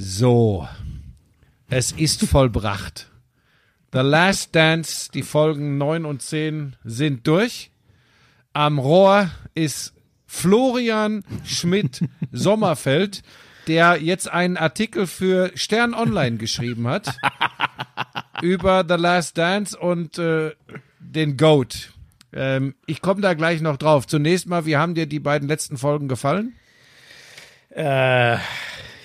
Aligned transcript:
So, 0.00 0.68
es 1.68 1.90
ist 1.90 2.24
vollbracht. 2.24 3.10
The 3.92 3.98
Last 3.98 4.54
Dance, 4.54 5.10
die 5.12 5.24
Folgen 5.24 5.76
9 5.76 6.04
und 6.04 6.22
10 6.22 6.76
sind 6.84 7.26
durch. 7.26 7.72
Am 8.52 8.78
Rohr 8.78 9.28
ist 9.56 9.94
Florian 10.24 11.24
Schmidt 11.44 12.04
Sommerfeld, 12.30 13.24
der 13.66 14.00
jetzt 14.00 14.30
einen 14.30 14.56
Artikel 14.56 15.08
für 15.08 15.50
Stern 15.56 15.94
Online 15.94 16.36
geschrieben 16.36 16.86
hat 16.86 17.16
über 18.40 18.84
The 18.88 18.94
Last 18.94 19.36
Dance 19.36 19.76
und 19.76 20.16
äh, 20.16 20.52
den 21.00 21.36
Goat. 21.36 21.90
Ähm, 22.32 22.76
ich 22.86 23.02
komme 23.02 23.20
da 23.20 23.34
gleich 23.34 23.60
noch 23.62 23.78
drauf. 23.78 24.06
Zunächst 24.06 24.46
mal, 24.46 24.64
wie 24.64 24.76
haben 24.76 24.94
dir 24.94 25.06
die 25.06 25.18
beiden 25.18 25.48
letzten 25.48 25.76
Folgen 25.76 26.06
gefallen? 26.06 26.54
Äh, 27.70 28.36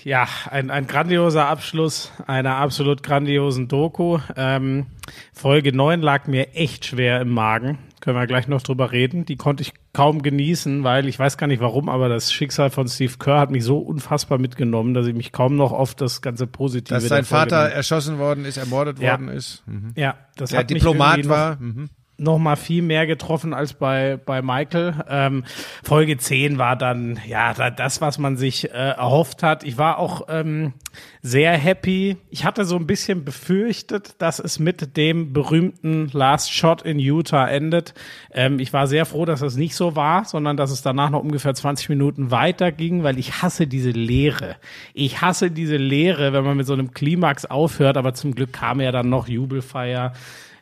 ja, 0.04 0.28
ein, 0.50 0.70
ein 0.70 0.86
grandioser 0.86 1.46
Abschluss 1.46 2.12
einer 2.26 2.56
absolut 2.56 3.02
grandiosen 3.02 3.68
Doku. 3.68 4.18
Ähm, 4.36 4.86
Folge 5.32 5.74
9 5.74 6.02
lag 6.02 6.26
mir 6.26 6.54
echt 6.54 6.84
schwer 6.84 7.20
im 7.20 7.30
Magen. 7.30 7.78
Können 8.00 8.18
wir 8.18 8.26
gleich 8.26 8.46
noch 8.48 8.60
drüber 8.60 8.92
reden. 8.92 9.24
Die 9.24 9.36
konnte 9.36 9.62
ich 9.62 9.72
kaum 9.94 10.20
genießen, 10.20 10.84
weil 10.84 11.08
ich 11.08 11.18
weiß 11.18 11.38
gar 11.38 11.46
nicht 11.46 11.60
warum, 11.60 11.88
aber 11.88 12.10
das 12.10 12.32
Schicksal 12.32 12.68
von 12.68 12.86
Steve 12.86 13.14
Kerr 13.18 13.40
hat 13.40 13.50
mich 13.50 13.64
so 13.64 13.78
unfassbar 13.78 14.36
mitgenommen, 14.36 14.92
dass 14.92 15.06
ich 15.06 15.14
mich 15.14 15.32
kaum 15.32 15.56
noch 15.56 15.72
auf 15.72 15.94
das 15.94 16.20
ganze 16.20 16.46
Positive. 16.46 16.94
Dass 16.94 17.08
sein 17.08 17.24
Vater 17.24 17.56
erschossen 17.56 18.18
worden 18.18 18.44
ist, 18.44 18.58
ermordet 18.58 18.98
ja. 18.98 19.12
worden 19.12 19.28
ist. 19.28 19.62
Mhm. 19.66 19.92
Ja, 19.96 20.18
das 20.36 20.50
Der 20.50 20.60
hat 20.60 20.70
Diplomat 20.70 21.26
war. 21.28 21.56
Mhm 21.56 21.88
noch 22.16 22.38
mal 22.38 22.56
viel 22.56 22.82
mehr 22.82 23.06
getroffen 23.06 23.54
als 23.54 23.74
bei 23.74 24.18
bei 24.24 24.42
Michael. 24.42 24.94
Ähm, 25.08 25.44
Folge 25.82 26.16
10 26.16 26.58
war 26.58 26.76
dann 26.76 27.18
ja 27.26 27.52
das, 27.70 28.00
was 28.00 28.18
man 28.18 28.36
sich 28.36 28.70
äh, 28.70 28.90
erhofft 28.90 29.42
hat. 29.42 29.64
Ich 29.64 29.78
war 29.78 29.98
auch 29.98 30.22
ähm, 30.28 30.74
sehr 31.22 31.56
happy. 31.56 32.16
Ich 32.30 32.44
hatte 32.44 32.64
so 32.64 32.76
ein 32.76 32.86
bisschen 32.86 33.24
befürchtet, 33.24 34.14
dass 34.18 34.38
es 34.38 34.58
mit 34.58 34.96
dem 34.96 35.32
berühmten 35.32 36.08
Last 36.12 36.52
Shot 36.52 36.82
in 36.82 36.98
Utah 36.98 37.48
endet. 37.48 37.94
Ähm, 38.32 38.58
ich 38.60 38.72
war 38.72 38.86
sehr 38.86 39.06
froh, 39.06 39.24
dass 39.24 39.42
es 39.42 39.56
nicht 39.56 39.74
so 39.74 39.96
war, 39.96 40.24
sondern 40.24 40.56
dass 40.56 40.70
es 40.70 40.82
danach 40.82 41.10
noch 41.10 41.22
ungefähr 41.22 41.54
20 41.54 41.88
Minuten 41.88 42.30
weiter 42.30 42.70
ging, 42.70 43.02
weil 43.02 43.18
ich 43.18 43.42
hasse 43.42 43.66
diese 43.66 43.90
Leere. 43.90 44.56
Ich 44.92 45.20
hasse 45.20 45.50
diese 45.50 45.76
Leere, 45.76 46.32
wenn 46.32 46.44
man 46.44 46.56
mit 46.56 46.66
so 46.66 46.74
einem 46.74 46.92
Klimax 46.92 47.46
aufhört, 47.46 47.96
aber 47.96 48.14
zum 48.14 48.34
Glück 48.34 48.52
kam 48.52 48.80
ja 48.80 48.92
dann 48.92 49.08
noch 49.08 49.26
Jubelfeier 49.26 50.12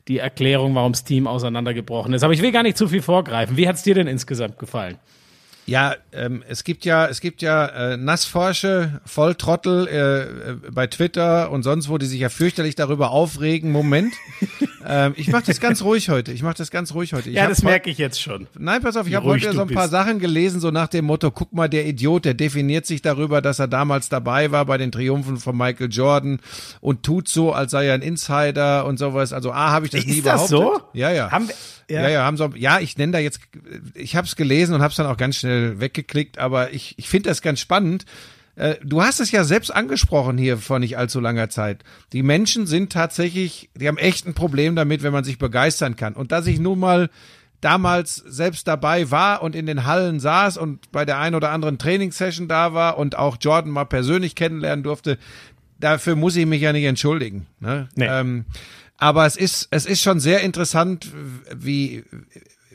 die 0.09 0.19
Erklärung, 0.19 0.75
warum 0.75 0.93
das 0.93 1.05
Team 1.05 1.27
auseinandergebrochen 1.27 2.13
ist. 2.13 2.23
Aber 2.25 2.33
ich 2.33 2.43
will 2.43 2.53
gar 2.53 2.63
nicht 2.63 2.77
zu 2.77 2.89
viel 2.89 3.03
vorgreifen. 3.03 3.57
Wie 3.57 3.69
hat 3.69 3.77
es 3.77 3.83
dir 3.83 3.95
denn 3.95 4.07
insgesamt 4.07 4.59
gefallen? 4.59 4.99
Ja, 5.65 5.95
ähm, 6.13 6.43
es 6.49 6.65
gibt 6.65 6.85
ja, 6.85 7.07
es 7.07 7.21
gibt 7.21 7.41
ja 7.41 7.67
äh, 7.67 7.97
Nassforsche, 7.97 9.01
Volltrottel 9.07 9.87
äh, 9.87 10.23
äh, 10.23 10.57
bei 10.73 10.89
Twitter 10.89 11.51
und 11.53 11.63
sonst 11.63 11.89
wo, 11.89 11.99
die 11.99 12.07
sich 12.07 12.21
ja 12.21 12.31
fürchterlich 12.31 12.75
darüber 12.75 13.13
aufregen. 13.13 13.71
Moment, 13.71 14.13
ähm, 14.87 15.15
ich 15.17 15.29
mache 15.29 15.45
das 15.47 15.61
ganz 15.61 15.83
ruhig 15.83 16.09
heute. 16.09 16.33
Ich 16.33 16.43
mache 16.43 16.57
das 16.57 16.73
ganz 16.73 16.95
ruhig 16.95 17.13
heute. 17.13 17.31
Ich 17.31 17.37
ja, 17.37 17.49
das 17.49 17.63
merke 17.63 17.91
ich 17.91 17.99
jetzt 17.99 18.21
schon. 18.21 18.49
Nein, 18.59 18.83
pass 18.83 18.97
auf, 18.97 19.07
ich 19.07 19.15
habe 19.15 19.27
heute 19.27 19.53
so 19.53 19.63
ein 19.63 19.69
paar 19.69 19.89
Sachen 19.89 20.19
gelesen, 20.19 20.61
so 20.61 20.73
nach 20.73 20.89
dem 20.89 21.05
Motto: 21.05 21.31
Guck 21.31 21.53
mal, 21.53 21.69
der 21.69 21.87
Idiot, 21.87 22.25
der 22.25 22.35
definiert 22.35 22.85
sich 22.85 23.01
darüber, 23.01 23.41
dass 23.41 23.61
er 23.61 23.69
damals 23.69 24.09
dabei 24.09 24.51
war 24.51 24.67
bei 24.67 24.79
den 24.79 24.91
Triumphen 24.91 25.37
von 25.37 25.57
Michael 25.57 25.93
Jordan 25.93 26.41
und 26.81 27.05
tut 27.05 27.29
so, 27.29 27.53
als 27.53 27.71
sei 27.71 27.87
er 27.87 27.95
ein 27.95 28.03
Insider 28.03 28.85
und 28.85 28.99
sowas. 28.99 29.33
Also, 29.33 29.53
a, 29.53 29.71
habe 29.71 29.87
ich 29.87 29.93
das 29.93 30.01
Ist 30.01 30.09
nie 30.09 30.23
das 30.23 30.49
behauptet. 30.49 30.83
so? 30.83 30.99
Ja, 30.99 31.13
ja. 31.13 31.31
Haben 31.31 31.47
wir, 31.47 31.55
ja. 31.89 32.03
ja, 32.03 32.09
ja, 32.09 32.25
haben 32.25 32.37
so, 32.37 32.51
ja, 32.55 32.81
ich 32.81 32.97
nenne 32.97 33.13
da 33.13 33.19
jetzt, 33.19 33.41
ich 33.95 34.17
habe 34.17 34.27
es 34.27 34.37
gelesen 34.37 34.75
und 34.75 34.83
habe 34.83 34.91
es 34.91 34.97
dann 34.97 35.07
auch 35.07 35.17
ganz 35.17 35.37
schnell 35.37 35.81
weggeklickt, 35.81 36.39
aber 36.39 36.73
ich, 36.73 36.95
ich 36.99 37.09
finde 37.09 37.29
das 37.29 37.43
ganz 37.43 37.61
spannend. 37.61 38.05
Äh, 38.55 38.77
du 38.85 39.03
hast 39.03 39.21
es 39.21 39.31
ja 39.31 39.45
selbst 39.45 39.75
angesprochen 39.75 40.39
hier 40.39 40.59
vor 40.59 40.79
nicht 40.79 40.99
allzu 40.99 41.21
langer 41.21 41.49
Zeit. 41.49 41.85
Die 42.13 42.23
Menschen 42.23 42.67
sind 42.67 42.93
tatsächlich, 42.93 43.71
die 43.75 43.89
haben 43.89 43.99
echt 43.99 44.27
ein 44.27 44.35
Problem 44.35 44.77
damit, 44.77 45.03
wenn 45.03 45.13
man 45.13 45.25
sich 45.25 45.39
begeistern 45.39 45.97
kann. 45.97 46.15
Und 46.15 46.33
dass 46.33 46.47
ich 46.47 46.59
nun 46.59 46.79
mal 46.79 47.11
damals 47.63 48.17
selbst 48.17 48.67
dabei 48.69 49.11
war 49.11 49.43
und 49.43 49.55
in 49.55 49.67
den 49.67 49.87
Hallen 49.87 50.21
saß 50.21 50.57
und 50.59 50.91
bei 50.93 51.05
der 51.05 51.19
ein 51.19 51.35
oder 51.35 51.51
anderen 51.51 51.79
Trainingssession 51.79 52.49
da 52.49 52.75
war 52.75 52.99
und 52.99 53.17
auch 53.17 53.37
Jordan 53.41 53.71
mal 53.71 53.85
persönlich 53.85 54.35
kennenlernen 54.35 54.83
durfte, 54.83 55.17
dafür 55.79 56.17
muss 56.17 56.37
ich 56.37 56.45
mich 56.45 56.61
ja 56.61 56.73
nicht 56.73 56.85
entschuldigen. 56.85 57.47
Ne? 57.61 57.89
Nee. 57.95 58.07
Ähm, 58.07 58.45
aber 58.99 59.27
es 59.27 59.37
ist, 59.37 59.69
es 59.71 59.87
ist 59.87 60.03
schon 60.03 60.21
sehr 60.21 60.41
interessant, 60.41 61.09
wie, 61.55 62.05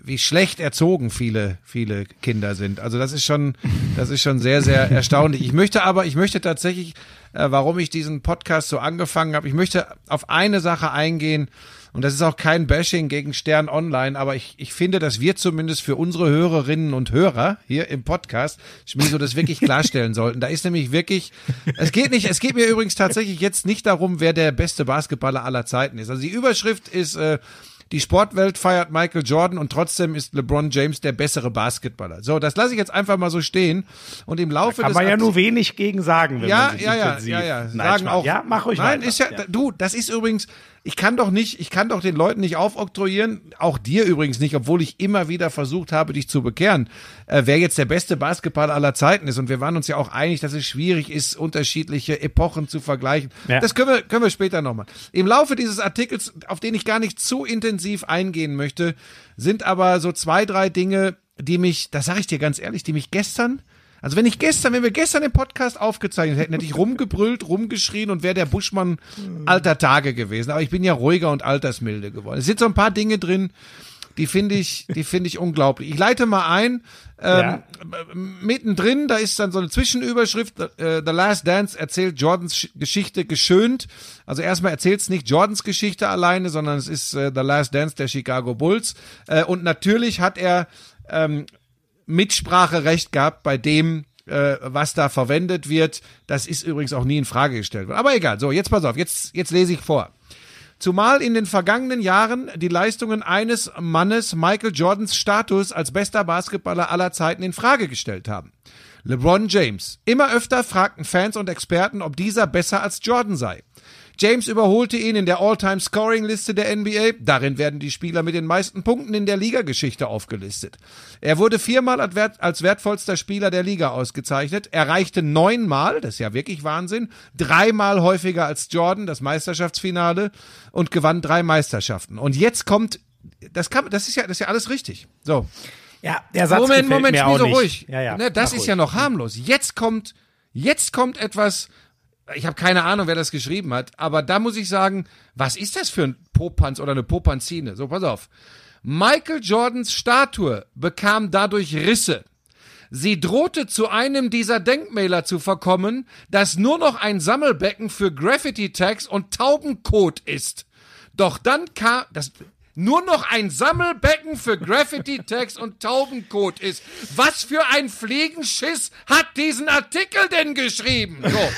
wie 0.04 0.18
schlecht 0.18 0.60
erzogen 0.60 1.10
viele, 1.10 1.58
viele 1.64 2.06
Kinder 2.22 2.56
sind. 2.56 2.80
Also 2.80 2.98
das 2.98 3.12
ist 3.12 3.26
schon, 3.26 3.56
das 3.96 4.10
ist 4.10 4.22
schon 4.22 4.40
sehr, 4.40 4.62
sehr 4.62 4.90
erstaunlich. 4.92 5.42
Ich 5.42 5.54
möchte 5.54 5.84
aber, 5.84 6.06
ich 6.06 6.16
möchte 6.16 6.42
tatsächlich, 6.42 6.94
äh, 7.34 7.52
warum 7.52 7.80
ich 7.80 7.90
diesen 7.90 8.22
Podcast 8.22 8.70
so 8.70 8.80
angefangen 8.80 9.36
habe, 9.36 9.48
ich 9.48 9.54
möchte 9.54 9.88
auf 10.08 10.30
eine 10.30 10.60
Sache 10.62 10.92
eingehen, 10.92 11.50
und 11.98 12.04
das 12.04 12.14
ist 12.14 12.22
auch 12.22 12.38
kein 12.38 12.68
Bashing 12.68 13.10
gegen 13.10 13.34
Stern 13.34 13.70
Online, 13.70 14.20
aber 14.20 14.36
ich, 14.36 14.54
ich 14.58 14.72
finde, 14.72 15.00
dass 15.00 15.20
wir 15.20 15.36
zumindest 15.36 15.82
für 15.82 15.96
unsere 15.96 16.30
Hörerinnen 16.30 16.94
und 16.94 17.12
Hörer 17.12 17.58
hier 17.66 17.88
im 17.88 18.04
Podcast 18.04 18.60
so 18.86 19.18
das 19.18 19.36
wirklich 19.36 19.60
klarstellen 19.60 20.14
sollten. 20.14 20.40
Da 20.40 20.46
ist 20.46 20.64
nämlich 20.64 20.92
wirklich, 20.92 21.32
es 21.76 21.92
geht 21.92 22.12
nicht, 22.12 22.30
es 22.30 22.40
geht 22.40 22.54
mir 22.54 22.68
übrigens 22.68 22.94
tatsächlich 22.94 23.40
jetzt 23.40 23.66
nicht 23.66 23.88
darum, 23.88 24.20
wer 24.20 24.34
der 24.34 24.52
beste 24.52 24.86
Basketballer 24.86 25.44
aller 25.44 25.66
Zeiten 25.66 25.98
ist. 25.98 26.12
Also 26.12 26.22
die 26.22 26.30
Überschrift 26.30 26.88
ist, 26.88 27.16
äh, 27.16 27.40
die 27.92 28.00
Sportwelt 28.00 28.58
feiert 28.58 28.92
Michael 28.92 29.24
Jordan 29.26 29.58
und 29.58 29.72
trotzdem 29.72 30.14
ist 30.14 30.34
LeBron 30.34 30.70
James 30.72 31.00
der 31.00 31.14
bessere 31.14 31.50
Basketballer. 31.50 32.22
So, 32.22 32.38
das 32.38 32.56
lasse 32.56 32.74
ich 32.74 32.78
jetzt 32.78 32.94
einfach 32.94 33.18
mal 33.18 33.30
so 33.30 33.42
stehen. 33.42 33.86
Und 34.26 34.40
im 34.40 34.52
Laufe 34.52 34.78
da 34.78 34.82
kann 34.84 34.92
des 34.92 34.96
man 34.96 35.08
ja 35.08 35.18
nur 35.18 35.36
wenig 35.36 35.76
gegen 35.76 36.02
sagen, 36.02 36.42
wenn 36.42 36.50
ja, 36.50 36.68
man 36.68 36.72
sich 36.74 36.82
ja, 36.82 36.96
ja, 36.96 37.10
intensiv 37.10 37.32
ja, 37.32 37.44
ja, 37.44 37.68
sagen 37.70 38.08
auch. 38.08 38.26
Ja, 38.26 38.44
mach 38.46 38.66
ruhig 38.66 38.78
Nein, 38.78 39.00
weiter. 39.00 39.10
ist 39.10 39.20
ja, 39.20 39.28
ja, 39.32 39.46
du, 39.48 39.72
das 39.72 39.94
ist 39.94 40.10
übrigens, 40.10 40.48
ich 40.88 40.96
kann 40.96 41.18
doch 41.18 41.32
nicht, 41.32 41.60
ich 41.60 41.70
kann 41.70 41.90
doch 41.90 42.00
den 42.00 42.16
Leuten 42.16 42.40
nicht 42.40 42.56
aufoktroyieren, 42.56 43.42
auch 43.60 43.78
dir 43.78 44.06
übrigens 44.06 44.40
nicht, 44.40 44.56
obwohl 44.56 44.82
ich 44.82 45.02
immer 45.02 45.28
wieder 45.28 45.50
versucht 45.50 45.92
habe, 45.92 46.14
dich 46.14 46.30
zu 46.30 46.42
bekehren, 46.42 46.90
äh, 47.26 47.42
wer 47.44 47.60
jetzt 47.60 47.78
der 47.78 47.84
beste 47.84 48.16
Basketballer 48.16 48.74
aller 48.74 48.94
Zeiten 48.94 49.28
ist. 49.28 49.38
Und 49.38 49.50
wir 49.50 49.60
waren 49.60 49.76
uns 49.76 49.90
ja 49.90 49.98
auch 49.98 50.08
einig, 50.14 50.40
dass 50.40 50.54
es 50.54 50.66
schwierig 50.66 51.12
ist, 51.12 51.36
unterschiedliche 51.36 52.22
Epochen 52.22 52.70
zu 52.70 52.80
vergleichen. 52.80 53.32
Ja. 53.50 53.60
Das 53.60 53.76
können 53.76 53.90
wir, 53.90 54.02
können 54.02 54.24
wir 54.24 54.30
später 54.30 54.62
nochmal. 54.62 54.86
Im 55.12 55.28
Laufe 55.28 55.58
dieses 55.58 55.82
Artikels, 55.82 56.34
auf 56.48 56.62
den 56.62 56.74
ich 56.74 56.86
gar 56.86 57.00
nicht 57.00 57.20
zu 57.20 57.44
intensiv 57.44 58.06
eingehen 58.06 58.56
möchte, 58.56 58.96
sind 59.36 59.64
aber 59.64 60.00
so 60.00 60.14
zwei, 60.14 60.46
drei 60.46 60.70
Dinge, 60.70 61.18
die 61.38 61.58
mich, 61.58 61.92
das 61.92 62.06
sage 62.06 62.22
ich 62.22 62.28
dir 62.28 62.40
ganz 62.40 62.60
ehrlich, 62.60 62.84
die 62.84 62.94
mich 62.94 63.12
gestern 63.12 63.62
also 64.02 64.16
wenn 64.16 64.26
ich 64.26 64.40
gestern, 64.40 64.74
wenn 64.74 64.84
wir 64.84 64.92
gestern 64.92 65.22
den 65.22 65.32
Podcast 65.32 65.80
aufgezeichnet 65.80 66.38
hätten, 66.38 66.54
hätte 66.54 66.66
ich 66.66 66.76
rumgebrüllt, 66.76 67.48
rumgeschrien 67.48 68.10
und 68.10 68.24
wäre 68.24 68.34
der 68.34 68.46
Buschmann 68.46 69.00
alter 69.46 69.78
Tage 69.78 70.14
gewesen. 70.14 70.52
Aber 70.52 70.62
ich 70.62 70.70
bin 70.70 70.84
ja 70.84 70.94
ruhiger 70.94 71.32
und 71.32 71.44
altersmilde 71.44 72.12
geworden. 72.12 72.40
Es 72.40 72.46
sind 72.46 72.60
so 72.60 72.66
ein 72.66 72.74
paar 72.74 72.92
Dinge 72.92 73.18
drin, 73.18 73.52
die 74.18 74.26
finde 74.26 74.56
ich, 74.56 74.88
die 74.88 75.04
finde 75.04 75.28
ich 75.28 75.38
unglaublich. 75.38 75.92
Ich 75.92 75.98
leite 75.98 76.26
mal 76.26 76.48
ein. 76.50 76.82
Ähm, 77.20 77.40
ja. 77.40 77.64
Mittendrin, 78.14 79.08
da 79.08 79.18
ist 79.18 79.40
dann 79.40 79.52
so 79.52 79.60
eine 79.60 79.70
Zwischenüberschrift. 79.70 80.60
Äh, 80.60 81.04
The 81.06 81.12
Last 81.12 81.48
Dance 81.48 81.78
erzählt 81.78 82.20
Jordans 82.20 82.68
Geschichte 82.76 83.26
geschönt. 83.26 83.88
Also 84.26 84.42
erstmal 84.42 84.72
erzählt 84.72 85.02
es 85.02 85.10
nicht 85.10 85.30
Jordans 85.30 85.64
Geschichte 85.64 86.10
alleine, 86.10 86.50
sondern 86.50 86.78
es 86.78 86.88
ist 86.88 87.14
äh, 87.14 87.32
The 87.34 87.42
Last 87.42 87.76
Dance 87.76 87.96
der 87.96 88.08
Chicago 88.08 88.56
Bulls. 88.56 88.96
Äh, 89.28 89.44
und 89.44 89.64
natürlich 89.64 90.20
hat 90.20 90.38
er 90.38 90.68
ähm, 91.10 91.46
Mitspracherecht 92.08 93.12
gehabt 93.12 93.44
bei 93.44 93.58
dem, 93.58 94.06
äh, 94.26 94.58
was 94.62 94.94
da 94.94 95.10
verwendet 95.10 95.70
wird. 95.70 96.02
Das 96.26 96.48
ist 96.48 96.64
übrigens 96.64 96.94
auch 96.94 97.06
nie 97.06 97.18
in 97.18 97.26
Frage 97.26 97.58
gestellt 97.58 97.88
worden. 97.88 98.00
Aber 98.00 98.16
egal. 98.16 98.40
So, 98.40 98.52
jetzt 98.52 98.70
pass 98.70 98.84
auf. 98.84 98.98
Jetzt, 98.98 99.36
jetzt 99.36 99.52
lese 99.52 99.74
ich 99.74 99.82
vor. 99.82 100.12
Zumal 100.80 101.22
in 101.22 101.34
den 101.34 101.48
vergangenen 101.48 102.02
Jahren 102.02 102.52
die 102.56 102.68
Leistungen 102.68 103.24
eines 103.24 103.72
Mannes 103.80 104.36
Michael 104.36 104.74
Jordans 104.74 105.16
Status 105.16 105.72
als 105.72 105.92
bester 105.92 106.24
Basketballer 106.24 106.92
aller 106.92 107.12
Zeiten 107.12 107.42
in 107.42 107.54
Frage 107.54 107.88
gestellt 107.88 108.28
haben. 108.28 108.52
LeBron 109.04 109.48
James. 109.48 110.00
Immer 110.06 110.34
öfter 110.34 110.64
fragten 110.64 111.06
Fans 111.06 111.36
und 111.36 111.50
Experten, 111.50 112.02
ob 112.02 112.16
dieser 112.16 112.46
besser 112.46 112.84
als 112.84 113.00
Jordan 113.02 113.38
sei. 113.38 113.64
James 114.20 114.48
überholte 114.48 114.98
ihn 114.98 115.16
in 115.16 115.26
der 115.26 115.40
All-Time-Scoring-Liste 115.40 116.56
der 116.56 116.76
NBA. 116.76 117.14
Darin 117.20 117.58
werden 117.58 117.80
die 117.80 117.92
Spieler 117.92 118.24
mit 118.24 118.36
den 118.36 118.46
meisten 118.46 118.84
Punkten 118.84 119.14
in 119.14 119.26
der 119.26 119.38
Ligageschichte 119.38 120.08
aufgelistet. 120.08 120.78
Er 121.22 121.38
wurde 121.38 121.60
viermal 121.60 122.02
als 122.02 122.62
wertvollster 122.64 123.18
Spieler 123.18 123.52
der 123.52 123.64
Liga 123.64 123.90
ausgezeichnet, 123.90 124.74
erreichte 124.74 125.22
neunmal, 125.22 126.02
das 126.02 126.16
ist 126.16 126.20
ja 126.20 126.34
wirklich 126.34 126.64
Wahnsinn, 126.64 127.10
dreimal 127.36 128.02
häufiger 128.02 128.46
als 128.46 128.68
Jordan, 128.72 129.06
das 129.06 129.22
Meisterschaftsfinale, 129.22 130.32
und 130.72 130.92
gewann 130.92 131.22
drei 131.22 131.44
Meisterschaften. 131.44 132.18
Und 132.18 132.36
jetzt 132.36 132.66
kommt, 132.66 133.00
das 133.52 133.70
kann, 133.70 133.90
das 133.90 134.08
ist 134.08 134.16
ja, 134.16 134.24
das 134.24 134.32
ist 134.32 134.40
ja 134.40 134.48
alles 134.48 134.70
richtig. 134.70 135.08
So. 135.24 135.48
Ja, 136.02 136.22
der 136.34 136.48
Satz 136.48 136.60
Moment, 136.60 136.90
Moment, 136.90 137.12
mir 137.14 137.20
spiel 137.20 137.34
auch 137.34 137.38
so 137.38 137.46
nicht. 137.46 137.56
ruhig. 137.56 137.86
Ja, 137.90 138.02
ja, 138.02 138.18
ne, 138.18 138.32
das 138.32 138.52
mach 138.52 138.54
ist 138.54 138.60
ruhig. 138.62 138.68
ja 138.68 138.76
noch 138.76 138.94
harmlos. 138.94 139.38
Jetzt 139.38 139.76
kommt, 139.76 140.14
jetzt 140.54 140.94
kommt 140.94 141.18
etwas, 141.18 141.70
ich 142.36 142.46
habe 142.46 142.56
keine 142.56 142.84
Ahnung, 142.84 143.08
wer 143.08 143.16
das 143.16 143.32
geschrieben 143.32 143.74
hat, 143.74 143.92
aber 143.98 144.22
da 144.22 144.40
muss 144.40 144.58
ich 144.58 144.68
sagen, 144.68 145.06
was 145.36 145.56
ist 145.56 145.76
das 145.76 145.90
für 145.90 146.04
ein 146.04 146.16
Popanz 146.34 146.80
oder 146.80 146.92
eine 146.92 147.04
Popanzine? 147.04 147.76
So, 147.76 147.88
pass 147.88 148.04
auf. 148.04 148.30
Michael 148.84 149.42
Jordans 149.42 149.92
Statue 149.94 150.66
bekam 150.76 151.32
dadurch 151.32 151.76
Risse. 151.76 152.24
Sie 152.90 153.20
drohte 153.20 153.68
zu 153.68 153.90
einem 153.90 154.30
dieser 154.30 154.60
Denkmäler 154.60 155.26
zu 155.26 155.40
verkommen, 155.40 156.08
das 156.30 156.58
nur 156.58 156.78
noch 156.78 156.96
ein 156.96 157.20
Sammelbecken 157.20 157.90
für 157.90 158.14
Graffiti-Tags 158.14 159.08
und 159.08 159.34
Taubenkot 159.34 160.22
ist. 160.22 160.66
Doch 161.14 161.38
dann 161.38 161.74
kam, 161.74 162.06
das, 162.14 162.32
nur 162.76 163.04
noch 163.04 163.30
ein 163.30 163.50
Sammelbecken 163.50 164.38
für 164.38 164.58
Graffiti-Tags 164.58 165.58
und 165.58 165.82
Taubenkot 165.82 166.60
ist. 166.60 166.84
Was 167.16 167.44
für 167.44 167.66
ein 167.72 167.90
Fliegenschiss 167.90 168.92
hat 169.08 169.26
diesen 169.36 169.68
Artikel 169.68 170.30
denn 170.30 170.54
geschrieben? 170.54 171.24
So. 171.28 171.50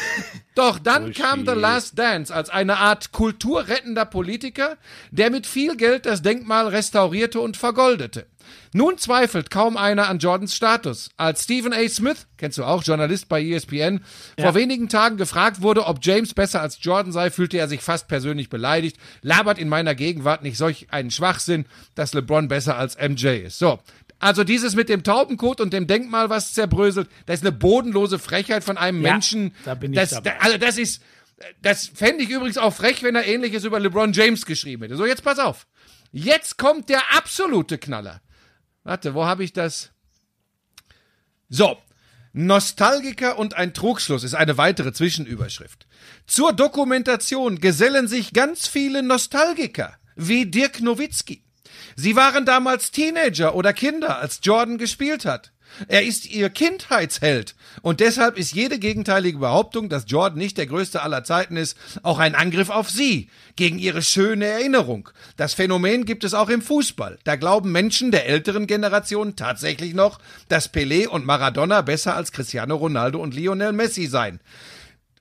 Doch 0.60 0.78
dann 0.78 1.14
kam 1.14 1.46
The 1.46 1.54
Last 1.54 1.98
Dance 1.98 2.36
als 2.36 2.50
eine 2.50 2.80
Art 2.80 3.14
kulturrettender 3.14 4.04
Politiker, 4.04 4.76
der 5.10 5.30
mit 5.30 5.48
viel 5.48 5.78
Geld 5.78 6.06
das 6.06 6.22
Denkmal 6.22 6.68
restaurierte 6.68 7.40
und 7.40 7.56
vergoldete. 7.56 8.26
Nun 8.74 8.98
zweifelt 8.98 9.50
kaum 9.52 9.78
einer 9.78 10.10
an 10.10 10.20
Jordans 10.20 10.54
Status. 10.54 11.10
Als 11.18 11.44
Stephen 11.44 11.72
A. 11.72 11.88
Smith, 11.88 12.28
kennst 12.38 12.58
du 12.58 12.66
auch, 12.66 12.84
Journalist 12.84 13.30
bei 13.30 13.42
ESPN, 13.42 14.04
ja. 14.38 14.46
vor 14.46 14.56
wenigen 14.56 14.90
Tagen 14.90 15.18
gefragt 15.18 15.62
wurde, 15.62 15.86
ob 15.86 16.00
James 16.02 16.34
besser 16.34 16.62
als 16.62 16.78
Jordan 16.82 17.12
sei, 17.12 17.32
fühlte 17.32 17.58
er 17.58 17.68
sich 17.68 17.82
fast 17.82 18.08
persönlich 18.08 18.50
beleidigt. 18.50 18.98
Labert 19.22 19.60
in 19.60 19.70
meiner 19.70 19.96
Gegenwart 19.96 20.44
nicht 20.44 20.58
solch 20.58 20.88
einen 20.92 21.10
Schwachsinn, 21.10 21.66
dass 21.96 22.14
LeBron 22.14 22.48
besser 22.50 22.78
als 22.78 22.98
MJ 22.98 23.46
ist. 23.46 23.60
So. 23.60 23.80
Also 24.20 24.44
dieses 24.44 24.76
mit 24.76 24.90
dem 24.90 25.04
Taubenkot 25.04 25.62
und 25.62 25.72
dem 25.72 25.88
Denkmal, 25.88 26.30
was 26.30 26.54
zerbröselt, 26.54 27.10
das 27.26 27.40
ist 27.40 27.46
eine 27.46 27.54
bodenlose 27.54 28.20
Frechheit 28.20 28.64
von 28.66 28.78
einem 28.78 29.02
ja, 29.02 29.14
Menschen. 29.14 29.56
Da 29.64 29.76
bin 29.76 29.94
ich 29.94 30.00
das, 30.00 30.10
dabei. 30.10 30.40
also 30.42 30.58
das 30.58 30.78
ist, 30.78 31.02
das 31.62 31.88
fände 31.88 32.24
ich 32.24 32.30
übrigens 32.30 32.58
auch 32.58 32.74
frech, 32.74 33.02
wenn 33.02 33.16
er 33.16 33.26
ähnliches 33.26 33.64
über 33.64 33.80
LeBron 33.80 34.12
James 34.12 34.46
geschrieben 34.46 34.84
hätte. 34.84 34.98
So, 34.98 35.06
jetzt 35.06 35.24
pass 35.24 35.40
auf. 35.40 35.68
Jetzt 36.12 36.58
kommt 36.58 36.90
der 36.90 37.16
absolute 37.16 37.78
Knaller. 37.78 38.22
Warte, 38.84 39.14
wo 39.14 39.26
habe 39.26 39.44
ich 39.44 39.54
das? 39.54 39.92
So. 41.50 41.78
Nostalgiker 42.32 43.40
und 43.40 43.56
ein 43.56 43.74
Trugschluss 43.74 44.24
ist 44.24 44.36
eine 44.36 44.58
weitere 44.58 44.94
Zwischenüberschrift. 44.94 45.88
Zur 46.28 46.54
Dokumentation 46.54 47.60
gesellen 47.60 48.08
sich 48.08 48.34
ganz 48.34 48.68
viele 48.68 49.02
Nostalgiker, 49.02 49.98
wie 50.16 50.46
Dirk 50.46 50.80
Nowitzki. 50.80 51.44
Sie 52.02 52.16
waren 52.16 52.46
damals 52.46 52.92
Teenager 52.92 53.56
oder 53.56 53.74
Kinder, 53.74 54.20
als 54.20 54.40
Jordan 54.42 54.78
gespielt 54.78 55.26
hat. 55.26 55.52
Er 55.90 56.06
ist 56.06 56.32
ihr 56.32 56.50
Kindheitsheld 56.50 57.56
und 57.82 58.00
deshalb 58.00 58.38
ist 58.38 58.54
jede 58.54 58.80
gegenteilige 58.80 59.40
Behauptung, 59.40 59.90
dass 59.90 60.06
Jordan 60.08 60.40
nicht 60.40 60.58
der 60.58 60.68
größte 60.68 61.02
aller 61.02 61.26
Zeiten 61.26 61.58
ist, 61.58 61.78
auch 62.02 62.20
ein 62.20 62.36
Angriff 62.36 62.70
auf 62.70 62.90
sie, 62.90 63.30
gegen 63.58 63.80
ihre 63.80 64.02
schöne 64.02 64.46
Erinnerung. 64.46 65.10
Das 65.36 65.54
Phänomen 65.54 66.06
gibt 66.06 66.24
es 66.24 66.34
auch 66.34 66.48
im 66.48 66.62
Fußball. 66.62 67.20
Da 67.26 67.36
glauben 67.36 67.74
Menschen 67.74 68.12
der 68.12 68.28
älteren 68.28 68.66
Generation 68.66 69.36
tatsächlich 69.36 69.94
noch, 69.94 70.20
dass 70.48 70.74
Pelé 70.74 71.06
und 71.06 71.26
Maradona 71.26 71.82
besser 71.82 72.16
als 72.16 72.32
Cristiano 72.32 72.78
Ronaldo 72.78 73.20
und 73.20 73.36
Lionel 73.36 73.74
Messi 73.74 74.08
seien. 74.08 74.40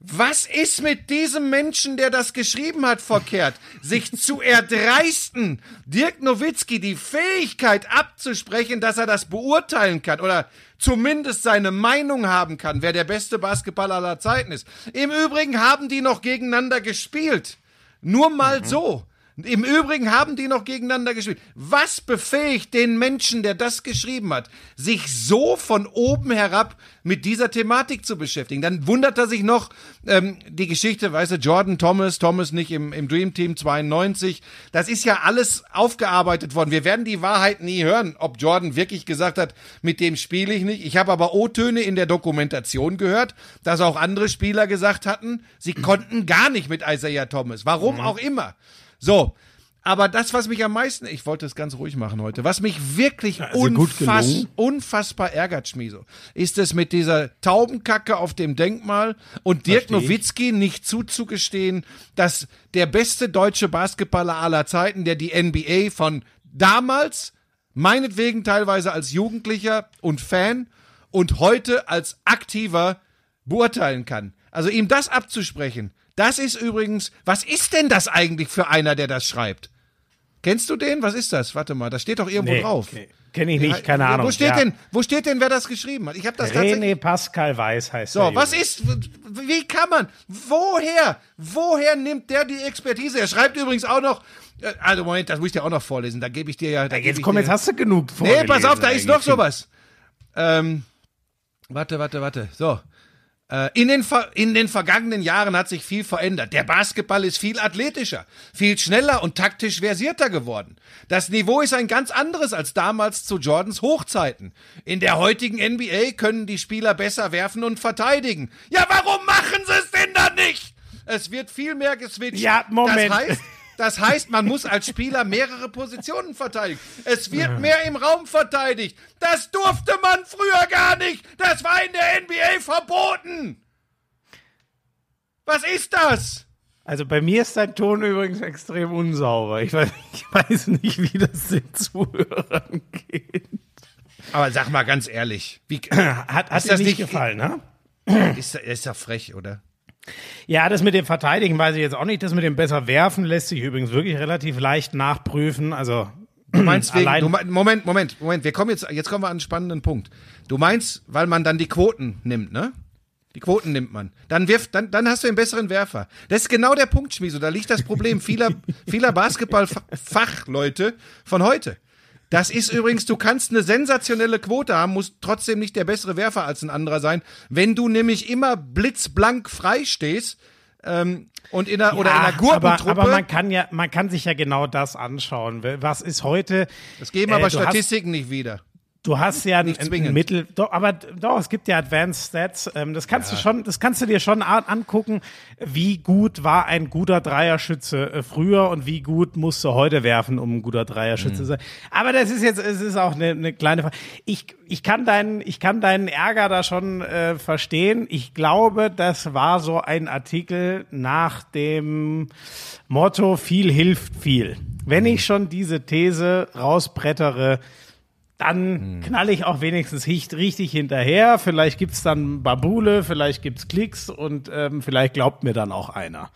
Was 0.00 0.46
ist 0.46 0.80
mit 0.80 1.10
diesem 1.10 1.50
Menschen, 1.50 1.96
der 1.96 2.10
das 2.10 2.32
geschrieben 2.32 2.86
hat, 2.86 3.00
verkehrt? 3.00 3.54
Sich 3.82 4.12
zu 4.16 4.40
erdreisten, 4.40 5.60
Dirk 5.86 6.22
Nowitzki 6.22 6.78
die 6.78 6.94
Fähigkeit 6.94 7.90
abzusprechen, 7.90 8.80
dass 8.80 8.96
er 8.96 9.06
das 9.06 9.24
beurteilen 9.24 10.00
kann 10.00 10.20
oder 10.20 10.48
zumindest 10.78 11.42
seine 11.42 11.72
Meinung 11.72 12.28
haben 12.28 12.58
kann, 12.58 12.80
wer 12.80 12.92
der 12.92 13.02
beste 13.02 13.40
Basketballer 13.40 13.96
aller 13.96 14.20
Zeiten 14.20 14.52
ist. 14.52 14.68
Im 14.92 15.10
Übrigen 15.10 15.60
haben 15.60 15.88
die 15.88 16.00
noch 16.00 16.22
gegeneinander 16.22 16.80
gespielt. 16.80 17.58
Nur 18.00 18.30
mal 18.30 18.60
mhm. 18.60 18.64
so. 18.64 19.07
Im 19.44 19.62
Übrigen 19.62 20.10
haben 20.10 20.34
die 20.34 20.48
noch 20.48 20.64
gegeneinander 20.64 21.14
gespielt. 21.14 21.38
Was 21.54 22.00
befähigt 22.00 22.74
den 22.74 22.98
Menschen, 22.98 23.44
der 23.44 23.54
das 23.54 23.84
geschrieben 23.84 24.34
hat, 24.34 24.50
sich 24.74 25.14
so 25.14 25.54
von 25.54 25.86
oben 25.86 26.32
herab 26.32 26.76
mit 27.04 27.24
dieser 27.24 27.48
Thematik 27.48 28.04
zu 28.04 28.18
beschäftigen? 28.18 28.62
Dann 28.62 28.88
wundert 28.88 29.16
er 29.16 29.28
sich 29.28 29.44
noch, 29.44 29.70
ähm, 30.08 30.38
die 30.48 30.66
Geschichte, 30.66 31.12
weißt 31.12 31.32
du, 31.32 31.36
Jordan 31.36 31.78
Thomas, 31.78 32.18
Thomas 32.18 32.50
nicht 32.50 32.72
im, 32.72 32.92
im 32.92 33.06
Dream 33.06 33.32
Team 33.32 33.56
92. 33.56 34.42
Das 34.72 34.88
ist 34.88 35.04
ja 35.04 35.20
alles 35.22 35.62
aufgearbeitet 35.72 36.56
worden. 36.56 36.72
Wir 36.72 36.84
werden 36.84 37.04
die 37.04 37.22
Wahrheit 37.22 37.62
nie 37.62 37.84
hören, 37.84 38.16
ob 38.18 38.42
Jordan 38.42 38.74
wirklich 38.74 39.06
gesagt 39.06 39.38
hat, 39.38 39.54
mit 39.82 40.00
dem 40.00 40.16
spiele 40.16 40.52
ich 40.52 40.64
nicht. 40.64 40.84
Ich 40.84 40.96
habe 40.96 41.12
aber 41.12 41.32
O-Töne 41.32 41.82
in 41.82 41.94
der 41.94 42.06
Dokumentation 42.06 42.96
gehört, 42.96 43.36
dass 43.62 43.80
auch 43.80 43.94
andere 43.94 44.28
Spieler 44.28 44.66
gesagt 44.66 45.06
hatten, 45.06 45.44
sie 45.60 45.74
konnten 45.74 46.26
gar 46.26 46.50
nicht 46.50 46.68
mit 46.68 46.82
Isaiah 46.84 47.26
Thomas. 47.26 47.64
Warum 47.64 47.96
mhm. 47.96 48.00
auch 48.00 48.18
immer. 48.18 48.56
So. 48.98 49.34
Aber 49.82 50.08
das, 50.08 50.34
was 50.34 50.48
mich 50.48 50.62
am 50.64 50.72
meisten, 50.72 51.06
ich 51.06 51.24
wollte 51.24 51.46
es 51.46 51.54
ganz 51.54 51.76
ruhig 51.76 51.96
machen 51.96 52.20
heute, 52.20 52.44
was 52.44 52.60
mich 52.60 52.98
wirklich 52.98 53.40
also 53.40 53.60
unfass, 53.60 54.46
unfassbar 54.54 55.32
ärgert, 55.32 55.66
Schmieso, 55.66 56.04
ist 56.34 56.58
es 56.58 56.74
mit 56.74 56.92
dieser 56.92 57.40
Taubenkacke 57.40 58.18
auf 58.18 58.34
dem 58.34 58.54
Denkmal 58.54 59.16
und 59.44 59.66
Dirk 59.66 59.88
Versteh 59.88 59.94
Nowitzki 59.94 60.52
nicht 60.52 60.86
zuzugestehen, 60.86 61.86
dass 62.16 62.48
der 62.74 62.84
beste 62.84 63.30
deutsche 63.30 63.68
Basketballer 63.68 64.36
aller 64.36 64.66
Zeiten, 64.66 65.04
der 65.04 65.14
die 65.14 65.32
NBA 65.34 65.90
von 65.90 66.22
damals, 66.44 67.32
meinetwegen 67.72 68.44
teilweise 68.44 68.92
als 68.92 69.12
Jugendlicher 69.12 69.88
und 70.02 70.20
Fan 70.20 70.68
und 71.10 71.38
heute 71.38 71.88
als 71.88 72.18
Aktiver 72.26 73.00
beurteilen 73.46 74.04
kann. 74.04 74.34
Also 74.50 74.68
ihm 74.68 74.88
das 74.88 75.08
abzusprechen, 75.08 75.92
das 76.18 76.38
ist 76.38 76.60
übrigens, 76.60 77.12
was 77.24 77.44
ist 77.44 77.72
denn 77.72 77.88
das 77.88 78.08
eigentlich 78.08 78.48
für 78.48 78.68
einer, 78.68 78.94
der 78.94 79.06
das 79.06 79.26
schreibt? 79.26 79.70
Kennst 80.42 80.68
du 80.70 80.76
den? 80.76 81.02
Was 81.02 81.14
ist 81.14 81.32
das? 81.32 81.54
Warte 81.54 81.74
mal, 81.74 81.90
das 81.90 82.02
steht 82.02 82.18
doch 82.18 82.28
irgendwo 82.28 82.54
nee, 82.54 82.62
drauf. 82.62 82.88
Okay. 82.92 83.08
Kenne 83.32 83.54
ich 83.54 83.60
nicht, 83.60 83.84
keine 83.84 84.06
Ahnung. 84.06 84.26
Wo 84.26 84.30
steht, 84.30 84.48
ja. 84.48 84.56
denn, 84.56 84.72
wo 84.90 85.02
steht 85.02 85.26
denn, 85.26 85.40
wer 85.40 85.48
das 85.48 85.68
geschrieben 85.68 86.08
hat? 86.08 86.16
Ich 86.16 86.26
habe 86.26 86.36
das 86.36 86.52
René 86.52 86.96
Pascal 86.96 87.56
Weiß 87.56 87.92
heißt 87.92 88.14
So, 88.14 88.30
was 88.34 88.52
ist, 88.52 88.82
wie 88.86 89.68
kann 89.68 89.90
man, 89.90 90.08
woher, 90.26 91.20
woher 91.36 91.94
nimmt 91.94 92.30
der 92.30 92.44
die 92.44 92.62
Expertise? 92.62 93.20
Er 93.20 93.28
schreibt 93.28 93.56
übrigens 93.56 93.84
auch 93.84 94.00
noch, 94.00 94.24
äh, 94.62 94.72
also 94.80 95.04
Moment, 95.04 95.28
das 95.28 95.38
muss 95.38 95.48
ich 95.48 95.52
dir 95.52 95.62
auch 95.62 95.70
noch 95.70 95.82
vorlesen, 95.82 96.20
da 96.20 96.28
gebe 96.28 96.50
ich 96.50 96.56
dir 96.56 96.70
ja. 96.70 96.86
ja 96.86 96.96
jetzt 96.96 97.22
komm, 97.22 97.36
jetzt 97.36 97.50
hast 97.50 97.68
du 97.68 97.74
genug 97.74 98.10
vorgelesen. 98.10 98.46
Nee, 98.46 98.48
pass 98.48 98.64
auf, 98.64 98.80
da 98.80 98.88
ist 98.88 99.06
noch 99.06 99.22
sowas. 99.22 99.68
Ähm, 100.34 100.84
warte, 101.68 101.98
warte, 101.98 102.20
warte, 102.20 102.48
so. 102.56 102.80
Äh, 103.50 103.70
in 103.72 103.88
den, 103.88 104.04
in 104.34 104.52
den 104.52 104.68
vergangenen 104.68 105.22
Jahren 105.22 105.56
hat 105.56 105.68
sich 105.68 105.82
viel 105.82 106.04
verändert. 106.04 106.52
Der 106.52 106.64
Basketball 106.64 107.24
ist 107.24 107.38
viel 107.38 107.58
athletischer, 107.58 108.26
viel 108.52 108.78
schneller 108.78 109.22
und 109.22 109.36
taktisch 109.36 109.80
versierter 109.80 110.28
geworden. 110.28 110.76
Das 111.08 111.30
Niveau 111.30 111.62
ist 111.62 111.72
ein 111.72 111.86
ganz 111.86 112.10
anderes 112.10 112.52
als 112.52 112.74
damals 112.74 113.24
zu 113.24 113.38
Jordans 113.38 113.80
Hochzeiten. 113.80 114.52
In 114.84 115.00
der 115.00 115.16
heutigen 115.16 115.56
NBA 115.56 116.12
können 116.16 116.46
die 116.46 116.58
Spieler 116.58 116.92
besser 116.92 117.32
werfen 117.32 117.64
und 117.64 117.80
verteidigen. 117.80 118.50
Ja, 118.68 118.86
warum 118.88 119.24
machen 119.24 119.62
sie 119.66 119.72
es 119.72 119.90
denn 119.92 120.12
dann 120.12 120.34
nicht? 120.34 120.74
Es 121.06 121.30
wird 121.30 121.50
viel 121.50 121.74
mehr 121.74 121.96
geswitcht. 121.96 122.40
Ja, 122.40 122.66
Moment. 122.68 123.10
Das 123.10 123.18
heißt, 123.18 123.40
das 123.78 124.00
heißt, 124.00 124.30
man 124.30 124.44
muss 124.44 124.66
als 124.66 124.88
Spieler 124.88 125.22
mehrere 125.22 125.68
Positionen 125.68 126.34
verteidigen. 126.34 126.80
Es 127.04 127.30
wird 127.30 127.60
mehr 127.60 127.84
im 127.84 127.94
Raum 127.94 128.26
verteidigt. 128.26 128.98
Das 129.20 129.52
durfte 129.52 129.92
man 130.02 130.24
früher 130.26 130.66
gar 130.68 130.96
nicht. 130.96 131.24
Das 131.38 131.62
war 131.62 131.84
in 131.84 131.92
der 131.92 132.22
NBA 132.22 132.60
verboten. 132.60 133.62
Was 135.46 135.62
ist 135.62 135.92
das? 135.92 136.46
Also 136.84 137.06
bei 137.06 137.20
mir 137.20 137.42
ist 137.42 137.56
dein 137.56 137.76
Ton 137.76 138.02
übrigens 138.02 138.40
extrem 138.40 138.92
unsauber. 138.92 139.62
Ich 139.62 139.72
weiß, 139.72 139.90
ich 140.12 140.24
weiß 140.32 140.66
nicht, 140.66 141.00
wie 141.00 141.18
das 141.18 141.46
den 141.46 141.72
Zuhörern 141.72 142.82
geht. 142.90 143.48
Aber 144.32 144.50
sag 144.50 144.70
mal 144.70 144.82
ganz 144.82 145.06
ehrlich, 145.08 145.60
wie, 145.68 145.78
hat, 145.78 146.50
hat 146.50 146.64
dir 146.64 146.68
das 146.68 146.80
nicht 146.80 146.96
gefallen, 146.96 147.38
ne? 147.38 147.60
Ist, 148.36 148.56
ist 148.56 148.86
ja 148.86 148.94
frech, 148.94 149.36
oder? 149.36 149.62
Ja, 150.46 150.68
das 150.68 150.82
mit 150.82 150.94
dem 150.94 151.04
Verteidigen 151.04 151.58
weiß 151.58 151.74
ich 151.74 151.82
jetzt 151.82 151.94
auch 151.94 152.04
nicht. 152.04 152.22
Das 152.22 152.34
mit 152.34 152.44
dem 152.44 152.56
besser 152.56 152.86
werfen 152.86 153.24
lässt 153.24 153.48
sich 153.48 153.60
übrigens 153.60 153.92
wirklich 153.92 154.16
relativ 154.18 154.58
leicht 154.58 154.94
nachprüfen. 154.94 155.72
Also 155.72 156.08
Du 156.52 156.62
meinst 156.62 156.94
wegen, 156.94 157.20
du, 157.20 157.28
Moment, 157.50 157.84
Moment, 157.84 158.20
Moment, 158.20 158.44
wir 158.44 158.52
kommen 158.52 158.70
jetzt, 158.70 158.86
jetzt 158.90 159.08
kommen 159.08 159.22
wir 159.22 159.28
an 159.28 159.32
einen 159.32 159.40
spannenden 159.40 159.82
Punkt. 159.82 160.10
Du 160.48 160.58
meinst, 160.58 161.02
weil 161.06 161.26
man 161.26 161.44
dann 161.44 161.58
die 161.58 161.68
Quoten 161.68 162.20
nimmt, 162.24 162.52
ne? 162.52 162.72
Die 163.34 163.40
Quoten 163.40 163.72
nimmt 163.72 163.92
man. 163.92 164.10
Dann 164.28 164.48
wirft, 164.48 164.74
dann, 164.74 164.90
dann 164.90 165.06
hast 165.06 165.22
du 165.22 165.28
einen 165.28 165.36
besseren 165.36 165.68
Werfer. 165.68 166.08
Das 166.28 166.42
ist 166.42 166.48
genau 166.48 166.74
der 166.74 166.86
Punkt, 166.86 167.14
Schmieso. 167.14 167.38
Da 167.38 167.50
liegt 167.50 167.68
das 167.68 167.82
Problem 167.82 168.20
vieler, 168.20 168.50
vieler 168.88 169.12
Basketball-Fachleute 169.12 170.94
von 171.24 171.42
heute. 171.42 171.76
Das 172.30 172.50
ist 172.50 172.72
übrigens, 172.72 173.06
du 173.06 173.16
kannst 173.16 173.50
eine 173.50 173.62
sensationelle 173.62 174.38
Quote 174.38 174.74
haben, 174.74 174.92
musst 174.92 175.14
trotzdem 175.20 175.58
nicht 175.58 175.76
der 175.76 175.84
bessere 175.84 176.16
Werfer 176.16 176.44
als 176.44 176.62
ein 176.62 176.70
anderer 176.70 177.00
sein. 177.00 177.22
Wenn 177.48 177.74
du 177.74 177.88
nämlich 177.88 178.28
immer 178.28 178.56
blitzblank 178.56 179.48
frei 179.48 179.84
stehst, 179.84 180.38
ähm, 180.84 181.30
und 181.50 181.68
in 181.68 181.78
der, 181.78 181.88
ja, 181.88 181.94
oder 181.94 182.14
in 182.14 182.22
der 182.22 182.32
Gurkentruppe. 182.32 182.90
Aber, 182.90 183.02
aber 183.02 183.10
man 183.10 183.26
kann 183.26 183.50
ja, 183.50 183.66
man 183.70 183.90
kann 183.90 184.10
sich 184.10 184.26
ja 184.26 184.34
genau 184.34 184.66
das 184.66 184.96
anschauen. 184.96 185.62
Was 185.80 186.02
ist 186.02 186.22
heute? 186.22 186.66
Das 187.00 187.10
geben 187.10 187.32
aber 187.32 187.46
äh, 187.46 187.50
Statistiken 187.50 188.08
hast, 188.08 188.12
nicht 188.12 188.30
wieder. 188.30 188.60
Du 189.04 189.16
hast 189.18 189.44
ja 189.44 189.62
Nicht 189.62 189.80
ein, 189.80 189.92
ein 189.92 190.12
Mittel, 190.12 190.48
doch, 190.56 190.72
aber 190.72 190.92
doch, 190.92 191.38
es 191.38 191.48
gibt 191.48 191.68
ja 191.68 191.78
Advanced 191.78 192.28
Stats. 192.30 192.68
Ähm, 192.74 192.94
das 192.94 193.06
kannst 193.06 193.30
Ja. 193.30 193.36
du 193.36 193.42
schon, 193.42 193.62
das 193.62 193.78
kannst 193.78 194.02
du 194.02 194.06
dir 194.06 194.18
schon 194.18 194.42
angucken, 194.42 195.20
wie 195.64 195.98
gut 195.98 196.42
war 196.42 196.66
ein 196.66 196.90
guter 196.90 197.20
Dreierschütze 197.20 198.12
äh, 198.12 198.22
früher 198.24 198.68
und 198.70 198.86
wie 198.86 199.00
gut 199.00 199.36
musst 199.36 199.62
du 199.62 199.70
heute 199.72 200.02
werfen, 200.02 200.40
um 200.40 200.56
ein 200.56 200.62
guter 200.62 200.84
Dreierschütze 200.84 201.36
zu 201.36 201.44
sein. 201.44 201.58
Aber 201.92 202.12
das 202.12 202.30
ist 202.30 202.42
jetzt, 202.42 202.58
es 202.58 202.80
ist 202.80 202.96
auch 202.96 203.14
eine, 203.14 203.30
eine 203.30 203.52
kleine 203.52 203.82
Frage. 203.82 203.96
Ich, 204.24 204.46
ich 204.66 204.82
kann 204.82 205.04
deinen, 205.04 205.42
ich 205.42 205.60
kann 205.60 205.80
deinen 205.80 206.08
Ärger 206.08 206.48
da 206.48 206.64
schon 206.64 207.00
äh, 207.00 207.36
verstehen. 207.38 208.06
Ich 208.10 208.34
glaube, 208.34 208.90
das 208.90 209.32
war 209.32 209.60
so 209.60 209.80
ein 209.80 210.08
Artikel 210.08 210.86
nach 210.90 211.44
dem 211.44 212.26
Motto 212.88 213.36
viel 213.36 213.70
hilft 213.70 214.16
viel. 214.16 214.56
Wenn 214.84 215.06
ich 215.06 215.24
schon 215.24 215.48
diese 215.48 215.82
These 215.86 216.48
rausbrettere, 216.56 217.60
dann 218.38 219.00
knall 219.04 219.30
ich 219.30 219.44
auch 219.44 219.60
wenigstens 219.60 220.06
richtig 220.06 220.70
hinterher. 220.70 221.38
Vielleicht 221.38 221.78
gibt's 221.78 222.02
dann 222.02 222.42
Babule, 222.44 223.02
vielleicht 223.02 223.42
gibt's 223.42 223.66
Klicks 223.66 224.08
und 224.08 224.48
ähm, 224.52 224.80
vielleicht 224.80 225.14
glaubt 225.14 225.42
mir 225.42 225.52
dann 225.52 225.72
auch 225.72 225.90
einer. 225.90 226.30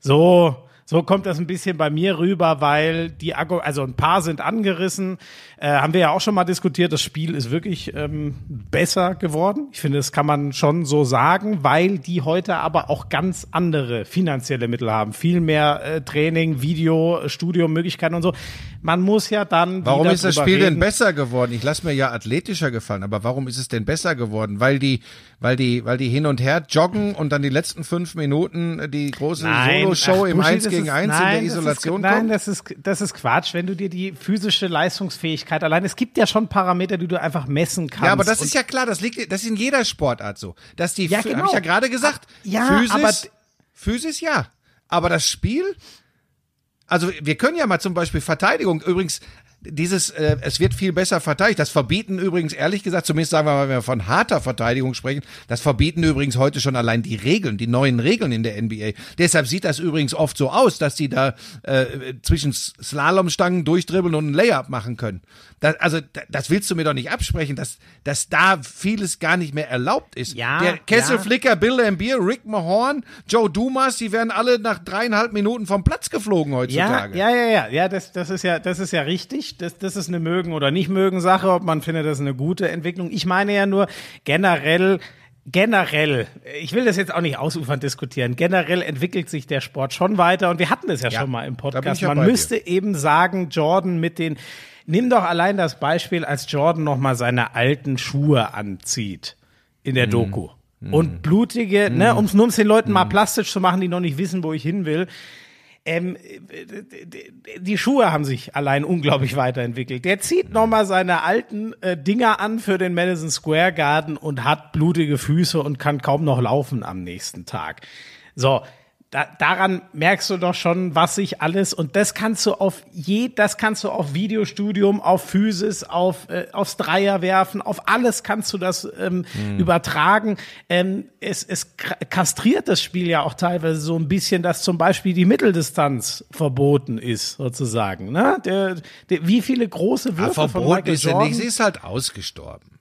So, 0.00 0.56
so 0.84 1.02
kommt 1.02 1.26
das 1.26 1.38
ein 1.38 1.46
bisschen 1.46 1.78
bei 1.78 1.90
mir 1.90 2.18
rüber, 2.18 2.60
weil 2.60 3.08
die 3.08 3.34
Argu 3.34 3.58
also 3.58 3.82
ein 3.82 3.94
paar 3.94 4.20
sind 4.20 4.40
angerissen. 4.40 5.18
Äh, 5.64 5.68
haben 5.68 5.94
wir 5.94 6.00
ja 6.00 6.10
auch 6.10 6.20
schon 6.20 6.34
mal 6.34 6.44
diskutiert. 6.44 6.92
Das 6.92 7.00
Spiel 7.00 7.34
ist 7.34 7.50
wirklich 7.50 7.94
ähm, 7.94 8.34
besser 8.70 9.14
geworden. 9.14 9.68
Ich 9.72 9.80
finde, 9.80 9.96
das 9.96 10.12
kann 10.12 10.26
man 10.26 10.52
schon 10.52 10.84
so 10.84 11.04
sagen, 11.04 11.60
weil 11.62 11.98
die 11.98 12.20
heute 12.20 12.56
aber 12.56 12.90
auch 12.90 13.08
ganz 13.08 13.46
andere 13.50 14.04
finanzielle 14.04 14.68
Mittel 14.68 14.92
haben. 14.92 15.14
Viel 15.14 15.40
mehr 15.40 15.80
äh, 15.82 16.00
Training, 16.02 16.60
Video, 16.60 17.22
Studiomöglichkeiten 17.28 18.14
und 18.14 18.20
so. 18.20 18.34
Man 18.82 19.00
muss 19.00 19.30
ja 19.30 19.46
dann. 19.46 19.86
Warum 19.86 20.06
ist 20.08 20.24
das 20.24 20.34
Spiel 20.34 20.56
reden. 20.56 20.64
denn 20.64 20.78
besser 20.80 21.14
geworden? 21.14 21.52
Ich 21.54 21.62
lasse 21.62 21.86
mir 21.86 21.94
ja 21.94 22.10
athletischer 22.10 22.70
gefallen, 22.70 23.02
aber 23.02 23.24
warum 23.24 23.48
ist 23.48 23.56
es 23.56 23.68
denn 23.68 23.86
besser 23.86 24.14
geworden? 24.14 24.60
Weil 24.60 24.78
die, 24.78 25.00
weil 25.40 25.56
die, 25.56 25.86
weil 25.86 25.96
die 25.96 26.10
hin 26.10 26.26
und 26.26 26.42
her 26.42 26.62
joggen 26.68 27.14
und 27.14 27.32
dann 27.32 27.40
die 27.40 27.48
letzten 27.48 27.84
fünf 27.84 28.14
Minuten 28.14 28.90
die 28.90 29.10
große 29.10 29.46
Solo-Show 29.46 30.26
im 30.26 30.36
Buschi, 30.36 30.48
1 30.50 30.64
das 30.64 30.70
gegen 30.70 30.90
1 30.90 31.04
in 31.04 31.08
nein, 31.08 31.32
der 31.32 31.42
Isolation 31.44 31.96
ist, 31.96 32.02
Nein, 32.02 32.18
kommt? 32.18 32.30
das 32.32 32.48
ist, 32.48 32.74
das 32.82 33.00
ist 33.00 33.14
Quatsch. 33.14 33.54
Wenn 33.54 33.66
du 33.66 33.74
dir 33.74 33.88
die 33.88 34.12
physische 34.12 34.66
Leistungsfähigkeit 34.66 35.53
allein, 35.62 35.84
es 35.84 35.94
gibt 35.96 36.16
ja 36.18 36.26
schon 36.26 36.48
Parameter, 36.48 36.96
die 36.98 37.06
du 37.06 37.20
einfach 37.20 37.46
messen 37.46 37.88
kannst. 37.88 38.04
Ja, 38.06 38.12
aber 38.12 38.24
das 38.24 38.40
ist 38.42 38.54
ja 38.54 38.62
klar, 38.62 38.86
das 38.86 39.00
liegt, 39.00 39.30
das 39.30 39.42
ist 39.42 39.48
in 39.48 39.56
jeder 39.56 39.84
Sportart 39.84 40.38
so. 40.38 40.54
Dass 40.76 40.94
die, 40.94 41.06
Ja, 41.06 41.20
genau. 41.22 41.38
hab 41.40 41.46
ich 41.46 41.52
ja 41.52 41.60
gerade 41.60 41.88
gesagt, 41.90 42.26
Ja, 42.42 42.78
Physis, 42.78 42.90
aber- 42.90 43.12
Physis 43.72 44.20
ja. 44.20 44.46
Aber 44.88 45.08
das 45.08 45.28
Spiel, 45.28 45.64
also 46.86 47.10
wir 47.20 47.36
können 47.36 47.56
ja 47.56 47.66
mal 47.66 47.80
zum 47.80 47.94
Beispiel 47.94 48.20
Verteidigung, 48.20 48.80
übrigens, 48.82 49.20
dieses, 49.64 50.10
äh, 50.10 50.36
es 50.40 50.60
wird 50.60 50.74
viel 50.74 50.92
besser 50.92 51.20
verteidigt. 51.20 51.58
Das 51.58 51.70
verbieten 51.70 52.18
übrigens, 52.18 52.52
ehrlich 52.52 52.82
gesagt, 52.82 53.06
zumindest 53.06 53.30
sagen 53.30 53.46
wir 53.46 53.52
mal, 53.52 53.68
wenn 53.68 53.76
wir 53.76 53.82
von 53.82 54.06
harter 54.06 54.40
Verteidigung 54.40 54.94
sprechen, 54.94 55.22
das 55.48 55.60
verbieten 55.60 56.02
übrigens 56.02 56.36
heute 56.36 56.60
schon 56.60 56.76
allein 56.76 57.02
die 57.02 57.16
Regeln, 57.16 57.56
die 57.56 57.66
neuen 57.66 58.00
Regeln 58.00 58.32
in 58.32 58.42
der 58.42 58.60
NBA. 58.60 58.92
Deshalb 59.18 59.46
sieht 59.46 59.64
das 59.64 59.78
übrigens 59.78 60.14
oft 60.14 60.36
so 60.36 60.50
aus, 60.50 60.78
dass 60.78 60.94
die 60.94 61.08
da 61.08 61.34
äh, 61.62 62.14
zwischen 62.22 62.52
Slalomstangen 62.52 63.64
durchdribbeln 63.64 64.14
und 64.14 64.26
einen 64.26 64.34
Layup 64.34 64.68
machen 64.68 64.96
können. 64.96 65.22
Das, 65.64 65.80
also 65.80 66.00
da- 66.00 66.20
das 66.28 66.50
willst 66.50 66.70
du 66.70 66.76
mir 66.76 66.84
doch 66.84 66.92
nicht 66.92 67.10
absprechen, 67.10 67.56
dass, 67.56 67.78
dass 68.04 68.28
da 68.28 68.58
vieles 68.62 69.18
gar 69.18 69.38
nicht 69.38 69.54
mehr 69.54 69.70
erlaubt 69.70 70.14
ist. 70.14 70.34
Ja, 70.34 70.60
der 70.60 70.76
Kessel 70.76 71.16
ja. 71.16 71.22
Flicker, 71.22 71.56
Bill 71.56 71.80
Lambier, 71.80 72.18
Rick 72.20 72.44
Mahorn, 72.44 73.02
Joe 73.26 73.48
Dumas, 73.48 73.96
die 73.96 74.12
werden 74.12 74.30
alle 74.30 74.58
nach 74.58 74.78
dreieinhalb 74.78 75.32
Minuten 75.32 75.66
vom 75.66 75.82
Platz 75.82 76.10
geflogen 76.10 76.52
ja, 76.52 76.58
heutzutage. 76.58 77.16
ja, 77.18 77.30
ja, 77.30 77.46
ja, 77.46 77.68
ja, 77.68 77.88
das, 77.88 78.12
das 78.12 78.28
ist 78.28 78.42
ja, 78.44 78.58
das 78.58 78.78
ist 78.78 78.92
ja 78.92 79.02
richtig. 79.02 79.56
Das, 79.56 79.78
das 79.78 79.96
ist 79.96 80.08
eine 80.08 80.20
mögen 80.20 80.52
oder 80.52 80.70
nicht 80.70 80.90
mögen 80.90 81.22
Sache, 81.22 81.50
ob 81.50 81.62
man 81.62 81.80
findet, 81.80 82.04
das 82.04 82.18
ist 82.18 82.22
eine 82.22 82.34
gute 82.34 82.68
Entwicklung. 82.68 83.10
Ich 83.10 83.24
meine 83.24 83.54
ja 83.54 83.64
nur 83.64 83.86
generell, 84.24 85.00
generell, 85.46 86.26
ich 86.60 86.72
will 86.72 86.84
das 86.84 86.96
jetzt 86.96 87.12
auch 87.14 87.20
nicht 87.20 87.38
ausufernd 87.38 87.82
diskutieren, 87.82 88.36
generell 88.36 88.82
entwickelt 88.82 89.28
sich 89.30 89.46
der 89.46 89.60
Sport 89.60 89.92
schon 89.94 90.18
weiter 90.18 90.50
und 90.50 90.58
wir 90.58 90.70
hatten 90.70 90.88
das 90.88 91.02
ja, 91.02 91.10
Ja, 91.10 91.20
schon 91.20 91.30
mal 91.30 91.46
im 91.46 91.56
Podcast. 91.56 92.00
ja 92.00 92.08
Man 92.08 92.18
bei 92.18 92.24
dir. 92.24 92.30
müsste 92.30 92.66
eben 92.66 92.94
sagen, 92.94 93.48
Jordan 93.50 93.98
mit 94.00 94.18
den, 94.18 94.36
nimm 94.86 95.10
doch 95.10 95.22
allein 95.24 95.56
das 95.56 95.78
Beispiel, 95.80 96.24
als 96.24 96.50
Jordan 96.50 96.84
nochmal 96.84 97.14
seine 97.16 97.54
alten 97.54 97.98
Schuhe 97.98 98.54
anzieht 98.54 99.36
in 99.82 99.92
Mhm. 99.92 99.94
der 99.96 100.06
Doku. 100.06 100.48
Und 100.90 101.22
blutige, 101.22 101.88
ne, 101.90 102.14
um 102.14 102.26
es 102.26 102.56
den 102.56 102.66
Leuten 102.66 102.92
mal 102.92 103.06
plastisch 103.06 103.50
zu 103.50 103.58
machen, 103.58 103.80
die 103.80 103.88
noch 103.88 104.00
nicht 104.00 104.18
wissen, 104.18 104.42
wo 104.44 104.52
ich 104.52 104.62
hin 104.62 104.84
will. 104.84 105.06
Ähm, 105.86 106.18
die 107.58 107.78
Schuhe 107.78 108.12
haben 108.12 108.24
sich 108.24 108.54
allein 108.54 108.84
unglaublich 108.84 109.36
weiterentwickelt. 109.36 110.04
Der 110.04 110.20
zieht 110.20 110.50
nochmal 110.52 110.84
seine 110.86 111.22
alten 111.22 111.72
äh, 111.80 111.96
Dinger 111.96 112.40
an 112.40 112.58
für 112.58 112.76
den 112.78 112.92
Madison 112.94 113.30
Square 113.30 113.72
Garden 113.72 114.16
und 114.18 114.44
hat 114.44 114.72
blutige 114.72 115.16
Füße 115.18 115.62
und 115.62 115.78
kann 115.78 116.02
kaum 116.02 116.24
noch 116.24 116.40
laufen 116.40 116.82
am 116.82 117.02
nächsten 117.02 117.46
Tag. 117.46 117.82
So. 118.34 118.62
Da, 119.14 119.28
daran 119.38 119.80
merkst 119.92 120.28
du 120.30 120.38
doch 120.38 120.54
schon, 120.54 120.96
was 120.96 121.14
sich 121.14 121.40
alles 121.40 121.72
und 121.72 121.94
das 121.94 122.14
kannst 122.14 122.44
du 122.46 122.54
auf 122.54 122.82
je, 122.90 123.28
das 123.32 123.58
kannst 123.58 123.84
du 123.84 123.90
auf 123.90 124.12
Videostudium, 124.12 125.00
auf 125.00 125.22
Physis, 125.22 125.84
auf 125.84 126.28
äh, 126.30 126.48
aufs 126.50 126.76
Dreier 126.76 127.22
werfen, 127.22 127.62
auf 127.62 127.88
alles 127.88 128.24
kannst 128.24 128.52
du 128.52 128.58
das 128.58 128.88
ähm, 128.98 129.24
übertragen. 129.56 130.36
Ähm, 130.68 131.04
es, 131.20 131.44
es 131.44 131.76
kastriert 132.10 132.66
das 132.66 132.82
Spiel 132.82 133.06
ja 133.06 133.22
auch 133.22 133.34
teilweise 133.34 133.78
so 133.80 133.96
ein 133.96 134.08
bisschen, 134.08 134.42
dass 134.42 134.64
zum 134.64 134.78
Beispiel 134.78 135.12
die 135.14 135.26
Mitteldistanz 135.26 136.24
verboten 136.32 136.98
ist, 136.98 137.36
sozusagen. 137.36 138.10
Ne? 138.10 138.38
Der, 138.44 138.74
der, 139.10 139.28
wie 139.28 139.42
viele 139.42 139.68
große 139.68 140.08
Ja, 140.08 140.18
Würfe 140.18 140.34
von 140.34 140.48
verboten 140.48 140.74
Michael 140.74 140.94
ist 140.94 141.04
Jordan? 141.04 141.28
nicht, 141.28 141.36
sie 141.36 141.46
ist 141.46 141.60
halt 141.60 141.84
ausgestorben. 141.84 142.73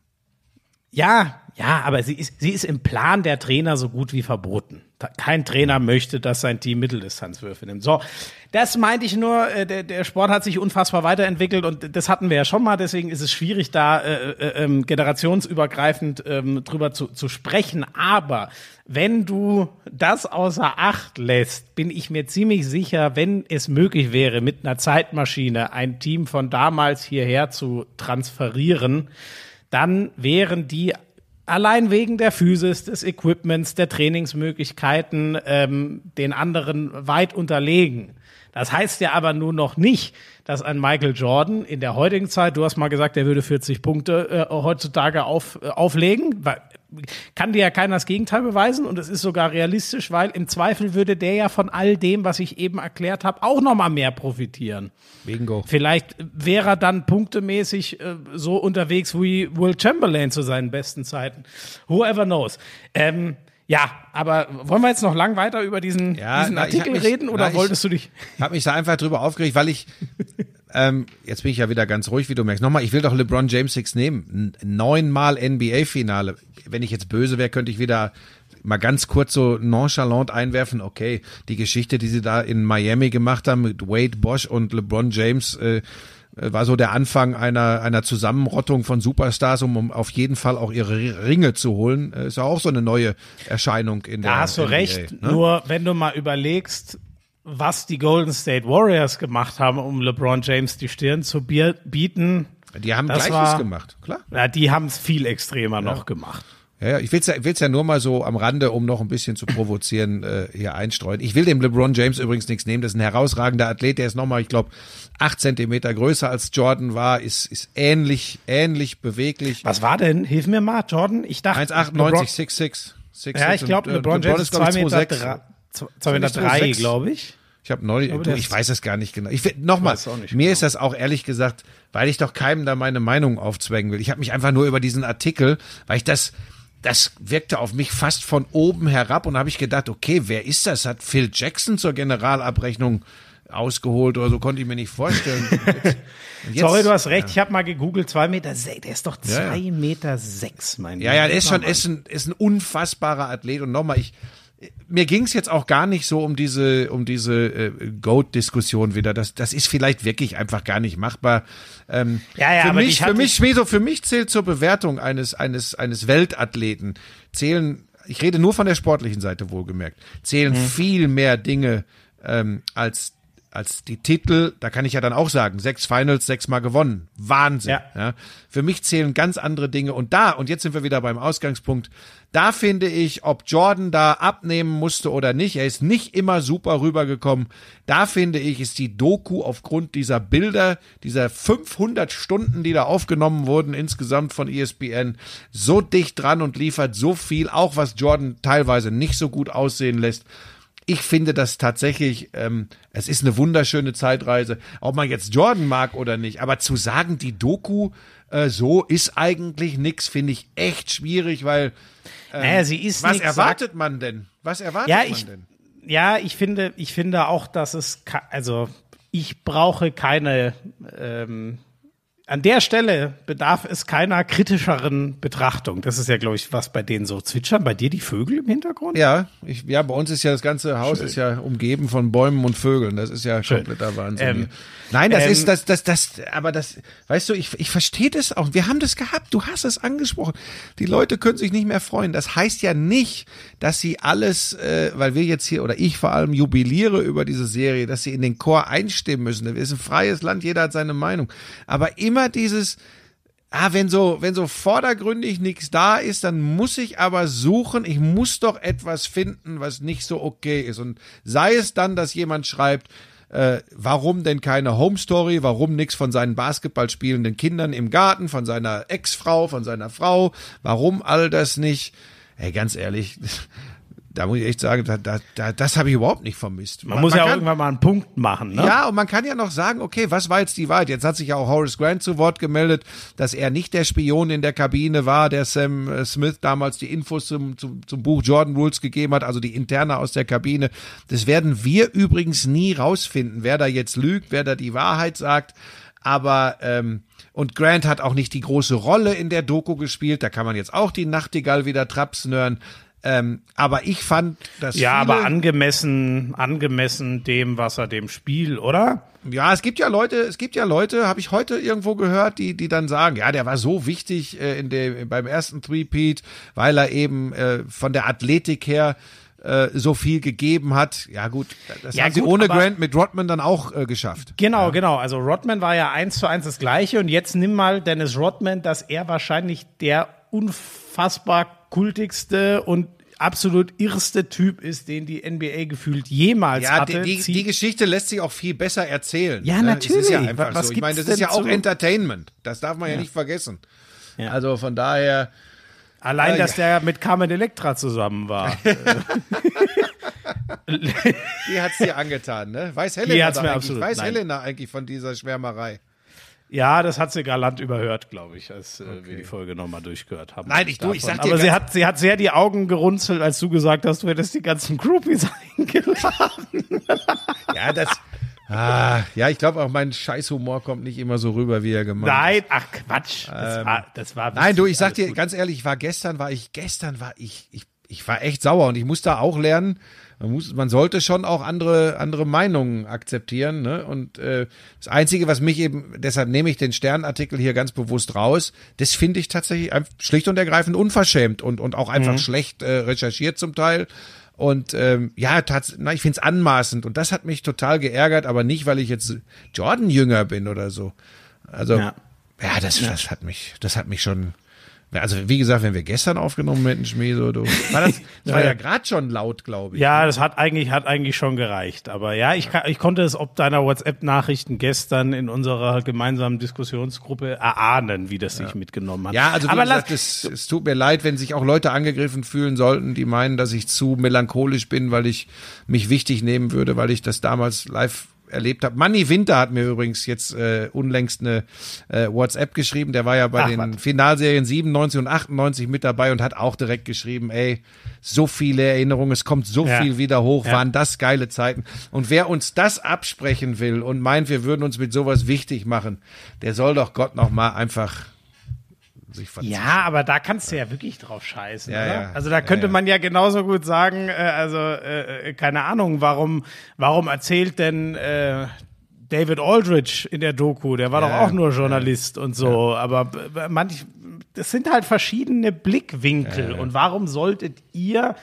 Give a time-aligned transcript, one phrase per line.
[0.93, 4.81] Ja, ja, aber sie ist, sie ist im Plan der Trainer so gut wie verboten.
[5.17, 7.83] Kein Trainer möchte, dass sein Team Mitteldistanzwürfe nimmt.
[7.83, 7.99] So,
[8.51, 12.29] das meinte ich nur, äh, der, der Sport hat sich unfassbar weiterentwickelt und das hatten
[12.29, 16.93] wir ja schon mal, deswegen ist es schwierig, da äh, äh, ähm, generationsübergreifend ähm, drüber
[16.93, 17.85] zu, zu sprechen.
[17.95, 18.49] Aber
[18.85, 24.41] wenn du das außer Acht lässt, bin ich mir ziemlich sicher, wenn es möglich wäre,
[24.41, 29.09] mit einer Zeitmaschine ein Team von damals hierher zu transferieren,
[29.73, 30.93] dann wären die
[31.45, 38.11] allein wegen der Physis, des Equipments, der Trainingsmöglichkeiten ähm, den anderen weit unterlegen.
[38.51, 40.13] Das heißt ja aber nur noch nicht,
[40.45, 43.81] dass ein Michael Jordan in der heutigen Zeit, du hast mal gesagt, er würde 40
[43.81, 46.61] Punkte äh, heutzutage auf, äh, auflegen, weil,
[47.35, 50.93] kann dir ja keiner das Gegenteil beweisen und es ist sogar realistisch, weil im Zweifel
[50.93, 54.11] würde der ja von all dem, was ich eben erklärt habe, auch noch mal mehr
[54.11, 54.91] profitieren.
[55.23, 55.63] Bingo.
[55.65, 61.43] Vielleicht wäre er dann punktemäßig äh, so unterwegs wie Will Chamberlain zu seinen besten Zeiten.
[61.87, 62.57] Whoever knows.
[62.93, 63.35] Ähm,
[63.73, 66.93] ja, aber wollen wir jetzt noch lang weiter über diesen, Ja, diesen na, ich Artikel
[66.93, 68.11] mich- reden oder na, ich- wolltest du dich?
[68.37, 69.87] Ich habe mich da einfach drüber aufgeregt, weil ich,
[70.73, 72.61] ähm, jetzt bin ich ja wieder ganz ruhig, wie du merkst.
[72.61, 74.53] Nochmal, ich will doch LeBron James Six nehmen.
[74.63, 76.35] N- Neunmal NBA-Finale.
[76.69, 78.13] Wenn ich jetzt böse wäre, könnte ich wieder
[78.63, 80.79] mal ganz kurz so nonchalant einwerfen.
[80.81, 85.11] Okay, die Geschichte, die sie da in Miami gemacht haben mit Wade Bosch und LeBron
[85.11, 85.81] James, äh,
[86.35, 90.71] war so der Anfang einer, einer Zusammenrottung von Superstars, um, um auf jeden Fall auch
[90.71, 92.11] ihre Ringe zu holen.
[92.13, 93.15] Äh, Ist ja auch so eine neue
[93.47, 95.21] Erscheinung in der Da hast du NBA, recht.
[95.21, 95.31] ne?
[95.31, 96.99] Nur wenn du mal überlegst,
[97.43, 102.45] was die Golden State Warriors gemacht haben, um LeBron James die Stirn zu bieten,
[102.81, 104.19] Die haben Das Gleiches war- gemacht, klar.
[104.31, 106.43] na, die haben es viel extremer noch gemacht.
[106.83, 109.07] Ja, ja, ich will's ja, will's ja nur mal so am Rande, um noch ein
[109.07, 111.21] bisschen zu provozieren, äh, hier einstreuen.
[111.21, 112.81] Ich will dem LeBron James übrigens nichts nehmen.
[112.81, 113.99] Das ist ein herausragender Athlet.
[113.99, 114.69] Der ist nochmal, ich glaube,
[115.17, 119.63] acht Zentimeter größer als Jordan war, ist, ist ähnlich, ähnlich beweglich.
[119.63, 120.25] Was war denn?
[120.25, 121.23] Hilf mir mal, Jordan.
[121.25, 121.73] Ich dachte.
[121.73, 122.91] 1,98, 6'6.
[123.15, 123.39] 6'6.
[123.39, 125.39] Ja, ich glaube, LeBron James ist zwei Meter, drei,
[126.01, 127.35] zwei Meter drei, glaube ich.
[127.63, 129.29] Ich habe neulich, ich, du, ich weiß es gar nicht genau.
[129.29, 130.51] Ich nochmal, mir genau.
[130.51, 131.63] ist das auch ehrlich gesagt,
[131.93, 134.01] weil ich doch keinem da meine Meinung aufzwängen will.
[134.01, 136.33] Ich habe mich einfach nur über diesen Artikel, weil ich das,
[136.83, 140.67] das wirkte auf mich fast von oben herab und habe ich gedacht, okay, wer ist
[140.67, 140.85] das?
[140.85, 143.03] Hat Phil Jackson zur Generalabrechnung
[143.49, 145.47] ausgeholt oder so konnte ich mir nicht vorstellen.
[146.43, 147.27] Jetzt, jetzt, Sorry, du hast recht.
[147.27, 147.31] Ja.
[147.31, 148.09] Ich habe mal gegoogelt.
[148.09, 149.71] Zwei Meter, der ist doch zwei ja, ja.
[149.71, 153.61] Meter sechs, mein Ja, ja, der ist schon, ist ein, ist ein unfassbarer Athlet.
[153.61, 154.11] Und nochmal, ich,
[154.87, 159.13] mir ging es jetzt auch gar nicht so um diese um diese äh, Goat-Diskussion wieder.
[159.13, 161.43] Das das ist vielleicht wirklich einfach gar nicht machbar.
[161.89, 165.33] Ähm, ja, ja, für aber mich für mich Schmieso, für mich zählt zur Bewertung eines
[165.33, 166.95] eines eines Weltathleten
[167.31, 167.87] zählen.
[168.05, 169.97] Ich rede nur von der sportlichen Seite wohlgemerkt.
[170.23, 170.61] Zählen hm.
[170.61, 171.85] viel mehr Dinge
[172.23, 173.13] ähm, als
[173.53, 177.07] als die Titel, da kann ich ja dann auch sagen, sechs Finals, sechs Mal gewonnen.
[177.17, 177.71] Wahnsinn.
[177.71, 177.83] Ja.
[177.95, 178.13] ja.
[178.49, 179.93] Für mich zählen ganz andere Dinge.
[179.93, 181.91] Und da, und jetzt sind wir wieder beim Ausgangspunkt,
[182.31, 186.81] da finde ich, ob Jordan da abnehmen musste oder nicht, er ist nicht immer super
[186.81, 187.45] rübergekommen.
[187.85, 193.45] Da finde ich, ist die Doku aufgrund dieser Bilder, dieser 500 Stunden, die da aufgenommen
[193.45, 195.17] wurden insgesamt von ESPN,
[195.51, 199.99] so dicht dran und liefert so viel, auch was Jordan teilweise nicht so gut aussehen
[199.99, 200.25] lässt
[200.85, 205.93] ich finde das tatsächlich, ähm, es ist eine wunderschöne Zeitreise, ob man jetzt Jordan mag
[205.93, 207.91] oder nicht, aber zu sagen, die Doku
[208.29, 211.71] äh, so ist eigentlich nix, finde ich echt schwierig, weil
[212.33, 214.27] ähm, naja, sie ist was erwartet man denn?
[214.41, 215.45] Was erwartet ja, man ich, denn?
[215.85, 218.69] Ja, ich finde, ich finde auch, dass es, also
[219.11, 220.53] ich brauche keine
[220.97, 221.59] ähm,
[222.25, 225.81] an der Stelle bedarf es keiner kritischeren Betrachtung.
[225.81, 227.65] Das ist ja, glaube ich, was bei denen so zwitschern.
[227.65, 228.97] Bei dir die Vögel im Hintergrund?
[228.97, 231.07] Ja, ich, ja, bei uns ist ja das ganze Haus Schön.
[231.07, 232.95] ist ja umgeben von Bäumen und Vögeln.
[232.95, 233.57] Das ist ja Schön.
[233.57, 234.27] kompletter Wahnsinn.
[234.27, 234.47] Ähm,
[234.91, 236.77] Nein, das ähm, ist das, das, das, aber das,
[237.07, 238.53] weißt du, ich, ich verstehe das auch.
[238.53, 239.33] Wir haben das gehabt.
[239.33, 240.33] Du hast es angesprochen.
[240.79, 242.13] Die Leute können sich nicht mehr freuen.
[242.13, 243.27] Das heißt ja nicht,
[243.59, 247.47] dass sie alles, äh, weil wir jetzt hier oder ich vor allem jubiliere über diese
[247.47, 249.55] Serie, dass sie in den Chor einstimmen müssen.
[249.55, 250.43] Wir sind ein freies Land.
[250.43, 251.27] Jeder hat seine Meinung.
[251.65, 252.77] Aber immer dieses,
[253.49, 257.99] ah, wenn so, wenn so vordergründig nichts da ist, dann muss ich aber suchen, ich
[257.99, 260.77] muss doch etwas finden, was nicht so okay ist.
[260.77, 262.89] Und sei es dann, dass jemand schreibt,
[263.29, 268.29] äh, warum denn keine Home Story, warum nichts von seinen Basketball spielenden Kindern im Garten,
[268.29, 271.95] von seiner Ex-Frau, von seiner Frau, warum all das nicht?
[272.37, 273.19] Ey, ganz ehrlich,
[274.13, 276.85] da muss ich echt sagen, da, da, da, das habe ich überhaupt nicht vermisst.
[276.85, 278.53] Man, man muss ja auch irgendwann mal einen Punkt machen.
[278.53, 278.65] Ne?
[278.65, 280.89] Ja, und man kann ja noch sagen, okay, was war jetzt die Wahrheit?
[280.89, 282.83] Jetzt hat sich ja auch Horace Grant zu Wort gemeldet,
[283.15, 286.91] dass er nicht der Spion in der Kabine war, der Sam äh, Smith damals die
[286.91, 290.69] Infos zum, zum, zum Buch Jordan Rules gegeben hat, also die interne aus der Kabine.
[291.07, 295.53] Das werden wir übrigens nie rausfinden, wer da jetzt lügt, wer da die Wahrheit sagt.
[296.01, 300.21] Aber ähm, und Grant hat auch nicht die große Rolle in der Doku gespielt.
[300.21, 302.59] Da kann man jetzt auch die Nachtigall wieder trapsen hören.
[303.03, 304.79] Ähm, aber ich fand das.
[304.79, 309.03] Ja, aber angemessen, angemessen dem, was er dem Spiel, oder?
[309.29, 312.55] Ja, es gibt ja Leute, es gibt ja Leute, habe ich heute irgendwo gehört, die,
[312.55, 316.23] die dann sagen, ja, der war so wichtig äh, in dem, beim ersten Three-Peat,
[316.55, 318.95] weil er eben äh, von der Athletik her
[319.43, 321.07] äh, so viel gegeben hat.
[321.11, 321.47] Ja gut,
[321.81, 324.33] das ja, haben gut, sie ohne Grant mit Rodman dann auch äh, geschafft.
[324.37, 324.69] Genau, ja.
[324.69, 324.95] genau.
[324.95, 328.61] Also Rodman war ja eins zu eins das Gleiche und jetzt nimm mal Dennis Rodman,
[328.61, 336.07] dass er wahrscheinlich der unfassbar kultigste und absolut irrste Typ ist, den die NBA gefühlt
[336.07, 337.01] jemals ja, hatte.
[337.01, 339.43] Die, die, die Geschichte lässt sich auch viel besser erzählen.
[339.43, 339.87] Ja, natürlich.
[339.87, 340.73] Das ist ja einfach Was so.
[340.73, 342.31] Ich meine, das ist ja auch Entertainment.
[342.43, 343.57] Das darf man ja, ja nicht vergessen.
[344.17, 344.29] Ja.
[344.29, 345.31] Also von daher.
[345.99, 348.55] Allein, äh, dass der mit Carmen Electra zusammen war.
[350.67, 352.69] die hat's dir angetan, ne?
[352.75, 355.79] Weiß Helena, mir absolut, weiß Helena eigentlich von dieser Schwärmerei?
[356.53, 359.05] Ja, das hat sie galant überhört, glaube ich, als äh, okay.
[359.05, 360.47] wir die Folge nochmal durchgehört haben.
[360.47, 363.23] Nein, ich, du, ich sag dir Aber sie hat, sie hat sehr die Augen gerunzelt,
[363.23, 365.25] als du gesagt hast, du hättest die ganzen Groupies
[365.57, 366.79] eingeladen.
[367.55, 367.89] ja, das.
[368.49, 372.13] Ah, ja, ich glaube auch mein Scheißhumor kommt nicht immer so rüber, wie er gemeint
[372.13, 373.29] Nein, ach Quatsch.
[373.29, 375.15] Das ähm, war, das war Nein, du, ich sag dir gut.
[375.15, 378.67] ganz ehrlich, ich war gestern, war ich, gestern war ich, ich, ich war echt sauer
[378.67, 379.79] und ich musste auch lernen,
[380.19, 383.61] man muss, man sollte schon auch andere, andere Meinungen akzeptieren.
[383.61, 383.85] Ne?
[383.85, 384.47] Und äh,
[384.79, 388.93] das Einzige, was mich eben, deshalb nehme ich den Sternartikel hier ganz bewusst raus, das
[388.93, 392.19] finde ich tatsächlich schlicht und ergreifend unverschämt und, und auch einfach mhm.
[392.19, 393.87] schlecht äh, recherchiert zum Teil.
[394.35, 396.85] Und ähm, ja, tats na, ich finde es anmaßend.
[396.85, 399.17] Und das hat mich total geärgert, aber nicht, weil ich jetzt
[399.53, 400.93] Jordan-Jünger bin oder so.
[401.51, 401.93] Also, ja,
[402.41, 402.89] ja das, ja.
[402.89, 404.33] das hat mich, das hat mich schon
[405.01, 408.43] Also wie gesagt, wenn wir gestern aufgenommen hätten, Schmäh, so, du, war das, das war
[408.43, 409.81] ja gerade schon laut, glaube ich.
[409.81, 411.89] Ja, das hat eigentlich, hat eigentlich schon gereicht.
[411.89, 418.09] Aber ja, ich, ich konnte es ob deiner WhatsApp-Nachrichten gestern in unserer gemeinsamen Diskussionsgruppe erahnen,
[418.09, 419.13] wie das sich mitgenommen hat.
[419.13, 422.23] Ja, also wie Aber gesagt, es, es tut mir leid, wenn sich auch Leute angegriffen
[422.23, 425.27] fühlen sollten, die meinen, dass ich zu melancholisch bin, weil ich
[425.67, 428.77] mich wichtig nehmen würde, weil ich das damals live erlebt habe.
[428.77, 431.43] Manny Winter hat mir übrigens jetzt äh, unlängst eine
[431.89, 432.91] äh, WhatsApp geschrieben.
[432.93, 433.81] Der war ja bei Ach, den was.
[433.81, 437.61] Finalserien 97 und 98 mit dabei und hat auch direkt geschrieben, ey,
[438.01, 439.81] so viele Erinnerungen, es kommt so Ja.
[439.81, 440.53] viel wieder hoch, Ja.
[440.53, 441.63] waren das geile Zeiten.
[441.91, 445.99] Und wer uns das absprechen will und meint, wir würden uns mit sowas wichtig machen,
[446.41, 448.05] der soll doch Gott noch mal einfach
[449.13, 449.51] sich verziehen.
[449.53, 451.71] Ja, aber da kannst du ja wirklich drauf scheißen.
[451.73, 451.93] Ja, oder?
[451.93, 452.11] ja.
[452.13, 456.01] Also da könnte Ja, man ja genauso gut sagen, äh, also äh, äh, keine Ahnung,
[456.01, 456.43] warum,
[456.77, 458.47] warum erzählt denn äh,
[459.09, 460.75] David Aldrich in der Doku?
[460.75, 462.75] Der war doch auch nur Journalist und so.
[462.75, 463.85] Aber b- manch,
[464.33, 466.53] das sind halt verschiedene Blickwinkel.
[466.53, 468.15] Und warum solltet ihr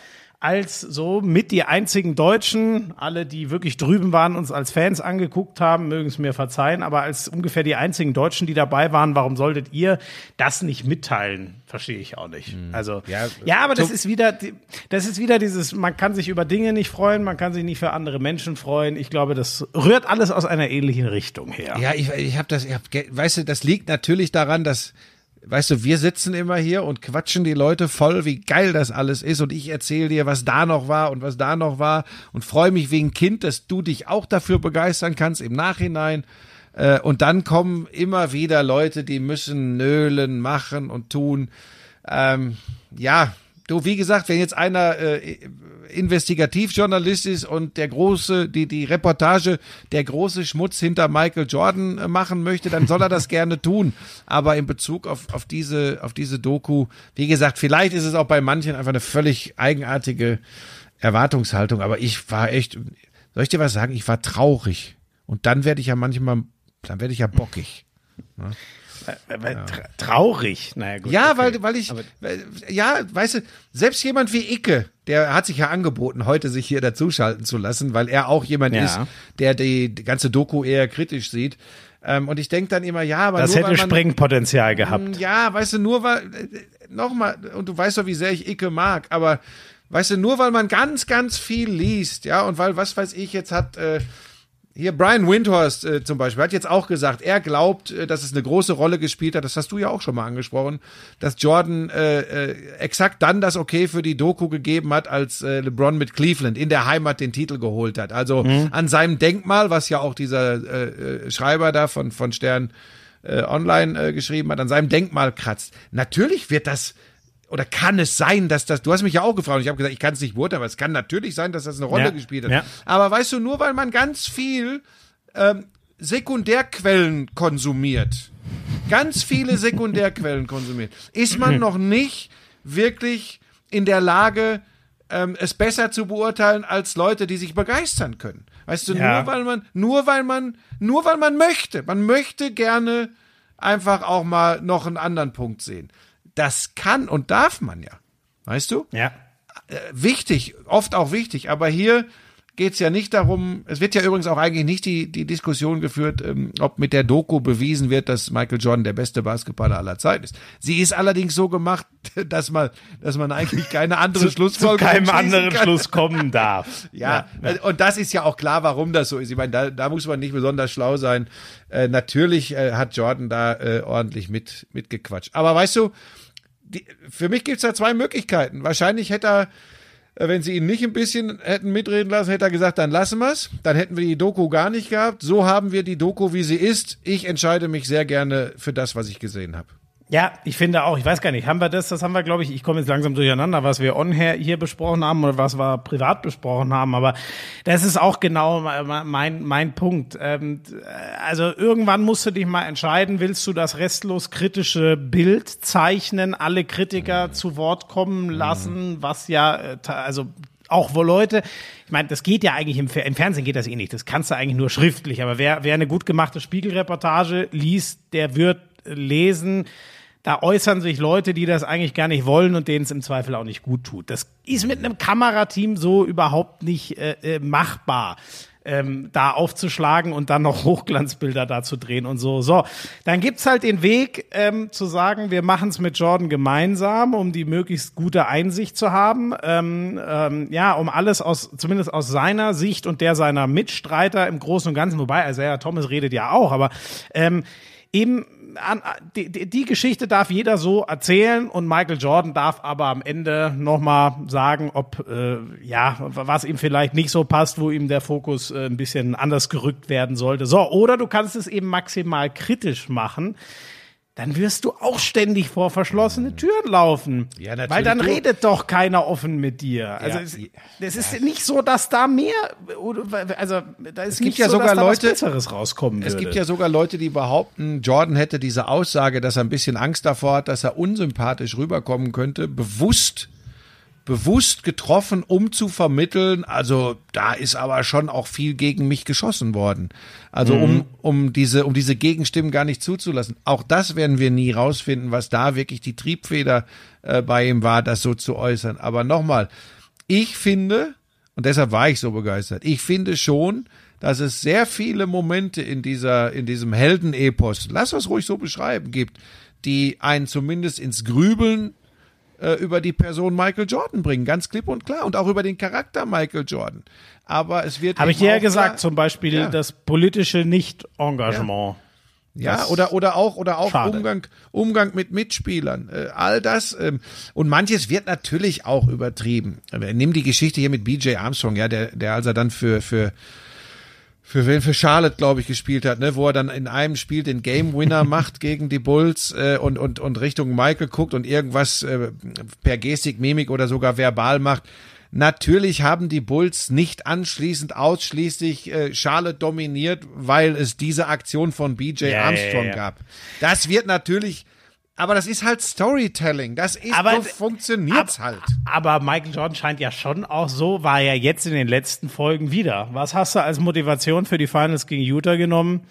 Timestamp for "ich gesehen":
189.08-189.56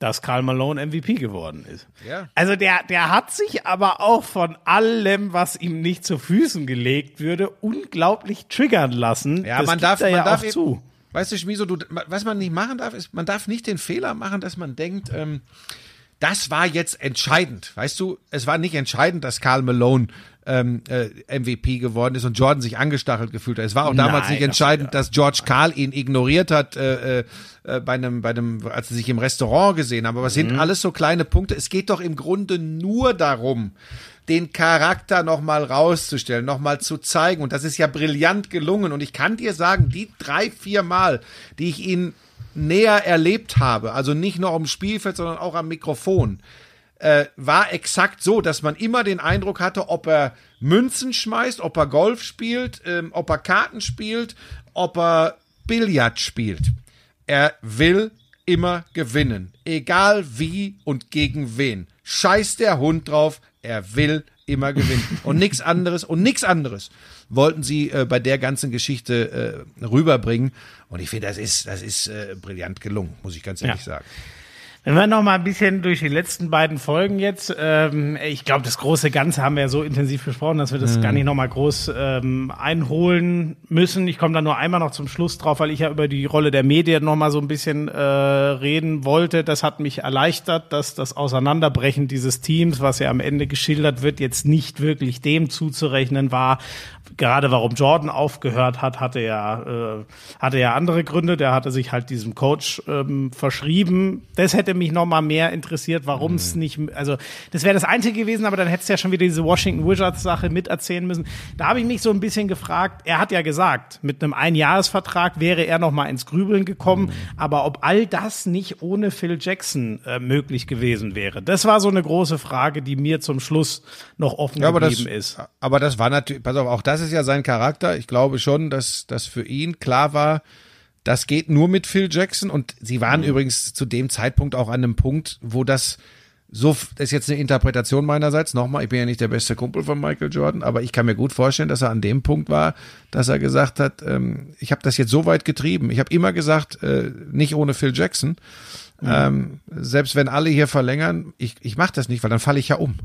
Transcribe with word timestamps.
Dass 0.00 0.20
Karl 0.22 0.42
Malone 0.42 0.86
MVP 0.86 1.14
geworden 1.14 1.64
ist. 1.70 1.86
Ja. 2.08 2.28
Also 2.34 2.56
der, 2.56 2.80
der 2.88 3.12
hat 3.12 3.30
sich 3.30 3.66
aber 3.66 4.00
auch 4.00 4.24
von 4.24 4.56
allem, 4.64 5.32
was 5.32 5.56
ihm 5.56 5.80
nicht 5.80 6.04
zu 6.04 6.18
Füßen 6.18 6.66
gelegt 6.66 7.20
würde, 7.20 7.50
unglaublich 7.50 8.46
triggern 8.46 8.92
lassen. 8.92 9.44
Ja, 9.44 9.58
das 9.58 9.66
man 9.66 9.78
darf, 9.78 10.00
man 10.00 10.10
ja 10.10 10.24
darf 10.24 10.42
eben, 10.42 10.52
zu. 10.52 10.82
Weißt 11.12 11.30
du, 11.30 11.38
Schmiso, 11.38 11.66
du, 11.66 11.76
was 12.06 12.24
man 12.24 12.38
nicht 12.38 12.52
machen 12.52 12.78
darf, 12.78 12.94
ist, 12.94 13.14
man 13.14 13.26
darf 13.26 13.46
nicht 13.46 13.66
den 13.66 13.78
Fehler 13.78 14.14
machen, 14.14 14.40
dass 14.40 14.56
man 14.56 14.74
denkt, 14.74 15.10
ähm, 15.14 15.42
das 16.20 16.50
war 16.50 16.66
jetzt 16.66 17.00
entscheidend. 17.00 17.72
Weißt 17.74 17.98
du, 17.98 18.18
es 18.30 18.46
war 18.46 18.58
nicht 18.58 18.74
entscheidend, 18.74 19.24
dass 19.24 19.40
Karl 19.40 19.62
Malone 19.62 20.08
ähm, 20.46 20.82
äh, 20.88 21.38
MVP 21.38 21.78
geworden 21.78 22.14
ist 22.14 22.24
und 22.24 22.38
Jordan 22.38 22.62
sich 22.62 22.78
angestachelt 22.78 23.32
gefühlt 23.32 23.58
hat. 23.58 23.64
Es 23.64 23.74
war 23.74 23.86
auch 23.86 23.94
damals 23.94 24.24
Nein, 24.24 24.34
nicht 24.34 24.42
entscheidend, 24.42 24.94
das 24.94 25.06
dass 25.06 25.10
George 25.10 25.40
Karl 25.44 25.72
ihn 25.76 25.92
ignoriert 25.92 26.50
hat 26.50 26.76
äh, 26.76 27.20
äh, 27.20 27.24
bei 27.80 27.94
einem, 27.94 28.22
bei 28.22 28.30
einem, 28.30 28.66
als 28.66 28.88
sie 28.88 28.94
sich 28.94 29.08
im 29.08 29.18
Restaurant 29.18 29.76
gesehen 29.76 30.06
haben. 30.06 30.16
Aber 30.16 30.28
es 30.28 30.34
sind 30.34 30.52
mhm. 30.52 30.60
alles 30.60 30.80
so 30.80 30.92
kleine 30.92 31.24
Punkte. 31.24 31.54
Es 31.54 31.68
geht 31.68 31.90
doch 31.90 32.00
im 32.00 32.16
Grunde 32.16 32.58
nur 32.58 33.14
darum, 33.14 33.72
den 34.28 34.52
Charakter 34.52 35.22
nochmal 35.22 35.64
rauszustellen, 35.64 36.44
nochmal 36.44 36.80
zu 36.80 36.98
zeigen. 36.98 37.42
Und 37.42 37.52
das 37.52 37.64
ist 37.64 37.78
ja 37.78 37.86
brillant 37.86 38.50
gelungen. 38.50 38.92
Und 38.92 39.02
ich 39.02 39.12
kann 39.12 39.36
dir 39.36 39.54
sagen, 39.54 39.88
die 39.88 40.08
drei, 40.18 40.50
vier 40.50 40.82
Mal, 40.82 41.20
die 41.58 41.68
ich 41.68 41.80
ihn 41.86 42.14
näher 42.54 43.06
erlebt 43.06 43.58
habe, 43.58 43.92
also 43.92 44.14
nicht 44.14 44.38
nur 44.38 44.50
am 44.50 44.66
Spielfeld, 44.66 45.16
sondern 45.16 45.38
auch 45.38 45.54
am 45.54 45.68
Mikrofon, 45.68 46.40
äh, 46.98 47.26
war 47.36 47.72
exakt 47.72 48.22
so, 48.22 48.40
dass 48.40 48.62
man 48.62 48.76
immer 48.76 49.04
den 49.04 49.20
Eindruck 49.20 49.60
hatte, 49.60 49.88
ob 49.88 50.06
er 50.06 50.34
Münzen 50.60 51.12
schmeißt, 51.12 51.60
ob 51.60 51.76
er 51.76 51.86
Golf 51.86 52.22
spielt, 52.22 52.82
ähm, 52.84 53.10
ob 53.12 53.30
er 53.30 53.38
Karten 53.38 53.80
spielt, 53.80 54.36
ob 54.74 54.98
er 54.98 55.38
Billard 55.66 56.20
spielt. 56.20 56.62
Er 57.26 57.54
will 57.62 58.10
immer 58.44 58.84
gewinnen, 58.92 59.52
egal 59.64 60.24
wie 60.38 60.76
und 60.84 61.10
gegen 61.10 61.56
wen. 61.56 61.86
Scheiß 62.02 62.56
der 62.56 62.78
Hund 62.78 63.08
drauf, 63.08 63.40
er 63.62 63.94
will 63.94 64.24
immer 64.46 64.72
gewinnen 64.72 65.20
und 65.22 65.38
nichts 65.38 65.60
anderes 65.60 66.04
und 66.04 66.22
nichts 66.22 66.44
anderes 66.44 66.90
wollten 67.30 67.62
sie 67.62 67.90
äh, 67.90 68.04
bei 68.04 68.18
der 68.18 68.38
ganzen 68.38 68.70
Geschichte 68.70 69.64
äh, 69.80 69.84
rüberbringen. 69.84 70.52
Und 70.88 71.00
ich 71.00 71.08
finde, 71.08 71.28
das 71.28 71.38
ist, 71.38 71.66
das 71.66 71.80
ist 71.80 72.08
äh, 72.08 72.36
brillant 72.40 72.80
gelungen, 72.80 73.14
muss 73.22 73.36
ich 73.36 73.42
ganz 73.42 73.62
ehrlich 73.62 73.86
ja. 73.86 73.94
sagen. 73.94 74.04
Wenn 74.82 74.94
wir 74.94 75.06
noch 75.06 75.22
mal 75.22 75.34
ein 75.34 75.44
bisschen 75.44 75.82
durch 75.82 75.98
die 75.98 76.08
letzten 76.08 76.48
beiden 76.48 76.78
Folgen 76.78 77.18
jetzt, 77.18 77.54
ähm, 77.58 78.16
ich 78.26 78.46
glaube, 78.46 78.64
das 78.64 78.78
große 78.78 79.10
Ganze 79.10 79.42
haben 79.42 79.56
wir 79.56 79.64
ja 79.64 79.68
so 79.68 79.82
intensiv 79.82 80.24
besprochen, 80.24 80.56
dass 80.56 80.72
wir 80.72 80.78
das 80.78 80.96
mhm. 80.96 81.02
gar 81.02 81.12
nicht 81.12 81.24
noch 81.24 81.34
mal 81.34 81.50
groß 81.50 81.92
ähm, 81.94 82.50
einholen 82.50 83.56
müssen. 83.68 84.08
Ich 84.08 84.16
komme 84.16 84.32
da 84.32 84.40
nur 84.40 84.56
einmal 84.56 84.80
noch 84.80 84.92
zum 84.92 85.06
Schluss 85.06 85.36
drauf, 85.36 85.60
weil 85.60 85.70
ich 85.70 85.80
ja 85.80 85.90
über 85.90 86.08
die 86.08 86.24
Rolle 86.24 86.50
der 86.50 86.62
Medien 86.62 87.04
noch 87.04 87.14
mal 87.14 87.30
so 87.30 87.40
ein 87.40 87.46
bisschen 87.46 87.88
äh, 87.88 88.00
reden 88.00 89.04
wollte. 89.04 89.44
Das 89.44 89.62
hat 89.62 89.80
mich 89.80 89.98
erleichtert, 89.98 90.72
dass 90.72 90.94
das 90.94 91.14
Auseinanderbrechen 91.14 92.08
dieses 92.08 92.40
Teams, 92.40 92.80
was 92.80 93.00
ja 93.00 93.10
am 93.10 93.20
Ende 93.20 93.46
geschildert 93.46 94.00
wird, 94.00 94.18
jetzt 94.18 94.46
nicht 94.46 94.80
wirklich 94.80 95.20
dem 95.20 95.50
zuzurechnen 95.50 96.32
war, 96.32 96.56
gerade 97.16 97.50
warum 97.50 97.72
Jordan 97.72 98.10
aufgehört 98.10 98.82
hat, 98.82 99.00
hatte 99.00 99.20
ja, 99.20 99.62
äh, 99.62 100.04
hatte 100.38 100.58
ja 100.58 100.74
andere 100.74 101.04
Gründe. 101.04 101.36
Der 101.36 101.52
hatte 101.52 101.70
sich 101.70 101.92
halt 101.92 102.10
diesem 102.10 102.34
Coach 102.34 102.82
ähm, 102.86 103.32
verschrieben. 103.32 104.26
Das 104.36 104.54
hätte 104.54 104.74
mich 104.74 104.92
noch 104.92 105.06
mal 105.06 105.22
mehr 105.22 105.52
interessiert, 105.52 106.06
warum 106.06 106.34
es 106.34 106.54
mhm. 106.54 106.60
nicht, 106.60 106.78
also 106.94 107.16
das 107.50 107.64
wäre 107.64 107.74
das 107.74 107.84
Einzige 107.84 108.20
gewesen, 108.20 108.46
aber 108.46 108.56
dann 108.56 108.68
hättest 108.68 108.88
du 108.88 108.92
ja 108.92 108.96
schon 108.96 109.12
wieder 109.12 109.24
diese 109.24 109.44
Washington 109.44 109.88
Wizards 109.88 110.22
Sache 110.22 110.50
miterzählen 110.50 111.06
müssen. 111.06 111.26
Da 111.56 111.68
habe 111.68 111.80
ich 111.80 111.86
mich 111.86 112.02
so 112.02 112.10
ein 112.10 112.20
bisschen 112.20 112.48
gefragt, 112.48 113.02
er 113.04 113.18
hat 113.18 113.32
ja 113.32 113.42
gesagt, 113.42 114.00
mit 114.02 114.22
einem 114.22 114.32
Einjahresvertrag 114.32 115.40
wäre 115.40 115.62
er 115.62 115.78
noch 115.78 115.90
mal 115.90 116.06
ins 116.06 116.26
Grübeln 116.26 116.64
gekommen, 116.64 117.06
mhm. 117.06 117.38
aber 117.38 117.64
ob 117.64 117.78
all 117.82 118.06
das 118.06 118.46
nicht 118.46 118.82
ohne 118.82 119.10
Phil 119.10 119.38
Jackson 119.40 120.00
äh, 120.06 120.18
möglich 120.18 120.66
gewesen 120.66 121.14
wäre, 121.14 121.42
das 121.42 121.64
war 121.64 121.80
so 121.80 121.88
eine 121.88 122.02
große 122.02 122.38
Frage, 122.38 122.82
die 122.82 122.96
mir 122.96 123.20
zum 123.20 123.40
Schluss 123.40 123.82
noch 124.16 124.34
offen 124.34 124.62
ja, 124.62 124.70
geblieben 124.70 125.04
das, 125.04 125.12
ist. 125.12 125.38
Aber 125.60 125.80
das 125.80 125.98
war 125.98 126.10
natürlich, 126.10 126.42
pass 126.42 126.56
auf, 126.56 126.68
auch 126.68 126.82
das 126.82 126.99
das 127.00 127.08
ist 127.08 127.14
ja 127.14 127.24
sein 127.24 127.42
Charakter. 127.42 127.96
Ich 127.96 128.06
glaube 128.06 128.38
schon, 128.38 128.70
dass 128.70 129.06
das 129.06 129.26
für 129.26 129.46
ihn 129.46 129.78
klar 129.80 130.12
war, 130.12 130.42
das 131.04 131.26
geht 131.26 131.48
nur 131.48 131.68
mit 131.68 131.86
Phil 131.86 132.08
Jackson. 132.10 132.50
Und 132.50 132.74
sie 132.80 133.00
waren 133.00 133.20
mhm. 133.20 133.28
übrigens 133.28 133.72
zu 133.74 133.84
dem 133.84 134.10
Zeitpunkt 134.10 134.54
auch 134.54 134.68
an 134.68 134.84
einem 134.84 134.96
Punkt, 134.96 135.38
wo 135.40 135.64
das 135.64 135.98
so, 136.52 136.76
das 136.96 137.04
ist 137.04 137.10
jetzt 137.12 137.30
eine 137.30 137.38
Interpretation 137.38 138.04
meinerseits. 138.04 138.54
Nochmal, 138.54 138.82
ich 138.82 138.88
bin 138.88 138.98
ja 138.98 139.06
nicht 139.06 139.20
der 139.20 139.28
beste 139.28 139.54
Kumpel 139.54 139.84
von 139.84 140.00
Michael 140.00 140.32
Jordan, 140.32 140.64
aber 140.64 140.82
ich 140.82 140.90
kann 140.90 141.06
mir 141.06 141.14
gut 141.14 141.32
vorstellen, 141.32 141.68
dass 141.68 141.82
er 141.82 141.90
an 141.90 142.00
dem 142.00 142.22
Punkt 142.22 142.48
war, 142.48 142.74
dass 143.12 143.28
er 143.28 143.38
gesagt 143.38 143.78
hat, 143.78 144.02
ähm, 144.02 144.54
ich 144.58 144.72
habe 144.72 144.82
das 144.82 144.96
jetzt 144.96 145.10
so 145.10 145.26
weit 145.26 145.44
getrieben. 145.44 145.90
Ich 145.90 146.00
habe 146.00 146.12
immer 146.12 146.32
gesagt, 146.32 146.82
äh, 146.82 147.12
nicht 147.30 147.54
ohne 147.54 147.72
Phil 147.72 147.92
Jackson. 147.94 148.30
Mhm. 149.00 149.08
Ähm, 149.08 149.60
selbst 149.70 150.16
wenn 150.16 150.28
alle 150.28 150.50
hier 150.50 150.66
verlängern, 150.66 151.32
ich, 151.38 151.54
ich 151.60 151.76
mache 151.76 151.92
das 151.94 152.08
nicht, 152.08 152.24
weil 152.24 152.30
dann 152.30 152.40
falle 152.40 152.58
ich 152.58 152.68
ja 152.68 152.76
um. 152.76 152.96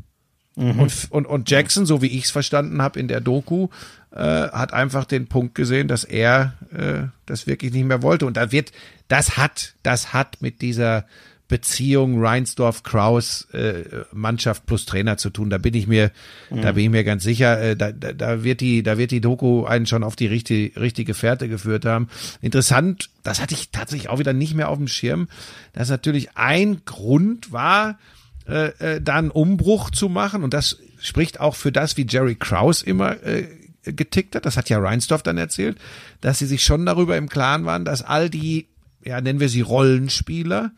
Mhm. 0.56 0.80
Und, 0.80 1.08
und, 1.10 1.26
und 1.26 1.50
Jackson, 1.50 1.86
so 1.86 2.02
wie 2.02 2.08
ich 2.08 2.26
es 2.26 2.32
verstanden 2.32 2.82
habe 2.82 3.00
in 3.00 3.08
der 3.08 3.22
Doku, 3.22 3.68
äh, 4.12 4.20
hat 4.20 4.74
einfach 4.74 5.06
den 5.06 5.28
Punkt 5.28 5.56
gesehen, 5.56 5.88
dass 5.88 6.04
er 6.04 6.54
äh, 6.72 7.08
das 7.26 7.48
wirklich 7.48 7.74
nicht 7.74 7.86
mehr 7.86 8.02
wollte. 8.02 8.26
Und 8.26 8.38
da 8.38 8.52
wird, 8.52 8.72
das 9.08 9.38
hat, 9.38 9.74
das 9.84 10.14
hat 10.14 10.42
mit 10.42 10.62
dieser 10.62 11.06
Beziehung 11.48 12.24
Reinsdorf-Kraus 12.24 13.50
äh, 13.54 13.84
Mannschaft 14.12 14.66
plus 14.66 14.86
Trainer 14.86 15.18
zu 15.18 15.30
tun. 15.30 15.52
Da 15.52 15.60
bin 15.60 15.76
ich 15.76 15.86
mir, 15.86 16.12
mhm. 16.50 16.62
da 16.62 16.72
bin 16.72 16.86
ich 16.86 16.90
mir 16.90 17.04
ganz 17.04 17.24
sicher. 17.24 17.62
Äh, 17.62 17.76
da, 17.76 17.92
da, 17.92 18.14
da 18.14 18.44
wird 18.44 18.62
die, 18.62 18.82
da 18.82 18.98
wird 18.98 19.12
die 19.12 19.22
Doku 19.22 19.66
einen 19.66 19.86
schon 19.86 20.04
auf 20.04 20.16
die 20.16 20.26
richtige, 20.26 20.80
richtige 20.80 21.14
Fährte 21.14 21.48
geführt 21.48 21.86
haben. 21.86 22.08
Interessant, 22.42 23.10
das 23.22 23.42
hatte 23.42 23.54
ich 23.54 23.70
tatsächlich 23.70 24.10
auch 24.10 24.18
wieder 24.18 24.34
nicht 24.34 24.56
mehr 24.56 24.70
auf 24.70 24.78
dem 24.78 24.88
Schirm, 24.88 25.28
dass 25.74 25.90
natürlich 25.90 26.36
ein 26.36 26.82
Grund 26.86 27.52
war, 27.52 28.00
äh, 28.48 28.96
äh, 28.96 29.02
da 29.02 29.16
einen 29.16 29.32
Umbruch 29.32 29.90
zu 29.90 30.10
machen 30.10 30.44
und 30.44 30.54
das 30.54 30.80
spricht 31.00 31.40
auch 31.40 31.56
für 31.56 31.72
das, 31.72 31.98
wie 31.98 32.06
Jerry 32.08 32.36
Kraus 32.36 32.82
immer 32.82 33.24
äh, 33.24 33.48
getickt 33.84 34.36
hat. 34.36 34.46
Das 34.46 34.58
hat 34.58 34.70
ja 34.70 34.80
Reinsdorf 34.80 35.24
dann 35.24 35.38
erzählt, 35.38 35.78
dass 36.22 36.40
sie 36.40 36.46
sich 36.46 36.64
schon 36.64 36.86
darüber 36.86 37.18
im 37.18 37.30
Klaren 37.30 37.66
waren, 37.66 37.86
dass 37.86 38.02
all 38.02 38.30
die, 38.30 38.68
ja 39.04 39.22
nennen 39.22 39.40
wir 39.40 39.50
sie 39.50 39.62
Rollenspieler 39.62 40.72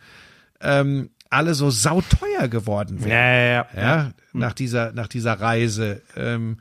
ähm, 0.62 1.10
alle 1.30 1.54
so 1.54 1.70
sauteuer 1.70 2.48
geworden 2.48 3.04
wären. 3.04 3.12
Ja, 3.12 3.34
ja, 3.34 3.68
ja. 3.76 3.82
ja 3.82 4.12
nach 4.34 4.54
dieser, 4.54 4.94
nach 4.94 5.08
dieser 5.08 5.34
Reise. 5.34 6.02
Ähm, 6.16 6.58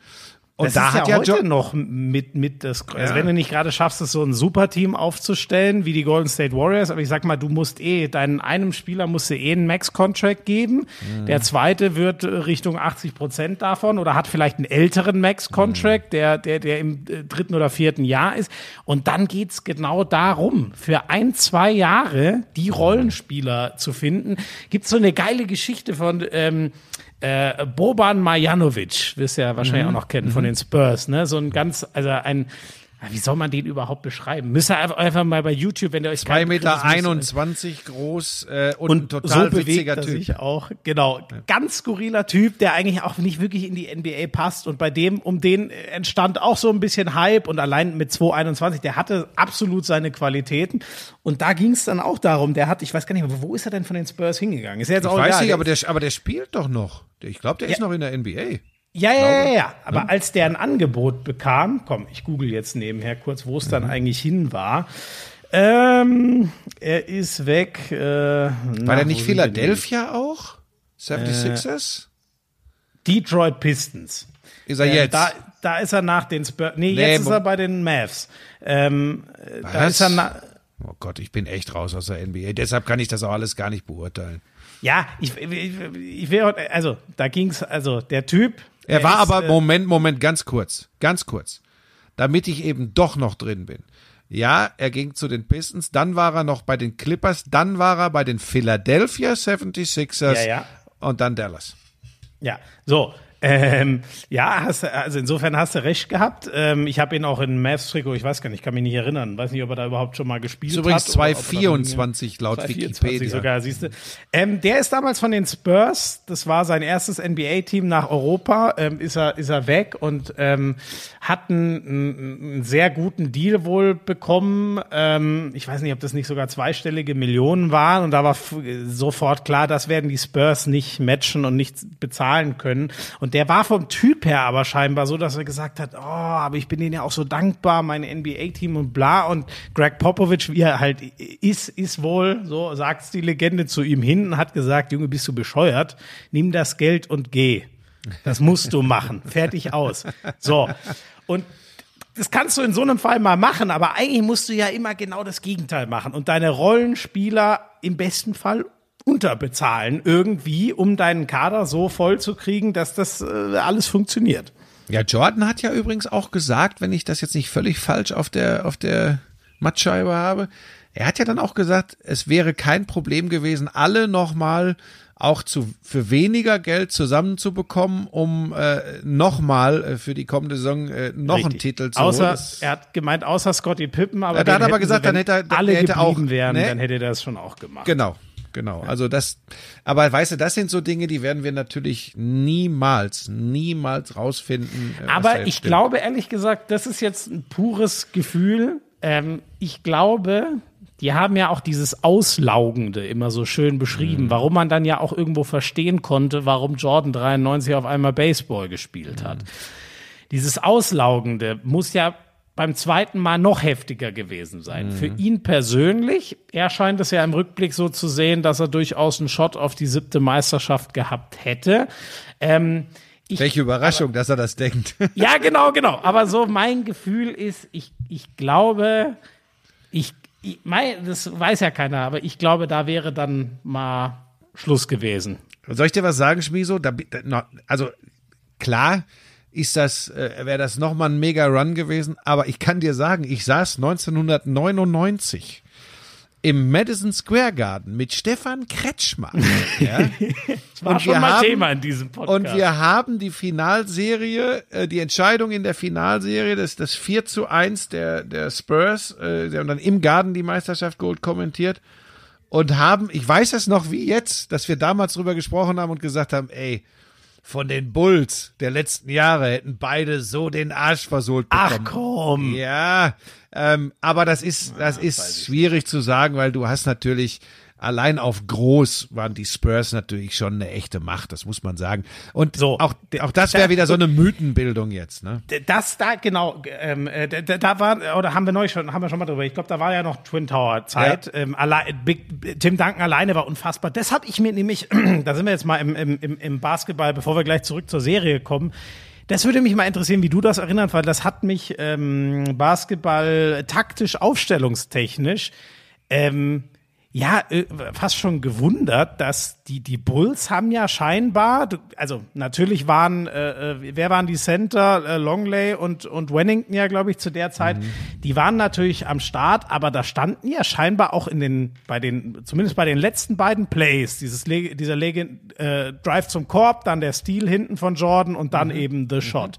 und 0.58 0.68
das 0.68 0.74
da 0.74 0.92
hat 0.94 1.08
ja, 1.08 1.18
heute 1.18 1.32
jo 1.32 1.42
noch 1.42 1.74
mit, 1.74 2.34
mit 2.34 2.64
das, 2.64 2.88
also 2.88 3.12
ja. 3.12 3.14
wenn 3.14 3.26
du 3.26 3.34
nicht 3.34 3.50
gerade 3.50 3.70
schaffst, 3.72 4.00
es 4.00 4.12
so 4.12 4.22
ein 4.22 4.32
Superteam 4.32 4.96
aufzustellen, 4.96 5.84
wie 5.84 5.92
die 5.92 6.02
Golden 6.02 6.30
State 6.30 6.56
Warriors, 6.56 6.90
aber 6.90 7.02
ich 7.02 7.08
sag 7.08 7.24
mal, 7.24 7.36
du 7.36 7.50
musst 7.50 7.78
eh, 7.78 8.08
deinen 8.08 8.40
einem 8.40 8.72
Spieler 8.72 9.06
musst 9.06 9.28
du 9.28 9.36
eh 9.36 9.52
einen 9.52 9.66
Max-Contract 9.66 10.46
geben. 10.46 10.86
Mhm. 11.02 11.26
Der 11.26 11.42
zweite 11.42 11.94
wird 11.94 12.24
Richtung 12.24 12.78
80 12.78 13.14
Prozent 13.14 13.60
davon 13.60 13.98
oder 13.98 14.14
hat 14.14 14.28
vielleicht 14.28 14.56
einen 14.56 14.64
älteren 14.64 15.20
Max-Contract, 15.20 16.06
mhm. 16.06 16.10
der, 16.10 16.38
der, 16.38 16.58
der 16.58 16.80
im 16.80 17.04
äh, 17.06 17.24
dritten 17.24 17.54
oder 17.54 17.68
vierten 17.68 18.06
Jahr 18.06 18.34
ist. 18.36 18.50
Und 18.86 19.08
dann 19.08 19.28
geht's 19.28 19.62
genau 19.62 20.04
darum, 20.04 20.72
für 20.74 21.10
ein, 21.10 21.34
zwei 21.34 21.70
Jahre 21.70 22.44
die 22.56 22.70
Rollenspieler 22.70 23.76
zu 23.76 23.92
finden. 23.92 24.36
Gibt's 24.70 24.88
so 24.88 24.96
eine 24.96 25.12
geile 25.12 25.44
Geschichte 25.44 25.92
von, 25.92 26.24
ähm, 26.30 26.72
äh, 27.20 27.66
Boban 27.66 28.20
Marjanovic, 28.20 29.14
wirst 29.16 29.38
du 29.38 29.42
ja 29.42 29.56
wahrscheinlich 29.56 29.84
mhm. 29.84 29.90
auch 29.90 30.00
noch 30.02 30.08
kennen 30.08 30.30
von 30.30 30.42
mhm. 30.42 30.48
den 30.48 30.56
Spurs, 30.56 31.08
ne? 31.08 31.26
So 31.26 31.38
ein 31.38 31.50
ganz, 31.50 31.86
also 31.92 32.10
ein, 32.10 32.46
wie 33.10 33.18
soll 33.18 33.36
man 33.36 33.50
den 33.50 33.66
überhaupt 33.66 34.02
beschreiben? 34.02 34.52
Müsst 34.52 34.70
ihr 34.70 34.98
einfach 34.98 35.24
mal 35.24 35.42
bei 35.42 35.52
YouTube, 35.52 35.92
wenn 35.92 36.04
ihr 36.04 36.10
euch 36.10 36.20
2,21 36.20 36.46
Meter 36.46 36.84
21 36.84 37.84
groß 37.84 38.46
äh, 38.50 38.74
und, 38.78 38.90
und 38.90 39.08
total 39.10 39.50
so 39.50 39.56
witziger 39.58 39.96
Typ. 39.96 40.04
Sich 40.04 40.36
auch, 40.36 40.70
genau. 40.82 41.18
Ja. 41.18 41.42
Ganz 41.46 41.78
skurriler 41.78 42.26
Typ, 42.26 42.58
der 42.58 42.72
eigentlich 42.72 43.02
auch 43.02 43.18
nicht 43.18 43.40
wirklich 43.40 43.64
in 43.64 43.74
die 43.74 43.94
NBA 43.94 44.28
passt. 44.28 44.66
Und 44.66 44.78
bei 44.78 44.90
dem, 44.90 45.18
um 45.18 45.40
den 45.40 45.70
entstand 45.70 46.40
auch 46.40 46.56
so 46.56 46.70
ein 46.70 46.80
bisschen 46.80 47.14
Hype 47.14 47.48
und 47.48 47.58
allein 47.58 47.98
mit 47.98 48.12
2,21, 48.12 48.80
der 48.80 48.96
hatte 48.96 49.28
absolut 49.36 49.84
seine 49.84 50.10
Qualitäten. 50.10 50.80
Und 51.22 51.42
da 51.42 51.52
ging 51.52 51.72
es 51.72 51.84
dann 51.84 52.00
auch 52.00 52.18
darum, 52.18 52.54
der 52.54 52.66
hat, 52.66 52.80
ich 52.80 52.94
weiß 52.94 53.06
gar 53.06 53.14
nicht 53.14 53.28
mehr, 53.28 53.42
wo 53.42 53.54
ist 53.54 53.66
er 53.66 53.70
denn 53.70 53.84
von 53.84 53.94
den 53.94 54.06
Spurs 54.06 54.38
hingegangen? 54.38 54.80
Ist 54.80 54.88
er 54.88 54.96
jetzt 54.96 55.04
ich 55.04 55.10
auch 55.10 55.18
weiß 55.18 55.36
egal, 55.36 55.42
nicht, 55.42 55.54
aber 55.54 55.64
der, 55.64 55.76
aber 55.86 56.00
der 56.00 56.10
spielt 56.10 56.54
doch 56.54 56.68
noch. 56.68 57.04
Ich 57.20 57.40
glaube, 57.40 57.58
der 57.58 57.68
ja. 57.68 57.74
ist 57.74 57.80
noch 57.80 57.92
in 57.92 58.00
der 58.00 58.16
NBA. 58.16 58.60
Ja, 58.98 59.12
ja, 59.12 59.44
ja, 59.44 59.52
ja. 59.52 59.74
Aber 59.84 60.02
hm? 60.02 60.08
als 60.08 60.32
der 60.32 60.46
ein 60.46 60.56
Angebot 60.56 61.22
bekam, 61.22 61.82
komm, 61.84 62.06
ich 62.10 62.24
google 62.24 62.50
jetzt 62.50 62.76
nebenher 62.76 63.14
kurz, 63.14 63.44
wo 63.44 63.58
es 63.58 63.68
dann 63.68 63.84
mhm. 63.84 63.90
eigentlich 63.90 64.18
hin 64.20 64.52
war. 64.52 64.88
Ähm, 65.52 66.50
er 66.80 67.06
ist 67.06 67.44
weg. 67.44 67.92
Äh, 67.92 67.98
war 67.98 68.54
na, 68.78 68.96
der 68.96 69.04
nicht 69.04 69.22
Philadelphia 69.22 70.14
auch? 70.14 70.56
76ers? 70.98 72.04
Äh, 72.04 72.06
Detroit 73.06 73.60
Pistons. 73.60 74.28
Ist 74.64 74.78
er 74.78 74.86
äh, 74.86 74.94
jetzt? 74.94 75.12
Da, 75.14 75.30
da 75.60 75.78
ist 75.78 75.92
er 75.92 76.02
nach 76.02 76.24
den 76.24 76.46
Spurs. 76.46 76.72
Nee, 76.76 76.92
nee, 76.92 77.12
jetzt 77.12 77.20
ist 77.20 77.26
er 77.26 77.40
bei 77.40 77.56
den 77.56 77.82
Mavs. 77.84 78.28
Ähm, 78.64 79.24
Was? 79.60 79.72
da 79.72 79.86
ist 79.86 80.00
er 80.00 80.08
nach. 80.08 80.42
Oh 80.82 80.94
Gott, 80.98 81.18
ich 81.18 81.32
bin 81.32 81.46
echt 81.46 81.74
raus 81.74 81.94
aus 81.94 82.06
der 82.06 82.26
NBA. 82.26 82.54
Deshalb 82.54 82.86
kann 82.86 82.98
ich 82.98 83.08
das 83.08 83.22
auch 83.22 83.32
alles 83.32 83.56
gar 83.56 83.68
nicht 83.68 83.86
beurteilen. 83.86 84.40
Ja, 84.82 85.06
ich, 85.20 85.36
ich, 85.36 85.80
ich 85.94 86.30
will, 86.30 86.42
also 86.42 86.96
da 87.16 87.28
ging's, 87.28 87.62
also 87.62 88.00
der 88.00 88.26
Typ, 88.26 88.54
er 88.86 89.02
war 89.02 89.14
ist, 89.14 89.30
aber, 89.30 89.44
äh, 89.44 89.48
Moment, 89.48 89.86
Moment, 89.86 90.20
ganz 90.20 90.44
kurz, 90.44 90.88
ganz 91.00 91.26
kurz. 91.26 91.60
Damit 92.16 92.48
ich 92.48 92.64
eben 92.64 92.94
doch 92.94 93.16
noch 93.16 93.34
drin 93.34 93.66
bin. 93.66 93.82
Ja, 94.28 94.70
er 94.76 94.90
ging 94.90 95.14
zu 95.14 95.28
den 95.28 95.46
Pistons, 95.46 95.90
dann 95.90 96.16
war 96.16 96.34
er 96.34 96.44
noch 96.44 96.62
bei 96.62 96.76
den 96.76 96.96
Clippers, 96.96 97.44
dann 97.44 97.78
war 97.78 97.98
er 97.98 98.10
bei 98.10 98.24
den 98.24 98.38
Philadelphia 98.38 99.34
76ers 99.34 100.34
ja, 100.34 100.46
ja. 100.46 100.66
und 100.98 101.20
dann 101.20 101.36
Dallas. 101.36 101.76
Ja, 102.40 102.58
so, 102.86 103.14
ähm, 103.42 104.00
ja, 104.30 104.62
hast, 104.62 104.84
also 104.84 105.18
insofern 105.18 105.56
hast 105.56 105.74
du 105.74 105.84
recht 105.84 106.08
gehabt. 106.08 106.50
Ähm, 106.52 106.86
ich 106.86 106.98
habe 106.98 107.14
ihn 107.16 107.24
auch 107.24 107.40
in 107.40 107.60
Mavs-Trikot, 107.60 108.14
ich 108.14 108.22
weiß 108.22 108.40
gar 108.40 108.50
nicht, 108.50 108.62
kann 108.62 108.74
mich 108.74 108.82
nicht 108.82 108.94
erinnern. 108.94 109.36
Weiß 109.36 109.52
nicht, 109.52 109.62
ob 109.62 109.70
er 109.70 109.76
da 109.76 109.86
überhaupt 109.86 110.16
schon 110.16 110.26
mal 110.26 110.40
gespielt 110.40 110.72
ist 110.72 110.78
übrigens 110.78 111.08
hat. 111.08 111.14
Übrigens 111.14 111.40
224 111.44 112.40
laut 112.40 112.60
224 112.60 113.10
Wikipedia. 113.10 113.30
sogar, 113.30 113.60
siehst 113.60 113.82
du. 113.82 113.90
Ähm, 114.32 114.60
der 114.60 114.78
ist 114.78 114.92
damals 114.92 115.20
von 115.20 115.30
den 115.30 115.44
Spurs, 115.44 116.22
das 116.26 116.46
war 116.46 116.64
sein 116.64 116.82
erstes 116.82 117.18
NBA-Team 117.18 117.86
nach 117.86 118.10
Europa, 118.10 118.74
ähm, 118.78 119.00
ist, 119.00 119.16
er, 119.16 119.36
ist 119.36 119.50
er 119.50 119.66
weg 119.66 119.96
und 120.00 120.34
ähm, 120.38 120.76
hat 121.20 121.50
einen, 121.50 121.86
einen 121.86 122.62
sehr 122.62 122.90
guten 122.90 123.32
Deal 123.32 123.64
wohl 123.64 123.94
bekommen. 123.94 124.80
Ähm, 124.90 125.50
ich 125.54 125.68
weiß 125.68 125.82
nicht, 125.82 125.92
ob 125.92 126.00
das 126.00 126.14
nicht 126.14 126.26
sogar 126.26 126.48
zweistellige 126.48 127.14
Millionen 127.14 127.70
waren 127.70 128.04
und 128.04 128.12
da 128.12 128.24
war 128.24 128.36
sofort 128.86 129.44
klar, 129.44 129.66
das 129.66 129.88
werden 129.88 130.08
die 130.08 130.18
Spurs 130.18 130.66
nicht 130.66 131.00
matchen 131.00 131.44
und 131.44 131.56
nicht 131.56 132.00
bezahlen 132.00 132.56
können. 132.58 132.92
Und 133.20 133.25
und 133.26 133.34
der 133.34 133.48
war 133.48 133.64
vom 133.64 133.88
Typ 133.88 134.24
her 134.24 134.42
aber 134.42 134.64
scheinbar 134.64 135.08
so, 135.08 135.16
dass 135.16 135.36
er 135.36 135.42
gesagt 135.42 135.80
hat, 135.80 135.96
oh, 135.96 135.98
aber 135.98 136.58
ich 136.58 136.68
bin 136.68 136.78
denen 136.78 136.92
ja 136.92 137.02
auch 137.02 137.10
so 137.10 137.24
dankbar, 137.24 137.82
mein 137.82 138.02
NBA-Team 138.02 138.76
und 138.76 138.92
bla. 138.92 139.26
Und 139.26 139.46
Greg 139.74 139.98
Popovich, 139.98 140.52
wie 140.52 140.60
er 140.60 140.78
halt 140.78 141.02
ist, 141.02 141.68
ist 141.70 142.04
wohl, 142.04 142.42
so 142.44 142.72
sagt 142.76 143.12
die 143.14 143.20
Legende 143.20 143.66
zu 143.66 143.82
ihm 143.82 144.00
hin 144.00 144.28
und 144.28 144.36
hat 144.36 144.54
gesagt, 144.54 144.92
Junge, 144.92 145.08
bist 145.08 145.26
du 145.26 145.32
bescheuert? 145.32 145.96
Nimm 146.30 146.52
das 146.52 146.76
Geld 146.76 147.10
und 147.10 147.32
geh. 147.32 147.64
Das 148.22 148.38
musst 148.38 148.72
du 148.72 148.82
machen. 148.82 149.22
Fertig 149.26 149.72
aus. 149.72 150.04
So. 150.38 150.68
Und 151.26 151.44
das 152.14 152.30
kannst 152.30 152.56
du 152.58 152.62
in 152.62 152.72
so 152.72 152.82
einem 152.82 153.00
Fall 153.00 153.18
mal 153.18 153.36
machen, 153.36 153.72
aber 153.72 153.96
eigentlich 153.96 154.22
musst 154.22 154.48
du 154.48 154.52
ja 154.52 154.68
immer 154.68 154.94
genau 154.94 155.24
das 155.24 155.42
Gegenteil 155.42 155.88
machen 155.88 156.14
und 156.14 156.28
deine 156.28 156.50
Rollenspieler 156.50 157.72
im 157.82 157.96
besten 157.96 158.34
Fall 158.34 158.66
unterbezahlen 159.06 160.02
irgendwie, 160.04 160.72
um 160.72 160.96
deinen 160.96 161.26
Kader 161.26 161.64
so 161.64 161.88
voll 161.88 162.20
zu 162.20 162.34
kriegen, 162.34 162.72
dass 162.72 162.94
das 162.94 163.22
äh, 163.22 163.24
alles 163.24 163.86
funktioniert. 163.86 164.52
Ja, 164.88 165.02
Jordan 165.02 165.46
hat 165.46 165.62
ja 165.62 165.72
übrigens 165.72 166.06
auch 166.06 166.32
gesagt, 166.32 166.80
wenn 166.80 166.92
ich 166.92 167.04
das 167.04 167.20
jetzt 167.20 167.34
nicht 167.34 167.48
völlig 167.48 167.78
falsch 167.78 168.12
auf 168.12 168.28
der, 168.28 168.66
auf 168.66 168.76
der 168.76 169.20
Mattscheibe 169.60 170.12
habe, 170.12 170.48
er 170.92 171.06
hat 171.06 171.18
ja 171.18 171.24
dann 171.24 171.38
auch 171.38 171.54
gesagt, 171.54 171.96
es 172.02 172.26
wäre 172.28 172.52
kein 172.52 172.86
Problem 172.86 173.28
gewesen, 173.28 173.68
alle 173.68 174.08
nochmal 174.08 174.76
auch 175.14 175.42
zu, 175.42 175.72
für 175.82 176.10
weniger 176.10 176.58
Geld 176.58 176.90
zusammenzubekommen, 176.90 178.06
um 178.06 178.52
äh, 178.54 178.80
nochmal 179.04 179.84
äh, 179.84 179.98
für 179.98 180.14
die 180.14 180.26
kommende 180.26 180.56
Saison 180.56 180.88
äh, 180.88 181.12
noch 181.14 181.36
Richtig. 181.36 181.52
einen 181.52 181.58
Titel 181.60 181.90
zu 181.90 182.00
außer, 182.00 182.30
holen. 182.30 182.38
Er 182.60 182.70
hat 182.72 182.92
gemeint, 182.92 183.24
außer 183.24 183.52
Scotty 183.52 183.86
Pippen, 183.86 184.24
aber 184.24 184.46
er 184.46 184.54
hat 184.54 184.62
aber 184.62 184.78
gesagt, 184.78 185.04
sie, 185.04 185.08
dann 185.08 185.16
hätte 185.16 185.32
er, 185.32 185.44
alle 185.56 185.74
hätte 185.74 185.98
auch, 185.98 186.18
wären, 186.18 186.56
ne? 186.56 186.66
dann 186.66 186.78
hätte 186.78 186.94
er 186.94 187.00
das 187.00 187.22
schon 187.22 187.36
auch 187.36 187.56
gemacht. 187.56 187.86
Genau, 187.86 188.16
genau. 188.56 188.80
Also 188.80 189.06
das, 189.06 189.38
aber 189.84 190.10
weißt 190.10 190.32
du, 190.32 190.36
das 190.36 190.54
sind 190.54 190.70
so 190.70 190.80
Dinge, 190.80 191.06
die 191.06 191.20
werden 191.20 191.44
wir 191.44 191.52
natürlich 191.52 192.14
niemals, 192.16 193.28
niemals 193.28 194.16
rausfinden. 194.16 194.96
Äh, 195.04 195.10
aber 195.10 195.46
ich 195.46 195.56
stimmt. 195.56 195.68
glaube 195.68 195.98
ehrlich 195.98 196.28
gesagt, 196.28 196.70
das 196.70 196.86
ist 196.86 197.00
jetzt 197.00 197.28
ein 197.28 197.44
pures 197.48 198.12
Gefühl. 198.12 198.80
Ähm, 199.02 199.42
ich 199.58 199.82
glaube, 199.82 200.46
die 201.02 201.12
haben 201.12 201.36
ja 201.36 201.50
auch 201.50 201.60
dieses 201.60 202.02
Auslaugende 202.02 203.06
immer 203.06 203.30
so 203.30 203.44
schön 203.44 203.78
beschrieben, 203.78 204.24
mhm. 204.24 204.30
warum 204.30 204.54
man 204.54 204.70
dann 204.70 204.86
ja 204.86 205.00
auch 205.00 205.12
irgendwo 205.12 205.44
verstehen 205.44 206.00
konnte, 206.00 206.46
warum 206.46 206.76
Jordan 206.76 207.12
93 207.12 207.74
auf 207.74 207.84
einmal 207.84 208.14
Baseball 208.14 208.70
gespielt 208.70 209.22
hat. 209.22 209.38
Mhm. 209.38 209.48
Dieses 210.32 210.56
Auslaugende 210.58 211.60
muss 211.62 211.92
ja 211.92 212.14
beim 212.56 212.74
zweiten 212.74 213.18
Mal 213.18 213.36
noch 213.38 213.62
heftiger 213.62 214.12
gewesen 214.12 214.62
sein. 214.62 214.88
Mhm. 214.88 214.92
Für 214.92 215.06
ihn 215.06 215.42
persönlich, 215.42 216.38
er 216.52 216.70
scheint 216.70 216.98
es 217.00 217.10
ja 217.10 217.22
im 217.22 217.34
Rückblick 217.34 217.74
so 217.74 217.90
zu 217.90 218.08
sehen, 218.08 218.42
dass 218.42 218.60
er 218.60 218.68
durchaus 218.68 219.20
einen 219.20 219.28
Shot 219.28 219.56
auf 219.56 219.74
die 219.74 219.86
siebte 219.86 220.20
Meisterschaft 220.20 220.94
gehabt 220.94 221.44
hätte. 221.44 221.86
Ähm, 222.40 222.86
ich, 223.28 223.38
Welche 223.40 223.60
Überraschung, 223.60 224.06
aber, 224.08 224.14
dass 224.14 224.30
er 224.30 224.36
das 224.36 224.56
denkt. 224.56 224.94
Ja, 225.14 225.36
genau, 225.38 225.72
genau. 225.72 226.00
Aber 226.02 226.26
so 226.26 226.46
mein 226.46 226.84
Gefühl 226.84 227.28
ist, 227.28 227.68
ich, 227.72 227.92
ich 228.08 228.36
glaube, 228.36 229.16
ich, 229.90 230.14
ich 230.42 230.60
mein, 230.64 231.04
das 231.04 231.38
weiß 231.38 231.60
ja 231.60 231.70
keiner, 231.70 231.98
aber 231.98 232.24
ich 232.24 232.38
glaube, 232.38 232.66
da 232.66 232.86
wäre 232.86 233.12
dann 233.12 233.58
mal 233.64 234.16
Schluss 234.54 234.88
gewesen. 234.88 235.38
Soll 235.68 235.86
ich 235.86 235.92
dir 235.92 236.02
was 236.02 236.16
sagen, 236.16 236.40
Schmiso? 236.40 236.78
Da, 236.78 236.94
also 237.66 237.90
klar, 238.58 239.04
ist 239.56 239.76
das, 239.76 240.08
äh, 240.08 240.30
wäre 240.44 240.58
das 240.58 240.78
nochmal 240.78 241.10
ein 241.10 241.18
mega 241.18 241.46
Run 241.46 241.74
gewesen. 241.74 242.16
Aber 242.24 242.46
ich 242.48 242.58
kann 242.58 242.80
dir 242.80 242.94
sagen, 242.94 243.24
ich 243.24 243.44
saß 243.44 243.76
1999 243.76 245.62
im 246.42 246.70
Madison 246.70 247.12
Square 247.12 247.52
Garden 247.54 247.96
mit 247.96 248.12
Stefan 248.12 248.68
Kretschmer. 248.68 249.32
ja? 249.80 249.98
Das 249.98 250.84
war 250.84 250.92
Und 250.92 251.02
schon 251.02 251.20
mal 251.20 251.32
haben- 251.32 251.42
Thema 251.46 251.72
in 251.72 251.80
diesem 251.80 252.10
Podcast. 252.10 252.36
Und 252.36 252.54
wir 252.54 252.78
haben 252.78 253.18
die 253.18 253.30
Finalserie, 253.30 254.62
äh, 254.70 254.86
die 254.86 255.00
Entscheidung 255.00 255.50
in 255.50 255.62
der 255.64 255.74
Finalserie, 255.74 256.54
das, 256.54 256.76
das 256.76 256.94
4 256.94 257.24
zu 257.24 257.46
1 257.48 257.88
der, 257.88 258.22
der 258.22 258.50
Spurs, 258.50 259.12
äh, 259.12 259.48
die 259.48 259.58
haben 259.58 259.66
dann 259.66 259.78
im 259.78 260.00
Garden 260.00 260.34
die 260.34 260.42
Meisterschaft 260.44 260.98
geholt, 260.98 261.20
kommentiert 261.22 261.80
und 262.48 262.76
haben, 262.76 263.08
ich 263.10 263.26
weiß 263.26 263.54
es 263.54 263.66
noch 263.66 263.90
wie 263.90 264.06
jetzt, 264.06 264.52
dass 264.52 264.68
wir 264.68 264.76
damals 264.76 265.14
drüber 265.14 265.34
gesprochen 265.34 265.80
haben 265.80 265.90
und 265.90 266.00
gesagt 266.00 266.32
haben, 266.32 266.48
ey, 266.50 266.84
von 267.46 267.68
den 267.68 267.92
Bulls 267.92 268.54
der 268.58 268.72
letzten 268.72 269.08
Jahre 269.08 269.52
hätten 269.52 269.78
beide 269.78 270.20
so 270.20 270.50
den 270.50 270.72
Arsch 270.72 271.06
versohlt 271.06 271.46
Ach 271.50 271.78
bekommen. 271.78 272.46
komm. 272.50 272.54
Ja, 272.56 273.14
ähm, 273.52 273.92
aber 274.00 274.24
das 274.24 274.42
ist, 274.42 274.74
das 274.80 274.98
ist 274.98 275.44
schwierig 275.44 275.86
zu 275.86 276.00
sagen, 276.00 276.34
weil 276.34 276.50
du 276.50 276.66
hast 276.66 276.86
natürlich 276.86 277.40
allein 277.78 278.18
auf 278.18 278.46
groß 278.46 279.08
waren 279.10 279.34
die 279.34 279.44
Spurs 279.44 279.92
natürlich 279.92 280.36
schon 280.36 280.54
eine 280.54 280.70
echte 280.70 281.00
Macht, 281.00 281.32
das 281.32 281.44
muss 281.44 281.62
man 281.62 281.76
sagen. 281.76 282.04
Und 282.32 282.56
So. 282.56 282.78
auch, 282.78 282.94
auch 283.20 283.32
das 283.32 283.54
wäre 283.54 283.68
wieder 283.68 283.86
so 283.86 283.94
eine 283.94 284.06
Mythenbildung 284.06 284.90
jetzt, 284.90 285.22
ne? 285.22 285.42
Das 285.66 285.98
da 285.98 286.14
genau, 286.14 286.62
ähm, 286.80 287.06
äh, 287.06 287.28
da, 287.28 287.58
da 287.58 287.78
war 287.78 288.16
oder 288.16 288.34
haben 288.34 288.46
wir 288.46 288.52
neu 288.52 288.68
schon, 288.68 288.92
haben 288.92 289.02
wir 289.02 289.08
schon 289.08 289.18
mal 289.18 289.26
drüber. 289.26 289.44
Ich 289.44 289.54
glaube, 289.54 289.68
da 289.68 289.78
war 289.78 289.92
ja 289.92 290.02
noch 290.02 290.22
Twin 290.22 290.46
Tower 290.46 290.86
Zeit. 290.86 291.30
Ähm, 291.34 291.54
allein, 291.54 292.00
Big, 292.04 292.60
Tim 292.60 292.76
Duncan 292.76 293.02
alleine 293.02 293.34
war 293.34 293.46
unfassbar. 293.46 293.90
Das 293.90 294.12
habe 294.12 294.26
ich 294.26 294.40
mir 294.40 294.52
nämlich, 294.52 294.88
da 295.24 295.34
sind 295.34 295.44
wir 295.44 295.52
jetzt 295.52 295.64
mal 295.64 295.76
im, 295.76 295.94
im, 295.94 296.38
im, 296.38 296.60
Basketball, 296.60 297.12
bevor 297.12 297.36
wir 297.36 297.44
gleich 297.44 297.62
zurück 297.62 297.90
zur 297.90 298.00
Serie 298.00 298.40
kommen. 298.40 298.72
Das 299.26 299.44
würde 299.44 299.60
mich 299.60 299.74
mal 299.74 299.84
interessieren, 299.84 300.22
wie 300.22 300.28
du 300.28 300.40
das 300.40 300.58
erinnerst, 300.58 300.94
weil 300.94 301.02
das 301.02 301.24
hat 301.24 301.42
mich 301.42 301.74
ähm, 301.78 302.56
Basketball 302.56 303.64
taktisch, 303.66 304.16
aufstellungstechnisch 304.16 305.50
ähm, 306.08 306.64
ja, 307.16 307.42
äh, 307.48 307.64
fast 307.94 308.18
schon 308.18 308.42
gewundert, 308.42 309.22
dass 309.22 309.62
die, 309.62 309.80
die 309.80 309.96
Bulls 309.96 310.50
haben 310.50 310.70
ja 310.70 310.86
scheinbar, 310.86 311.66
also 311.96 312.22
natürlich 312.34 312.88
waren, 312.88 313.26
äh, 313.26 313.70
äh, 313.70 313.96
wer 313.96 314.10
waren 314.10 314.26
die 314.26 314.34
Center, 314.34 315.02
äh, 315.02 315.16
Longley 315.16 315.72
und, 315.72 316.04
und 316.04 316.30
Wennington 316.30 316.74
ja, 316.74 316.88
glaube 316.88 317.12
ich, 317.12 317.16
zu 317.16 317.30
der 317.30 317.52
Zeit, 317.52 317.78
die 318.22 318.36
waren 318.36 318.56
natürlich 318.56 319.06
am 319.06 319.20
Start, 319.20 319.70
aber 319.70 319.90
da 319.90 320.02
standen 320.02 320.48
ja 320.48 320.62
scheinbar 320.62 321.14
auch 321.14 321.26
in 321.26 321.40
den, 321.40 321.72
bei 321.86 322.00
den, 322.00 322.42
zumindest 322.44 322.76
bei 322.76 322.84
den 322.84 322.98
letzten 322.98 323.38
beiden 323.38 323.68
Plays, 323.68 324.18
dieses, 324.18 324.44
dieser 324.44 324.96
Legend, 324.96 325.58
äh, 325.58 325.94
Drive 325.94 326.28
zum 326.28 326.48
Korb, 326.48 326.84
dann 326.84 327.00
der 327.00 327.14
Steal 327.14 327.48
hinten 327.48 327.78
von 327.78 327.94
Jordan 327.94 328.36
und 328.36 328.52
dann 328.52 328.70
eben 328.70 329.08
The 329.08 329.22
Shot. 329.22 329.56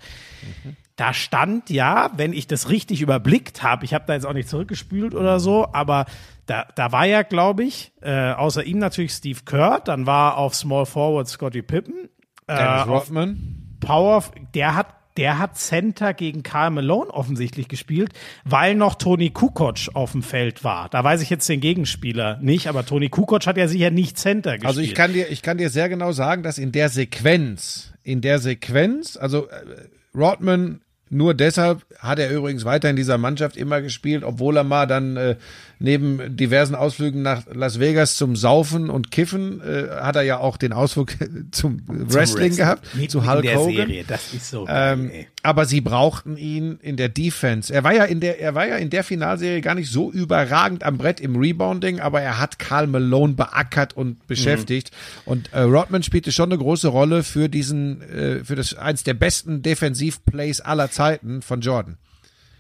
Da 0.98 1.14
stand 1.14 1.70
ja, 1.70 2.12
wenn 2.18 2.34
ich 2.34 2.48
das 2.48 2.70
richtig 2.70 3.02
überblickt 3.02 3.64
habe, 3.64 3.86
ich 3.86 3.94
habe 3.94 4.04
da 4.08 4.14
jetzt 4.14 4.26
auch 4.26 4.34
nicht 4.34 4.50
zurückgespült 4.50 5.16
oder 5.16 5.40
so, 5.40 5.68
aber 5.72 6.06
da, 6.48 6.66
da 6.76 6.92
war 6.92 7.06
ja, 7.06 7.22
glaube 7.22 7.64
ich, 7.64 7.94
äh, 8.02 8.32
außer 8.32 8.64
ihm 8.64 8.80
natürlich 8.80 9.14
Steve 9.14 9.40
Kerr, 9.46 9.80
dann 9.80 10.06
war 10.06 10.38
auf 10.38 10.56
Small 10.56 10.86
Forward 10.86 11.28
Scotty 11.28 11.62
Pippen, 11.62 12.10
äh, 12.48 12.58
Dennis 12.58 12.88
Rodman. 12.88 13.78
Power, 13.80 14.24
der 14.54 14.76
hat 14.76 14.98
der 15.18 15.40
hat 15.40 15.58
Center 15.58 16.14
gegen 16.14 16.44
Karl 16.44 16.70
Malone 16.70 17.10
offensichtlich 17.10 17.68
gespielt, 17.68 18.12
weil 18.46 18.76
noch 18.76 18.96
Tony 18.96 19.32
Kukoc 19.32 19.90
auf 19.94 20.12
dem 20.12 20.22
Feld 20.22 20.64
war. 20.64 20.90
Da 20.90 21.04
weiß 21.04 21.22
ich 21.22 21.30
jetzt 21.30 21.50
den 21.50 21.60
Gegenspieler 21.60 22.38
nicht, 22.42 22.68
aber 22.68 22.86
Tony 22.86 23.10
Kukoc 23.10 23.46
hat 23.48 23.58
ja 23.58 23.68
sicher 23.68 23.90
nicht 23.90 24.18
Center 24.18 24.52
gespielt. 24.52 24.68
Also 24.68 24.82
ich 24.82 24.94
kann 24.94 25.14
dir, 25.14 25.30
ich 25.30 25.42
kann 25.42 25.58
dir 25.58 25.70
sehr 25.70 25.90
genau 25.90 26.12
sagen, 26.12 26.44
dass 26.44 26.60
in 26.60 26.72
der 26.72 26.90
Sequenz, 26.90 27.94
in 28.04 28.22
der 28.22 28.40
Sequenz, 28.40 29.18
also 29.18 29.48
äh, 29.48 29.88
Rodman 30.16 30.82
nur 31.10 31.34
deshalb 31.34 31.86
hat 32.00 32.20
er 32.20 32.32
übrigens 32.32 32.66
weiter 32.66 32.90
in 32.90 32.96
dieser 32.96 33.18
Mannschaft 33.18 33.58
immer 33.58 33.82
gespielt, 33.82 34.24
obwohl 34.24 34.58
er 34.58 34.64
mal 34.64 34.86
dann 34.86 35.18
äh, 35.18 35.36
neben 35.80 36.36
diversen 36.36 36.76
Ausflügen 36.76 37.22
nach 37.22 37.44
Las 37.54 37.80
Vegas 37.80 38.16
zum 38.16 38.36
Saufen 38.36 38.90
und 38.90 39.12
Kiffen 39.12 39.62
äh, 39.62 39.90
hat 40.02 40.16
er 40.16 40.24
ja 40.24 40.40
auch 40.40 40.58
den 40.58 40.74
Ausflug 40.74 41.14
zum, 41.52 41.82
Wrestling, 41.88 42.56
gehabt, 42.56 42.96
Mit 42.96 43.12
zu 43.12 43.26
Hulk 43.26 43.46
Hogan. 43.56 43.74
Serie. 43.88 44.04
Das 44.08 44.34
ist 44.34 44.50
so 44.50 44.66
geil, 44.66 44.94
Ähm, 44.94 45.10
ey. 45.12 45.28
aber 45.44 45.66
sie 45.66 45.82
brauchten 45.82 46.36
ihn 46.38 46.80
in 46.82 46.98
der 46.98 47.10
Defense. 47.10 47.74
Er 47.74 47.84
war 47.84 47.94
ja 47.94 48.06
in 48.06 48.20
der, 48.20 48.40
er 48.40 48.56
war 48.56 48.68
ja 48.68 48.78
in 48.78 48.90
der 48.90 49.04
Finalserie 49.04 49.62
gar 49.62 49.76
nicht 49.76 49.92
so 49.92 50.12
überragend 50.12 50.84
am 50.84 50.98
Brett 50.98 51.20
im 51.20 51.36
Rebounding, 51.36 52.00
aber 52.00 52.22
er 52.22 52.40
hat 52.40 52.60
Karl 52.60 52.88
Malone 52.88 53.34
beackert 53.34 53.96
und 53.96 54.26
beschäftigt. 54.28 54.92
Und 55.26 55.54
äh, 55.54 55.62
Rodman 55.62 56.04
spielte 56.04 56.32
schon 56.32 56.52
eine 56.52 56.58
große 56.58 56.88
Rolle 56.88 57.24
für 57.24 57.50
diesen, 57.50 58.02
äh, 58.02 58.44
für 58.44 58.56
das 58.56 58.74
eins 58.74 59.04
der 59.04 59.14
besten 59.14 59.62
Defensivplays 59.62 60.62
aller 60.62 60.90
Zeiten 60.92 61.42
von 61.42 61.62
Jordan. 61.62 61.98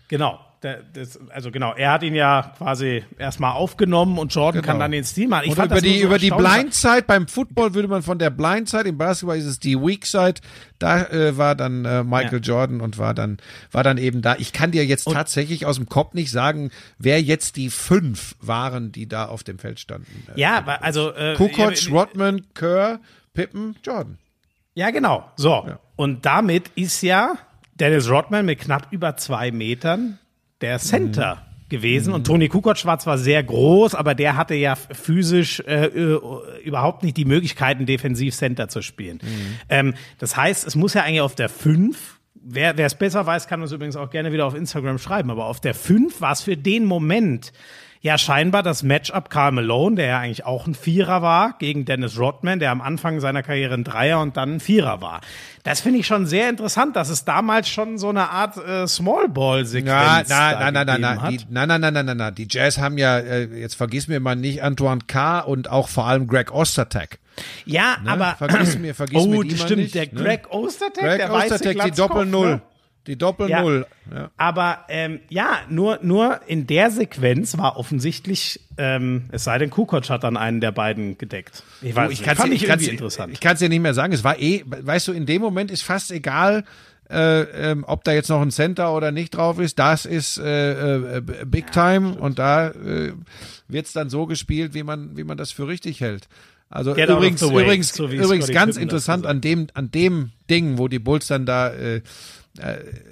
Genau. 0.07 0.39
Das, 0.61 1.19
also 1.29 1.51
genau, 1.51 1.73
er 1.75 1.91
hat 1.91 2.01
ihn 2.01 2.15
ja 2.15 2.51
quasi 2.57 3.03
erstmal 3.19 3.51
aufgenommen 3.51 4.17
und 4.17 4.33
Jordan 4.33 4.63
kann 4.63 4.73
Genau. 4.73 4.85
dann 4.85 4.91
den 4.91 5.03
Stil 5.03 5.27
machen. 5.27 5.43
Ich 5.45 5.57
Und 5.57 5.63
über 5.65 5.81
die, 5.81 5.99
so 5.99 6.05
über 6.07 6.17
die. 6.17 6.31
Blindside, 6.31 7.03
beim 7.05 7.27
Football 7.27 7.75
würde 7.75 7.87
man 7.87 8.01
von 8.01 8.17
der 8.17 8.31
Blindside, 8.31 8.89
im 8.89 8.97
Basketball 8.97 9.37
ist 9.37 9.45
es 9.45 9.59
die 9.59 9.79
Weakside, 9.79 10.41
da 10.79 11.03
äh, 11.05 11.37
war 11.37 11.53
dann 11.53 11.85
äh, 11.85 12.03
Michael 12.03 12.41
Jordan 12.43 12.81
und 12.81 12.97
war 12.97 13.13
dann, 13.13 13.37
war 13.71 13.83
dann 13.83 13.99
eben 13.99 14.23
da. 14.23 14.35
Ich 14.39 14.51
kann 14.51 14.71
dir 14.71 14.83
jetzt 14.85 15.05
tatsächlich 15.05 15.67
aus 15.67 15.75
dem 15.75 15.87
Kopf 15.87 16.15
nicht 16.15 16.31
sagen, 16.31 16.71
wer 16.97 17.21
jetzt 17.21 17.55
die 17.55 17.69
fünf 17.69 18.35
waren, 18.41 18.91
die 18.91 19.07
da 19.07 19.25
auf 19.25 19.43
dem 19.43 19.59
Feld 19.59 19.79
standen. 19.79 20.25
Äh, 20.35 20.39
Ja, 20.39 20.65
also 20.81 21.13
äh, 21.13 21.35
Kukoc, 21.35 21.79
ja, 21.79 21.91
Rodman, 21.91 22.41
Kerr, 22.55 22.99
Pippen, 23.35 23.75
Jordan. 23.83 24.17
Ja, 24.73 24.89
genau. 24.89 25.29
So. 25.35 25.65
Und 25.95 26.25
damit 26.25 26.69
ist 26.75 27.01
ja 27.03 27.33
Dennis 27.75 28.09
Rodman 28.09 28.45
mit 28.45 28.59
knapp 28.59 28.87
über 28.91 29.17
zwei 29.17 29.51
Metern 29.51 30.17
der 30.61 30.79
Center 30.79 31.35
Mhm. 31.35 31.69
gewesen. 31.69 32.13
Und 32.13 32.25
Toni 32.25 32.47
Kukoc 32.47 32.85
war 32.85 32.97
zwar 32.99 33.17
sehr 33.17 33.43
groß, 33.43 33.93
aber 33.95 34.15
der 34.15 34.37
hatte 34.37 34.55
ja 34.55 34.75
physisch 34.75 35.59
äh, 35.61 35.85
äh, 35.87 36.19
überhaupt 36.63 37.03
nicht 37.03 37.17
die 37.17 37.25
Möglichkeiten, 37.25 37.85
defensiv 37.85 38.35
Center 38.35 38.67
zu 38.69 38.81
spielen. 38.81 39.19
Mhm. 39.21 39.59
Ähm, 39.69 39.93
das 40.17 40.37
heißt, 40.37 40.65
es 40.65 40.75
muss 40.75 40.93
ja 40.93 41.03
eigentlich 41.03 41.21
auf 41.21 41.35
der 41.35 41.49
5 41.49 42.15
Wer 42.49 42.77
wer 42.77 42.85
es 42.85 42.95
besser 42.95 43.25
weiß, 43.25 43.47
kann 43.49 43.61
uns 43.61 43.73
übrigens 43.73 43.97
auch 43.97 44.09
gerne 44.09 44.31
wieder 44.31 44.45
auf 44.45 44.55
Instagram 44.55 44.99
schreiben. 44.99 45.31
Aber 45.31 45.47
auf 45.47 45.59
der 45.59 45.73
5 45.73 46.21
war 46.21 46.31
es 46.31 46.41
für 46.43 46.55
den 46.55 46.85
Moment 46.85 47.51
ja 48.01 48.17
scheinbar 48.17 48.63
das 48.63 48.83
Matchup 48.83 49.29
Karl 49.29 49.51
Malone, 49.51 49.95
der 49.95 50.05
ja 50.07 50.19
eigentlich 50.19 50.45
auch 50.45 50.67
ein 50.67 50.75
Vierer 50.75 51.21
war, 51.21 51.55
gegen 51.59 51.85
Dennis 51.85 52.19
Rodman, 52.19 52.59
der 52.59 52.71
am 52.71 52.81
Anfang 52.81 53.19
seiner 53.19 53.43
Karriere 53.43 53.73
ein 53.73 53.83
Dreier 53.83 54.21
und 54.21 54.37
dann 54.37 54.55
ein 54.55 54.59
Vierer 54.59 55.01
war. 55.01 55.21
Das 55.63 55.81
finde 55.81 55.99
ich 55.99 56.07
schon 56.07 56.25
sehr 56.25 56.49
interessant, 56.49 56.95
dass 56.95 57.09
es 57.09 57.25
damals 57.25 57.67
schon 57.67 57.97
so 57.97 58.09
eine 58.09 58.29
Art 58.29 58.57
äh, 58.57 58.87
Small-Ball-Sequenz 58.87 59.87
Ja, 59.87 60.23
da 60.23 60.71
na, 60.71 60.71
na, 60.71 60.85
na, 60.85 60.97
na, 60.97 61.15
na, 61.15 61.21
hat. 61.21 61.31
die, 61.31 61.39
na, 61.49 61.65
na, 61.65 61.77
na, 61.77 61.91
na, 61.91 62.03
na, 62.03 62.15
na, 62.15 62.31
die 62.31 62.47
Jazz 62.49 62.77
haben 62.77 62.97
ja, 62.97 63.17
äh, 63.19 63.43
jetzt 63.45 63.75
vergiss 63.75 64.07
mir 64.07 64.19
mal 64.19 64.35
nicht, 64.35 64.63
Antoine 64.63 65.01
K. 65.07 65.39
und 65.41 65.69
auch 65.69 65.87
vor 65.89 66.05
allem 66.05 66.27
Greg 66.27 66.53
Ostertag. 66.53 67.19
Ja, 67.65 67.97
aber 68.05 68.35
Vergiss 68.37 68.77
mir, 68.79 68.95
vergiss 68.95 69.21
oh, 69.23 69.27
mir 69.27 69.43
die 69.43 69.57
stimmt, 69.57 69.81
nicht, 69.83 69.95
der 69.95 70.05
ne? 70.11 70.23
Greg 70.23 70.49
Ostertag, 70.51 71.03
Greg 71.03 71.17
der 71.17 71.33
Ostertag, 71.33 71.61
die 71.61 71.73
Glatzkopf, 71.73 72.07
Doppel-Null. 72.09 72.49
ne? 72.55 72.61
Die 73.07 73.17
Doppel-Null. 73.17 73.85
Ja. 74.13 74.31
Aber 74.37 74.79
ähm, 74.89 75.21
ja, 75.29 75.59
nur, 75.69 75.99
nur 76.01 76.41
in 76.45 76.67
der 76.67 76.91
Sequenz 76.91 77.57
war 77.57 77.77
offensichtlich, 77.77 78.59
ähm, 78.77 79.25
es 79.31 79.45
sei 79.45 79.57
denn, 79.57 79.69
Kukoc 79.69 80.09
hat 80.09 80.23
dann 80.23 80.37
einen 80.37 80.61
der 80.61 80.71
beiden 80.71 81.17
gedeckt. 81.17 81.63
Ich 81.81 81.95
weiß 81.95 82.07
Du, 82.07 82.13
ich 82.13 82.21
interessant. 82.89 83.33
Ich 83.33 83.39
kann 83.39 83.53
es 83.53 83.59
dir 83.59 83.69
nicht 83.69 83.81
mehr 83.81 83.93
sagen. 83.93 84.13
Es 84.13 84.23
war 84.23 84.39
eh, 84.39 84.63
weißt 84.65 85.07
du, 85.07 85.13
in 85.13 85.25
dem 85.25 85.41
Moment 85.41 85.71
ist 85.71 85.83
fast 85.83 86.11
egal, 86.11 86.65
äh, 87.09 87.41
ähm, 87.71 87.85
ob 87.87 88.03
da 88.03 88.11
jetzt 88.11 88.29
noch 88.29 88.41
ein 88.41 88.51
Center 88.51 88.93
oder 88.93 89.11
nicht 89.11 89.35
drauf 89.35 89.59
ist. 89.59 89.79
Das 89.79 90.05
ist 90.05 90.37
äh, 90.37 91.17
äh, 91.17 91.21
Big 91.45 91.71
Time 91.71 92.15
und 92.15 92.37
da 92.39 92.69
äh, 92.69 93.13
wird's 93.67 93.93
dann 93.93 94.09
so 94.09 94.25
gespielt, 94.25 94.73
wie 94.73 94.83
man, 94.83 95.15
wie 95.15 95.23
man 95.23 95.37
das 95.37 95.51
für 95.51 95.67
richtig 95.67 96.01
hält. 96.01 96.27
Also 96.69 96.93
Get 96.93 97.09
übrigens, 97.09 97.41
way, 97.41 97.63
übrigens, 97.63 97.93
so 97.93 98.07
übrigens 98.07 98.45
Scottie 98.45 98.53
ganz 98.53 98.75
Pippen 98.75 98.83
interessant 98.83 99.25
an 99.25 99.39
dem, 99.39 99.67
an 99.73 99.89
dem 99.89 100.31
Ding, 100.49 100.77
wo 100.77 100.89
die 100.89 100.99
Bulls 100.99 101.27
dann 101.27 101.45
da 101.45 101.69
äh, 101.73 102.01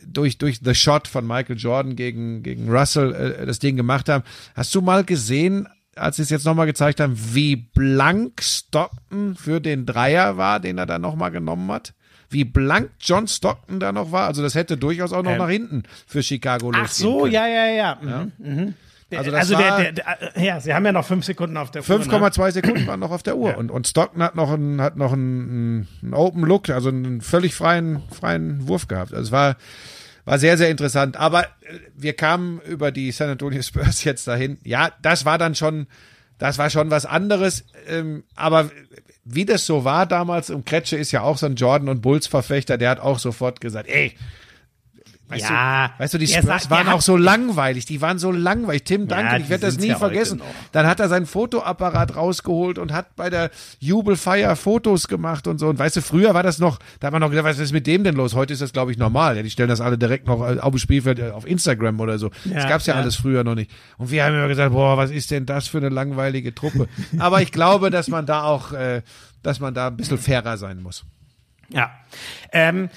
durch, 0.07 0.37
durch 0.37 0.59
The 0.63 0.75
Shot 0.75 1.07
von 1.07 1.25
Michael 1.27 1.57
Jordan 1.57 1.95
gegen, 1.95 2.43
gegen 2.43 2.69
Russell 2.69 3.13
äh, 3.13 3.45
das 3.45 3.59
Ding 3.59 3.75
gemacht 3.75 4.09
haben. 4.09 4.23
Hast 4.55 4.73
du 4.75 4.81
mal 4.81 5.03
gesehen, 5.03 5.67
als 5.95 6.17
sie 6.17 6.23
es 6.23 6.29
jetzt 6.29 6.45
nochmal 6.45 6.65
gezeigt 6.65 6.99
haben, 6.99 7.15
wie 7.33 7.55
blank 7.55 8.41
Stockton 8.41 9.35
für 9.35 9.61
den 9.61 9.85
Dreier 9.85 10.37
war, 10.37 10.59
den 10.59 10.77
er 10.77 10.85
da 10.85 10.99
nochmal 10.99 11.31
genommen 11.31 11.71
hat? 11.71 11.93
Wie 12.29 12.43
blank 12.43 12.89
John 12.99 13.27
Stockton 13.27 13.79
da 13.79 13.91
noch 13.91 14.11
war? 14.11 14.27
Also 14.27 14.41
das 14.41 14.55
hätte 14.55 14.77
durchaus 14.77 15.13
auch 15.13 15.23
noch 15.23 15.31
Ähm. 15.31 15.37
nach 15.37 15.49
hinten 15.49 15.83
für 16.07 16.23
Chicago 16.23 16.71
Ach 16.73 16.79
losgehen 16.81 17.11
so, 17.11 17.19
können. 17.21 17.33
ja, 17.33 17.47
ja, 17.47 17.65
ja. 17.67 17.99
Mhm. 18.01 18.31
Mhm. 18.37 18.73
Also 19.11 19.31
Also, 19.31 19.31
das 19.31 19.47
der, 19.49 19.57
war- 19.59 19.81
der, 19.81 19.91
der, 19.91 20.43
ja, 20.43 20.59
sie 20.59 20.73
haben 20.73 20.85
ja 20.85 20.91
noch 20.91 21.05
fünf 21.05 21.25
Sekunden 21.25 21.57
auf 21.57 21.69
der 21.71 21.87
Uhr. 21.87 21.97
Ne? 21.99 22.05
5,2 22.05 22.51
Sekunden 22.51 22.87
waren 22.87 22.99
noch 22.99 23.11
auf 23.11 23.23
der 23.23 23.37
Uhr. 23.37 23.55
Und, 23.57 23.69
und 23.71 23.87
Stockton 23.87 24.23
hat 24.23 24.35
noch 24.35 24.51
einen, 24.51 24.81
hat 24.81 24.97
noch 24.97 25.13
einen, 25.13 25.87
einen 26.01 26.13
Open 26.13 26.43
Look, 26.43 26.69
also 26.69 26.89
einen 26.89 27.21
völlig 27.21 27.53
freien, 27.53 28.01
freien 28.11 28.67
Wurf 28.67 28.87
gehabt. 28.87 29.13
Also 29.13 29.23
es 29.27 29.31
war, 29.31 29.57
war 30.25 30.39
sehr, 30.39 30.57
sehr 30.57 30.69
interessant. 30.69 31.17
Aber 31.17 31.43
äh, 31.43 31.45
wir 31.95 32.13
kamen 32.13 32.59
über 32.61 32.91
die 32.91 33.11
San 33.11 33.29
Antonio 33.29 33.61
Spurs 33.61 34.03
jetzt 34.03 34.27
dahin. 34.27 34.57
Ja, 34.63 34.89
das 35.01 35.23
war 35.25 35.37
dann 35.37 35.53
schon, 35.55 35.85
das 36.39 36.57
war 36.57 36.69
schon 36.71 36.89
was 36.89 37.05
anderes. 37.05 37.63
Ähm, 37.87 38.23
aber 38.35 38.71
wie 39.23 39.45
das 39.45 39.65
so 39.65 39.83
war 39.85 40.05
damals, 40.07 40.49
und 40.49 40.65
Kretsche 40.65 40.97
ist 40.97 41.11
ja 41.11 41.21
auch 41.21 41.37
so 41.37 41.45
ein 41.45 41.55
Jordan 41.55 41.89
und 41.89 42.01
Bulls 42.01 42.27
Verfechter, 42.27 42.77
der 42.77 42.89
hat 42.89 42.99
auch 42.99 43.19
sofort 43.19 43.61
gesagt, 43.61 43.87
ey, 43.87 44.13
Weißt 45.27 45.49
Ja, 45.49 45.87
du, 45.87 46.03
weißt 46.03 46.13
du, 46.13 46.17
die 46.19 46.27
Spurs 46.27 46.45
sagt, 46.45 46.69
waren 46.69 46.87
auch 46.89 47.01
so 47.01 47.17
langweilig. 47.17 47.85
Die 47.85 47.99
waren 47.99 48.19
so 48.19 48.31
langweilig. 48.31 48.83
Tim 48.83 49.07
Duncan, 49.07 49.37
die 49.37 49.43
ich 49.43 49.49
werde 49.49 49.65
das 49.65 49.79
nie 49.79 49.87
ja 49.87 49.97
vergessen. 49.97 50.39
Dann 50.71 50.85
hat 50.85 50.99
er 50.99 51.09
seinen 51.09 51.25
Fotoapparat 51.25 52.15
rausgeholt 52.15 52.77
und 52.77 52.93
hat 52.93 53.15
bei 53.15 53.31
der 53.31 53.49
Jubelfeier 53.79 54.55
Fotos 54.55 55.07
gemacht 55.07 55.47
und 55.47 55.57
so. 55.57 55.67
Und 55.67 55.79
weißt 55.79 55.95
du, 55.95 56.01
früher 56.01 56.35
war 56.35 56.43
das 56.43 56.59
noch, 56.59 56.77
da 56.99 57.07
hat 57.07 57.11
man 57.11 57.21
noch 57.21 57.31
gedacht, 57.31 57.45
was 57.45 57.57
ist 57.57 57.71
mit 57.71 57.87
dem 57.87 58.03
denn 58.03 58.15
los? 58.15 58.35
Heute 58.35 58.53
ist 58.53 58.61
das, 58.61 58.71
glaube 58.71 58.91
ich, 58.91 58.99
normal. 58.99 59.35
Ja, 59.35 59.41
die 59.41 59.49
stellen 59.49 59.69
das 59.69 59.81
alle 59.81 59.97
direkt 59.97 60.27
noch 60.27 60.41
auf 60.41 60.71
dem 60.71 60.77
Spielfeld 60.79 61.17
äh, 61.17 61.31
auf 61.31 61.47
Instagram 61.47 61.99
oder 61.99 62.19
so. 62.19 62.29
das 62.43 62.63
Ja, 62.63 62.69
gab's 62.69 62.85
ja, 62.85 62.93
ja. 62.93 63.01
alles 63.01 63.15
früher 63.15 63.43
noch 63.43 63.55
nicht. 63.55 63.71
Und 63.97 64.11
wir 64.11 64.23
haben 64.25 64.35
immer 64.35 64.47
gesagt, 64.47 64.73
boah, 64.73 64.95
was 64.95 65.09
ist 65.09 65.31
denn 65.31 65.47
das 65.47 65.67
für 65.67 65.79
eine 65.79 65.89
langweilige 65.89 66.53
Truppe? 66.53 66.87
Aber 67.17 67.41
ich 67.41 67.51
glaube, 67.51 67.89
dass 67.89 68.09
man 68.09 68.27
da 68.27 68.43
auch, 68.43 68.73
äh, 68.73 69.01
dass 69.41 69.59
man 69.59 69.73
da 69.73 69.87
ein 69.87 69.97
bisschen 69.97 70.19
fairer 70.19 70.57
sein 70.57 70.83
muss. 70.83 71.03
Ja. 71.69 71.89
Ähm, 72.51 72.89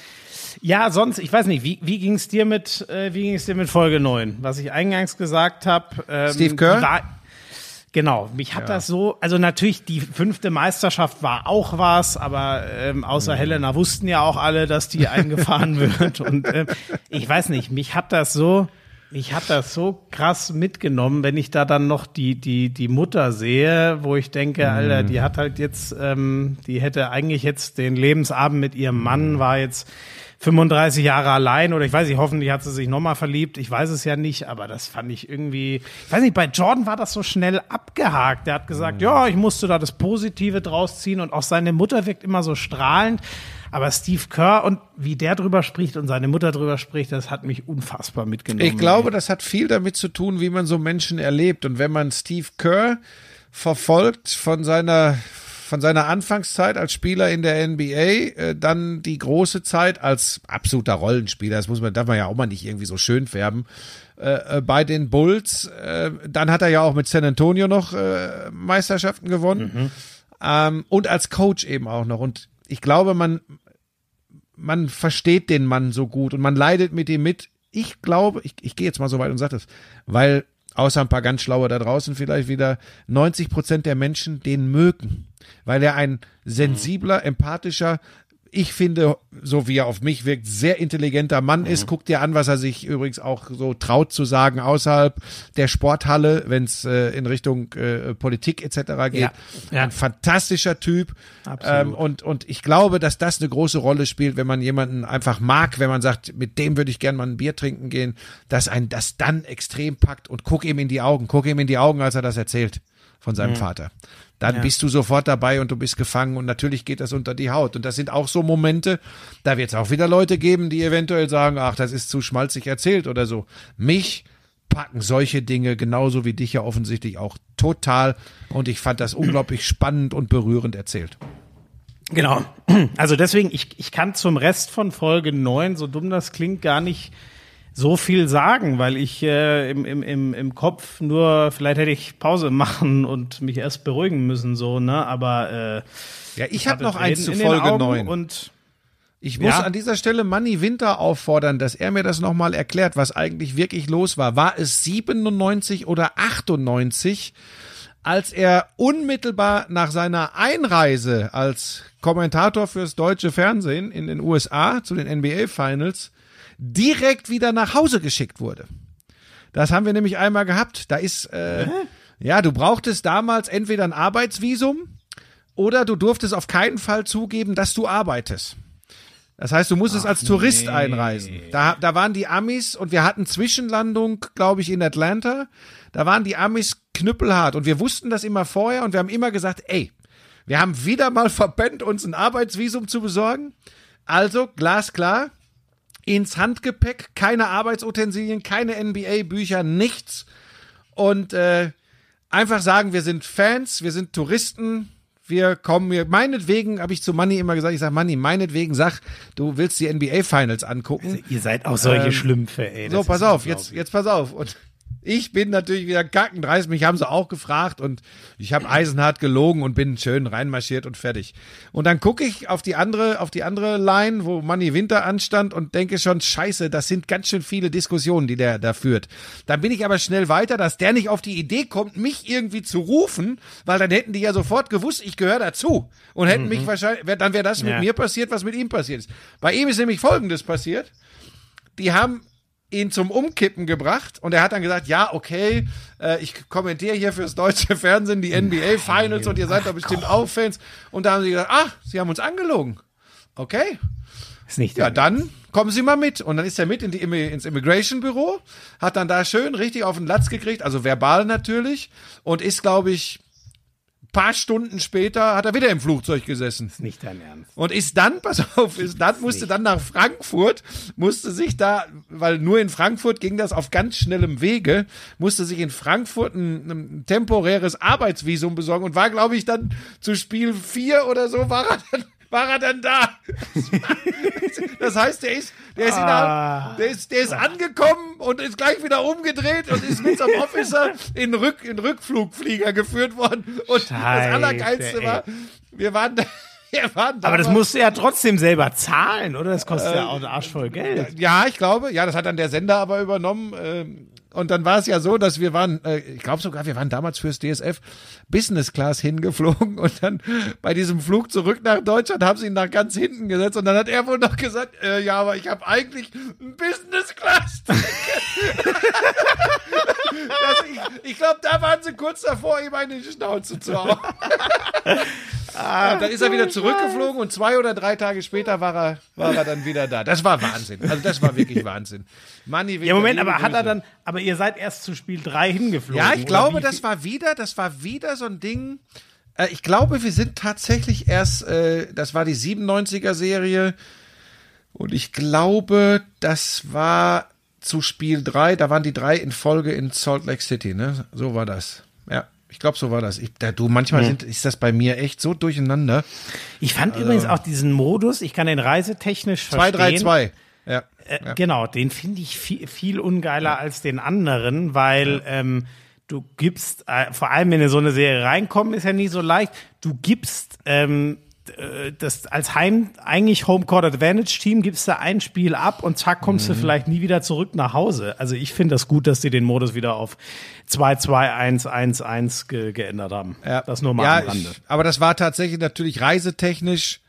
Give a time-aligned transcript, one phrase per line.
[0.60, 3.46] ja, sonst, ich weiß nicht, wie, wie ging es dir mit, äh, wie ging es
[3.46, 4.38] dir mit Folge 9?
[4.40, 5.86] Was ich eingangs gesagt habe.
[6.08, 6.82] Ähm, Steve Kerr?
[6.82, 7.02] War,
[7.92, 13.04] genau, mich hat das so, also natürlich die fünfte Meisterschaft war auch was, aber ähm,
[13.04, 13.38] außer Mhm.
[13.38, 16.20] Helena wussten ja auch alle, dass die eingefahren wird.
[16.20, 16.66] Und ähm,
[17.08, 18.68] ich weiß nicht, mich hat das so,
[19.10, 23.32] mich hat das so krass mitgenommen, wenn ich da dann noch die, die, die Mutter
[23.32, 27.96] sehe, wo ich denke, Alter, die hat halt jetzt, ähm, die hätte eigentlich jetzt den
[27.96, 29.88] Lebensabend mit ihrem Mann, war jetzt
[30.40, 33.58] 35 Jahre allein oder ich weiß nicht, hoffentlich hat sie sich nochmal verliebt.
[33.58, 36.86] Ich weiß es ja nicht, aber das fand ich irgendwie, ich weiß nicht, bei Jordan
[36.86, 38.46] war das so schnell abgehakt.
[38.46, 42.06] Der hat gesagt, ja, ich musste da das Positive draus ziehen und auch seine Mutter
[42.06, 43.20] wirkt immer so strahlend.
[43.72, 47.44] Aber Steve Kerr und wie der drüber spricht und seine Mutter drüber spricht, das hat
[47.44, 48.64] mich unfassbar mitgenommen.
[48.64, 51.64] Ich glaube, das hat viel damit zu tun, wie man so Menschen erlebt.
[51.64, 52.98] Und wenn man Steve Kerr
[53.50, 55.18] verfolgt von seiner
[55.68, 60.94] von seiner Anfangszeit als Spieler in der NBA, äh, dann die große Zeit als absoluter
[60.94, 63.66] Rollenspieler, das muss man, darf man ja auch mal nicht irgendwie so schön färben,
[64.16, 65.66] äh, äh, bei den Bulls.
[65.66, 69.92] Äh, dann hat er ja auch mit San Antonio noch äh, Meisterschaften gewonnen.
[70.40, 72.20] Ähm, und als Coach eben auch noch.
[72.20, 73.40] Und ich glaube, man,
[74.56, 77.50] man versteht den Mann so gut und man leidet mit ihm mit.
[77.70, 79.66] Ich glaube, ich, ich gehe jetzt mal so weit und sage das,
[80.06, 80.44] weil
[80.78, 85.26] außer ein paar ganz schlaue da draußen vielleicht wieder 90 Prozent der Menschen den mögen,
[85.64, 88.00] weil er ein sensibler, empathischer,
[88.50, 91.86] ich finde, so wie er auf mich wirkt, sehr intelligenter Mann ist.
[91.86, 95.16] Guck dir an, was er sich übrigens auch so traut zu sagen außerhalb
[95.56, 99.10] der Sporthalle, wenn es äh, in Richtung äh, Politik etc.
[99.10, 99.20] geht.
[99.20, 99.32] Ja,
[99.70, 99.84] ja.
[99.84, 101.14] Ein fantastischer Typ.
[101.62, 105.40] Ähm, und, und ich glaube, dass das eine große Rolle spielt, wenn man jemanden einfach
[105.40, 108.16] mag, wenn man sagt, mit dem würde ich gerne mal ein Bier trinken gehen,
[108.48, 111.66] dass ein das dann extrem packt und guck ihm in die Augen, guck ihm in
[111.66, 112.80] die Augen, als er das erzählt
[113.20, 113.90] von seinem Vater.
[114.38, 114.60] Dann Ja.
[114.62, 117.74] bist du sofort dabei und du bist gefangen und natürlich geht das unter die Haut.
[117.76, 119.00] Und das sind auch so Momente,
[119.42, 122.66] da wird es auch wieder Leute geben, die eventuell sagen, ach, das ist zu schmalzig
[122.66, 123.46] erzählt oder so.
[123.76, 124.24] Mich
[124.68, 128.16] packen solche Dinge genauso wie dich ja offensichtlich auch total
[128.50, 131.16] und ich fand das unglaublich spannend und berührend erzählt.
[132.10, 132.42] Genau.
[132.96, 136.80] Also deswegen, ich, ich kann zum Rest von Folge 9, so dumm das klingt, gar
[136.80, 137.12] nicht
[137.78, 142.18] so viel sagen, weil ich äh, im, im, im, im Kopf nur, vielleicht hätte ich
[142.18, 145.06] Pause machen und mich erst beruhigen müssen, so, ne?
[145.06, 145.84] Aber
[146.36, 148.08] äh, Ja, ich habe noch eins zu Folge Augen 9.
[148.08, 148.50] Und
[149.20, 149.60] Ich muss Ja.
[149.60, 153.88] an dieser Stelle Manny Winter auffordern, dass er mir das nochmal erklärt, was eigentlich wirklich
[153.88, 154.34] los war.
[154.34, 157.32] War es 97 oder 98,
[158.02, 164.96] als er unmittelbar nach seiner Einreise als Kommentator fürs deutsche Fernsehen in den USA zu
[164.96, 166.10] den NBA Finals
[166.58, 168.66] direkt wieder nach Hause geschickt wurde?
[169.52, 170.90] Das haben wir nämlich einmal gehabt.
[170.90, 171.66] Da ist, äh,
[172.18, 174.88] ja, du brauchtest damals entweder ein Arbeitsvisum
[175.54, 178.56] oder du durftest auf keinen Fall zugeben, dass du arbeitest.
[179.36, 181.40] Das heißt, du musstest als Tourist einreisen.
[181.52, 185.46] Da, da waren die Amis und wir hatten Zwischenlandung, glaube ich, in Atlanta.
[185.92, 189.30] Da waren die Amis knüppelhart und wir wussten das immer vorher und wir haben immer
[189.30, 189.92] gesagt, ey,
[190.46, 193.54] wir haben wieder mal verpennt, uns ein Arbeitsvisum zu besorgen.
[194.06, 195.30] Also, glasklar,
[196.14, 200.26] ins Handgepäck, keine Arbeitsutensilien, keine NBA-Bücher, nichts.
[200.94, 201.72] Und äh,
[202.30, 204.88] einfach sagen, wir sind Fans, wir sind Touristen,
[205.26, 206.06] wir kommen hier.
[206.06, 209.00] Meinetwegen habe ich zu Manny immer gesagt, ich sage, Manny, meinetwegen sag,
[209.34, 211.22] du willst die NBA-Finals angucken.
[211.28, 212.90] ihr seid auch solche Ähm, Schlümpfe, ey.
[212.90, 214.32] So, pass auf, jetzt, jetzt pass auf.
[214.32, 214.56] Und
[215.02, 216.68] ich bin natürlich wieder kackendreist.
[216.68, 218.02] Mich haben sie auch gefragt und
[218.36, 221.34] ich habe eisenhart gelogen und bin schön reinmarschiert und fertig.
[221.72, 225.54] Und dann gucke ich auf die andere, auf die andere Line, wo Manny Winter anstand
[225.54, 229.08] und denke schon, scheiße, das sind ganz schön viele Diskussionen, die der da führt.
[229.46, 232.62] Dann bin ich aber schnell weiter, dass der nicht auf die Idee kommt, mich irgendwie
[232.62, 235.90] zu rufen, weil dann hätten die ja sofort gewusst, ich gehöre dazu.
[236.14, 237.80] Und hätten mich wahrscheinlich, dann wäre das mit Ja.
[237.80, 239.10] mir passiert, was mit ihm passiert ist.
[239.40, 240.90] Bei ihm ist nämlich Folgendes passiert
[241.78, 242.20] die haben
[242.70, 245.66] ihn zum Umkippen gebracht und er hat dann gesagt, ja, okay,
[246.00, 250.04] äh, ich kommentiere hier fürs deutsche Fernsehen die NBA Finals und ihr seid doch bestimmt
[250.04, 250.58] auch Fans.
[250.90, 252.78] Und da haben sie gesagt, ach, sie haben uns angelogen.
[253.34, 253.78] Okay,
[254.46, 256.20] Ist nicht ja, dann kommen Sie mal mit.
[256.20, 258.40] Und dann ist er mit in die, ins Immigration Büro,
[258.80, 261.90] hat dann da schön richtig auf den Latz gekriegt, also verbal natürlich,
[262.24, 263.20] und ist, glaube ich,
[264.18, 266.66] paar Stunden später hat er wieder im Flugzeug gesessen.
[266.66, 267.52] Ist nicht dein Ernst.
[267.54, 270.64] Und ist dann, pass auf, ist dann, musste dann nach Frankfurt,
[270.96, 274.86] musste sich da, weil nur in Frankfurt ging das auf ganz schnellem Wege,
[275.18, 280.16] musste sich in Frankfurt ein, ein temporäres Arbeitsvisum besorgen und war, glaube ich, dann zu
[280.16, 283.10] Spiel 4 oder so, war er dann war er dann da.
[284.80, 288.82] Das heißt, der ist, der ist, innerhalb, der ist, der ist angekommen und ist gleich
[288.82, 293.60] wieder umgedreht und ist mit seinem Officer in, Rück, in Rückflugflieger geführt worden.
[293.66, 295.24] Und das Scheiße, Allergeilste war,
[295.72, 296.24] wir waren da,
[296.70, 299.50] wir waren Aber das damals- musst du ja trotzdem selber zahlen, oder?
[299.50, 301.18] Das kostet ja auch einen Arsch voll Geld.
[301.18, 303.52] Ja, ich glaube, ja, das hat dann der Sender aber übernommen.
[303.60, 306.76] ähm, Und dann war es ja so, dass wir waren, äh, ich glaube sogar, wir
[306.76, 307.80] waren damals fürs DSF
[308.28, 310.22] Business Class hingeflogen und dann
[310.60, 313.76] bei diesem Flug zurück nach Deutschland haben sie ihn nach ganz hinten gesetzt und dann
[313.76, 317.62] hat er wohl noch gesagt, äh, ja, aber ich habe eigentlich ein Business Class.
[317.66, 317.78] das,
[321.02, 323.98] ich ich glaube, da waren sie kurz davor, ihm eine Schnauze zu hauen.
[325.54, 329.34] Ja, dann ist er wieder zurückgeflogen und zwei oder drei Tage später war er, war
[329.34, 330.04] er dann wieder da.
[330.04, 330.80] Das war Wahnsinn.
[330.82, 332.06] Also das war wirklich Wahnsinn.
[332.46, 336.02] Manni, Ja, Moment, aber hat er dann, aber ihr seid erst zu Spiel 3 hingeflogen.
[336.02, 338.78] Ja, ich glaube, das war wieder, das war wieder so ein Ding.
[339.34, 343.74] Äh, ich glaube, wir sind tatsächlich erst, äh, das war die 97er Serie.
[344.72, 347.28] Und ich glaube, das war
[347.60, 351.04] zu Spiel 3, da waren die drei in Folge in Salt Lake City, ne?
[351.12, 351.82] So war das.
[352.10, 352.28] Ja.
[352.48, 353.18] Ich glaube, so war das.
[353.18, 356.02] Ich, da, du, manchmal sind, ist das bei mir echt so durcheinander.
[356.60, 360.00] Ich fand übrigens auch diesen Modus, ich kann den reisetechnisch verstehen.
[360.00, 360.30] 2-3-2.
[360.64, 360.84] Ja.
[361.08, 361.34] Äh, ja.
[361.34, 365.66] Genau, den finde ich viel, viel ungeiler als den anderen, weil ähm,
[366.06, 369.20] du gibst, äh, vor allem wenn in so eine Serie reinkommen, ist ja nie so
[369.20, 371.18] leicht, du gibst ähm,
[371.56, 376.20] äh, das als Heim, eigentlich Homecourt Advantage Team gibst du ein Spiel ab und zack
[376.20, 376.54] kommst Mhm.
[376.54, 378.14] du vielleicht nie wieder zurück nach Hause.
[378.18, 380.16] Also ich finde das gut, dass die den Modus wieder auf
[380.70, 383.36] 2-2-1-1-1 ge geändert haben.
[383.44, 383.62] Ja.
[383.62, 384.50] Das nur mal ja, am Rande.
[384.50, 387.00] Ich, aber das war tatsächlich natürlich reisetechnisch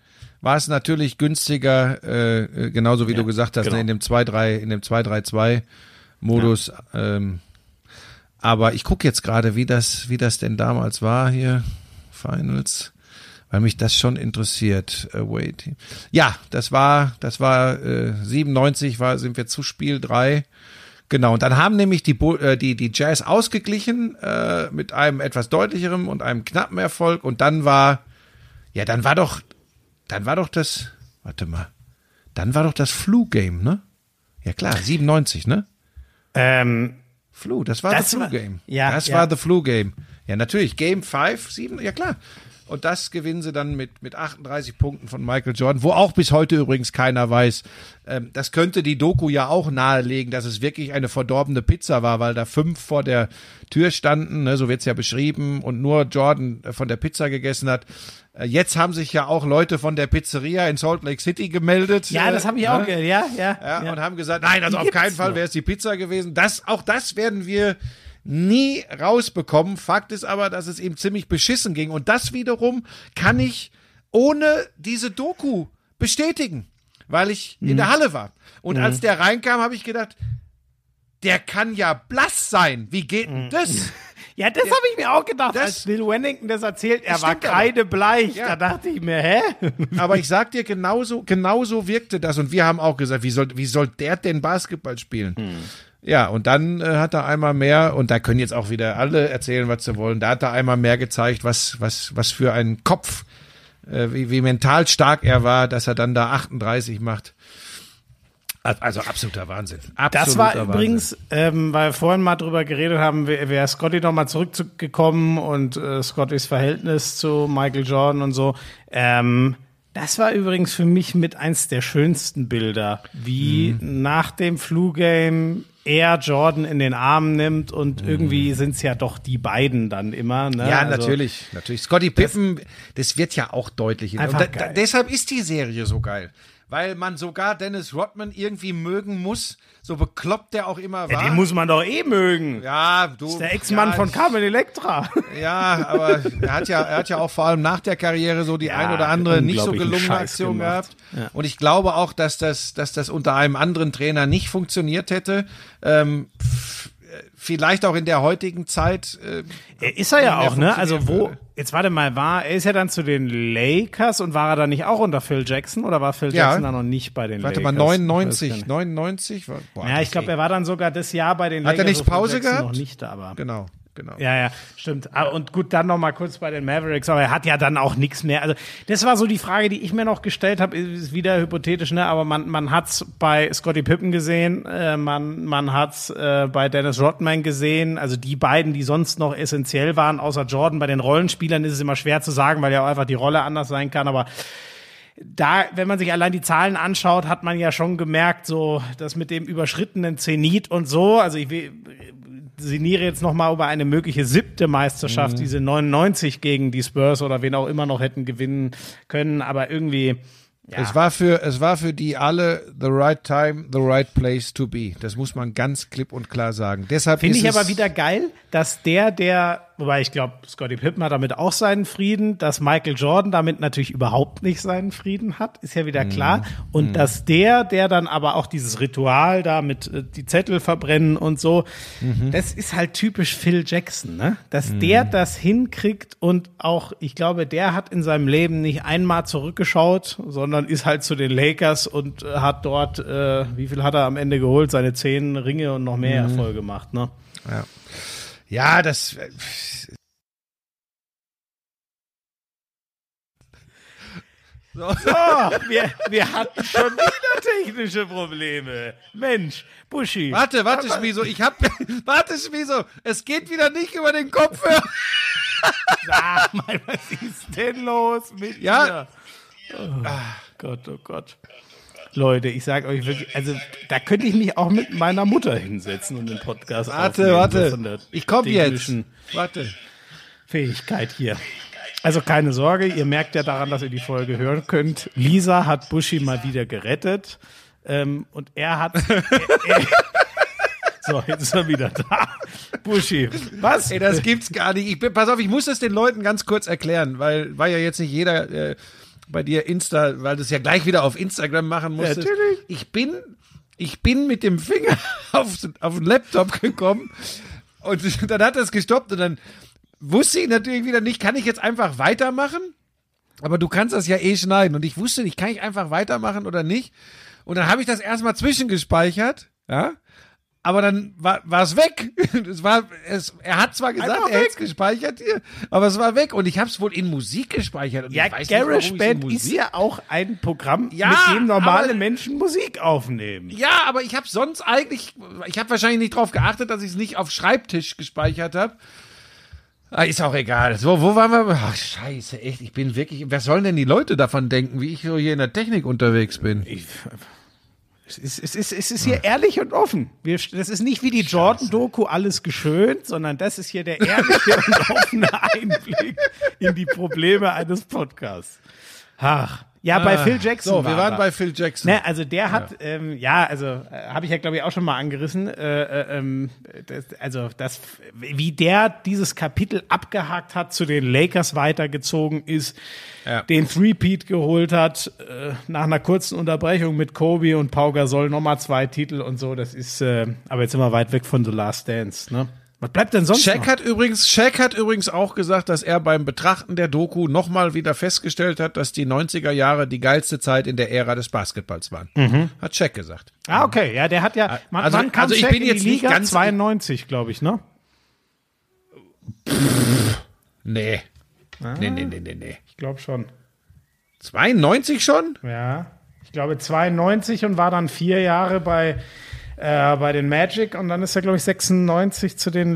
[0.41, 3.75] war es natürlich günstiger, äh, äh, genauso wie du gesagt hast, genau.
[3.75, 5.61] ne, in dem 2-3, in dem 2-3-2
[6.21, 6.71] Modus.
[6.93, 7.39] Ähm,
[8.41, 11.63] aber ich gucke jetzt gerade, wie das, wie das denn damals war hier,
[12.11, 12.93] Finals,
[13.49, 15.09] weil mich das schon interessiert.
[15.13, 15.75] Away Team.
[16.11, 20.45] Ja, das war, das war äh, 97, war, sind wir zu Spiel 3.
[21.09, 25.49] Genau, und dann haben nämlich die, äh, die, die Jazz ausgeglichen äh, mit einem etwas
[25.49, 27.23] deutlicheren und einem knappen Erfolg.
[27.23, 28.03] Und dann war,
[28.73, 29.41] ja, dann war doch,
[30.09, 30.91] dann war doch das,
[31.23, 31.69] warte mal,
[32.33, 33.81] dann war doch das Flu-Game, ne?
[34.43, 35.65] Ja klar, 97, ne?
[36.33, 36.95] Ähm,
[37.31, 38.59] Flu, das war Das das Flu-Game.
[38.67, 39.17] ja, das ja.
[39.17, 39.93] war the Flu-Game.
[40.27, 42.17] Ja, natürlich, Game 5, 7, ja klar.
[42.69, 46.31] Und das gewinnen sie dann mit, mit 38 Punkten von Michael Jordan, wo auch bis
[46.31, 47.63] heute übrigens keiner weiß.
[48.05, 52.19] Ähm, das könnte die Doku ja auch nahelegen, dass es wirklich eine verdorbene Pizza war,
[52.19, 53.27] weil da fünf vor der
[53.71, 57.69] Tür standen, ne, so wird's ja beschrieben, und nur Jordan äh, von der Pizza gegessen
[57.69, 57.87] hat.
[58.39, 62.09] Äh, Jetzt haben sich ja auch Leute von der Pizzeria in Salt Lake City gemeldet.
[62.11, 62.73] ja, äh, das habe ich ne?
[62.73, 63.03] auch gehört.
[63.03, 65.61] Ja, ja, Ja, und haben gesagt, nein, also Die auf keinen Fall wäre es die
[65.61, 66.33] Pizza gewesen.
[66.33, 67.75] Das, auch das werden wir
[68.23, 69.77] nie rausbekommen.
[69.77, 71.89] Fakt ist aber, dass es ihm ziemlich beschissen ging.
[71.91, 72.85] Und das wiederum
[73.15, 73.71] kann ich
[74.11, 75.67] ohne diese Doku
[75.99, 76.67] bestätigen,
[77.07, 77.77] weil ich in Mhm.
[77.77, 78.31] der Halle war.
[78.61, 80.15] Und als der reinkam, habe ich gedacht,
[81.23, 82.87] der kann ja blass sein.
[82.91, 83.33] Wie geht Mhm.
[83.33, 83.91] denn das?
[84.39, 87.03] Ja, das habe ich mir auch gedacht, Das- als Bill Wennington das erzählt.
[87.03, 88.35] Er Das war kreidebleich.
[88.37, 88.47] Ja.
[88.47, 89.41] Da dachte ich mir, hä?
[89.97, 92.37] Aber ich sag dir, genauso, genauso wirkte das.
[92.37, 95.35] Und wir haben auch gesagt, wie soll, wie soll der denn Basketball spielen?
[96.01, 99.27] Ja, und dann äh, hat er einmal mehr, und da können jetzt auch wieder alle
[99.27, 102.85] erzählen, was sie wollen, da hat er einmal mehr gezeigt, was, was, was für ein
[102.85, 103.25] Kopf,
[103.91, 107.33] äh, wie, wie mental stark er war, dass er dann da 38 macht.
[108.63, 109.79] Also absoluter Wahnsinn.
[109.95, 110.63] Absoluter Das war Wahnsinn.
[110.73, 115.37] übrigens, ähm, weil wir vorhin mal drüber geredet haben, wäre wär Scotty noch mal zurückgekommen
[115.37, 118.55] und äh, Scottys Verhältnis zu Michael Jordan und so.
[118.91, 119.55] Ähm,
[119.93, 124.01] das war übrigens für mich mit eins der schönsten Bilder, wie Mhm.
[124.01, 127.77] nach dem Flu-Game er Jordan in den Arm nimmt Mhm.
[127.77, 130.49] und irgendwie sind es ja doch die beiden dann immer.
[130.49, 130.69] Ne?
[130.69, 131.81] Ja, Also, natürlich, natürlich.
[131.81, 132.59] Scotty Pippen,
[132.95, 134.15] das, wird ja auch deutlich.
[134.17, 136.29] Da, da, deshalb ist die Serie so geil.
[136.69, 141.23] Weil man sogar Dennis Rodman irgendwie mögen muss, so bekloppt der auch immer Ja, war.
[141.23, 142.61] den muss man doch eh mögen.
[142.61, 143.25] ja, du.
[143.25, 145.09] Das ist der Ex-Mann ja, von Carmen Electra.
[145.41, 148.57] Ja, aber er hat ja, er hat ja auch vor allem nach der Karriere so
[148.57, 150.95] die Ja, ein oder andere nicht so gelungene Scheiß Aktion gemacht.
[151.13, 151.33] gehabt.
[151.35, 155.45] Und ich glaube auch, dass das, dass das unter einem anderen Trainer nicht funktioniert hätte.
[155.81, 156.89] Ähm, f-
[157.35, 159.17] vielleicht auch in der heutigen Zeit.
[159.81, 160.77] Äh, ist er ja auch, ne?
[160.77, 164.49] Also wo, jetzt warte mal, war, er ist ja dann zu den Lakers und war
[164.51, 166.45] er dann nicht auch unter Phil Jackson oder war Phil Ja.
[166.47, 167.73] Jackson dann noch nicht bei den warte Lakers?
[167.77, 168.67] mal, Weiß 99, gar nicht.
[168.67, 169.59] 99 war.
[169.73, 171.85] Boah, Ja, ich glaube, er war dann sogar das Jahr bei den Hat Lakers.
[171.85, 172.61] er nicht Pause gehabt?
[172.63, 173.33] Noch nicht, aber.
[173.35, 173.65] Genau,
[173.99, 174.13] genau.
[174.17, 175.09] Ja, ja, stimmt.
[175.13, 177.77] Ah, Und gut, dann noch mal kurz bei den Mavericks, aber er hat ja dann
[177.77, 178.41] auch nichts mehr.
[178.41, 178.55] Also
[178.87, 182.05] das war so die Frage, die ich mir noch gestellt habe, ist wieder hypothetisch, ne?
[182.05, 187.01] Aber man man hat's bei Scotty Pippen gesehen, äh, man man hat's äh, bei Dennis
[187.01, 187.97] Rodman gesehen.
[187.97, 190.79] Also die beiden, die sonst noch essentiell waren, außer Jordan.
[190.79, 193.41] Bei den Rollenspielern ist es immer schwer zu sagen, weil ja auch einfach die Rolle
[193.41, 194.07] anders sein kann.
[194.07, 194.25] Aber
[195.21, 199.15] da, wenn man sich allein die Zahlen anschaut, hat man ja schon gemerkt, so das
[199.15, 201.19] mit dem überschrittenen Zenit und so.
[201.19, 201.71] Also ich will,
[202.59, 205.41] sinniere jetzt noch mal über eine mögliche siebte Meisterschaft, Mhm.
[205.41, 208.71] diese 99 gegen die Spurs oder wen auch immer noch hätten gewinnen
[209.07, 210.17] können, aber irgendwie
[210.67, 214.53] ja, Es war für es war für die alle the right time, the right place
[214.53, 214.91] to be.
[214.99, 216.85] Das muss man ganz klipp und klar sagen.
[216.87, 221.11] Deshalb Finde ich aber wieder geil, dass der, der, wobei ich glaube, Scottie Pippen hat
[221.11, 225.73] damit auch seinen Frieden, dass Michael Jordan damit natürlich überhaupt nicht seinen Frieden hat, ist
[225.73, 226.09] ja wieder Mhm.
[226.09, 226.41] klar.
[226.71, 231.17] Und dass der, der dann aber auch dieses Ritual da mit äh, die Zettel verbrennen
[231.17, 231.63] und so,
[232.01, 232.31] Mhm.
[232.31, 234.37] das ist halt typisch Phil Jackson, ne?
[234.49, 239.25] Dass der das hinkriegt und auch, ich glaube, der hat in seinem Leben nicht einmal
[239.25, 243.93] zurückgeschaut, sondern ist halt zu den Lakers und äh, hat dort, äh, wie viel hat
[243.95, 244.71] er am Ende geholt?
[244.71, 246.29] Seine zehn Ringe und noch mehr Mhm.
[246.31, 247.09] Erfolge gemacht, ne?
[247.49, 247.63] ja.
[248.49, 249.19] Ja, das so.
[254.81, 258.93] Oh, wir, wir hatten schon wieder technische Probleme.
[259.13, 260.31] Mensch, Buschi.
[260.31, 261.57] Warte, warte, Schmiso, ich hab,
[262.05, 264.81] warte, Schmiso, es geht wieder nicht über den Kopfhörer.
[266.05, 268.85] Sag mal, was ist denn los mit Ja.
[269.03, 269.07] dir?
[269.77, 270.05] Oh
[270.57, 271.37] Gott, oh Gott.
[272.13, 273.55] Leute, ich sag euch wirklich, also
[273.87, 278.25] da könnte ich mich auch mit meiner Mutter hinsetzen und den Podcast Warte, warte, ich
[278.25, 278.91] komm jetzt.
[279.33, 279.69] Warte.
[280.47, 281.37] Fähigkeit hier.
[282.01, 285.09] Also keine Sorge, ihr merkt ja daran, dass ihr die Folge hören könnt.
[285.15, 287.37] Lisa hat Buschi mal wieder gerettet.
[287.85, 288.95] Ähm, und er hat.
[289.09, 289.23] er,
[289.67, 289.87] er,
[291.01, 292.29] so, jetzt ist er wieder da.
[292.83, 293.29] Buschi,
[293.59, 293.91] was?
[293.91, 294.87] Ey, das gibt's gar nicht.
[294.87, 297.99] Ich pass auf, ich muss das den Leuten ganz kurz erklären, weil war ja jetzt
[297.99, 298.75] nicht jeder äh,
[299.29, 302.27] bei dir Insta, weil du es ja gleich wieder auf Instagram machen musstest.
[302.27, 302.59] natürlich.
[302.67, 303.13] Ich bin,
[303.77, 304.97] ich bin mit dem Finger
[305.31, 307.11] auf, auf den Laptop gekommen
[307.81, 309.39] und dann hat das gestoppt und dann
[309.99, 312.61] wusste ich natürlich wieder nicht, kann ich jetzt einfach weitermachen?
[313.41, 316.45] Aber du kannst das ja eh schneiden und ich wusste nicht, kann ich einfach weitermachen
[316.45, 316.93] oder nicht?
[317.45, 319.93] Und dann habe ich das erstmal zwischengespeichert, ja?
[320.61, 322.11] Aber dann war war es weg.
[322.49, 325.41] Es war, es, er hat zwar gesagt, Einfach er hätte es gespeichert hier,
[325.71, 328.05] aber es war weg und ich habe es wohl in Musik gespeichert.
[328.05, 332.79] Und Ja, GarageBand ist ja auch ein Programm, Ja, mit dem normale aber- Menschen Musik
[332.79, 333.49] aufnehmen.
[333.49, 335.13] Ja, aber ich habe sonst eigentlich,
[335.47, 338.75] ich habe wahrscheinlich nicht drauf geachtet, dass ich es nicht auf Schreibtisch gespeichert habe.
[339.91, 340.77] Ah, ist auch egal.
[340.77, 341.47] So, wo waren wir?
[341.55, 342.61] Ach, scheiße, echt.
[342.61, 343.31] Ich bin wirklich.
[343.31, 346.37] Was sollen denn die Leute davon denken, wie ich so hier in der Technik unterwegs
[346.37, 346.63] bin?
[346.67, 346.85] Ich,
[348.09, 350.09] es ist, es ist, es ist hier ehrlich und offen.
[350.23, 354.55] Wir, das ist nicht wie die Jordan-Doku alles geschönt, sondern das ist hier der ehrliche
[354.55, 356.17] und offene Einblick
[356.59, 358.59] in die Probleme eines Podcasts.
[359.17, 359.65] Ach.
[359.81, 360.73] Ja, bei Phil Jackson.
[360.73, 361.17] So, wir war waren er.
[361.17, 361.89] bei Phil Jackson.
[361.91, 364.71] Ne, also der hat, ja, ähm, ja also äh, habe ich ja glaube ich auch
[364.73, 365.47] schon mal angerissen.
[365.47, 366.49] Äh, äh, ähm,
[366.87, 367.79] das, also das,
[368.13, 372.77] wie der dieses Kapitel abgehakt hat, zu den Lakers weitergezogen ist,
[373.25, 373.43] Ja.
[373.43, 378.59] den Three-Peat geholt hat, äh, nach einer kurzen Unterbrechung mit Kobe und Pau Gasol nochmal
[378.59, 379.55] zwei Titel und so.
[379.55, 382.33] Das ist, äh, aber jetzt sind wir weit weg von The Last Dance.
[382.33, 382.47] Ne?
[382.81, 383.67] Was bleibt denn sonst Shaq noch?
[383.67, 387.93] hat übrigens, Shaq hat übrigens auch gesagt, dass er beim Betrachten der Doku nochmal wieder
[387.93, 392.49] festgestellt hat, dass die 90er Jahre die geilste Zeit in der Ära des Basketballs waren.
[392.61, 393.33] Hat Shaq gesagt.
[393.47, 395.67] Ah, okay, ja, der hat ja, man, Also- wann kam also ich Shaq bin in
[395.67, 396.13] jetzt die nicht Liga?
[396.13, 397.59] ganz- 92, glaube ich, ne?
[400.63, 401.01] Nee.
[401.59, 402.57] Nee, nee, nee, nee, nee.
[402.67, 403.25] Ich glaube schon.
[404.19, 405.37] 92 schon?
[405.43, 405.87] Ja,
[406.23, 408.97] ich glaube 92 und war dann vier Jahre bei,
[409.59, 412.75] äh, bei den Magic und dann ist er, glaube ich, 96 zu den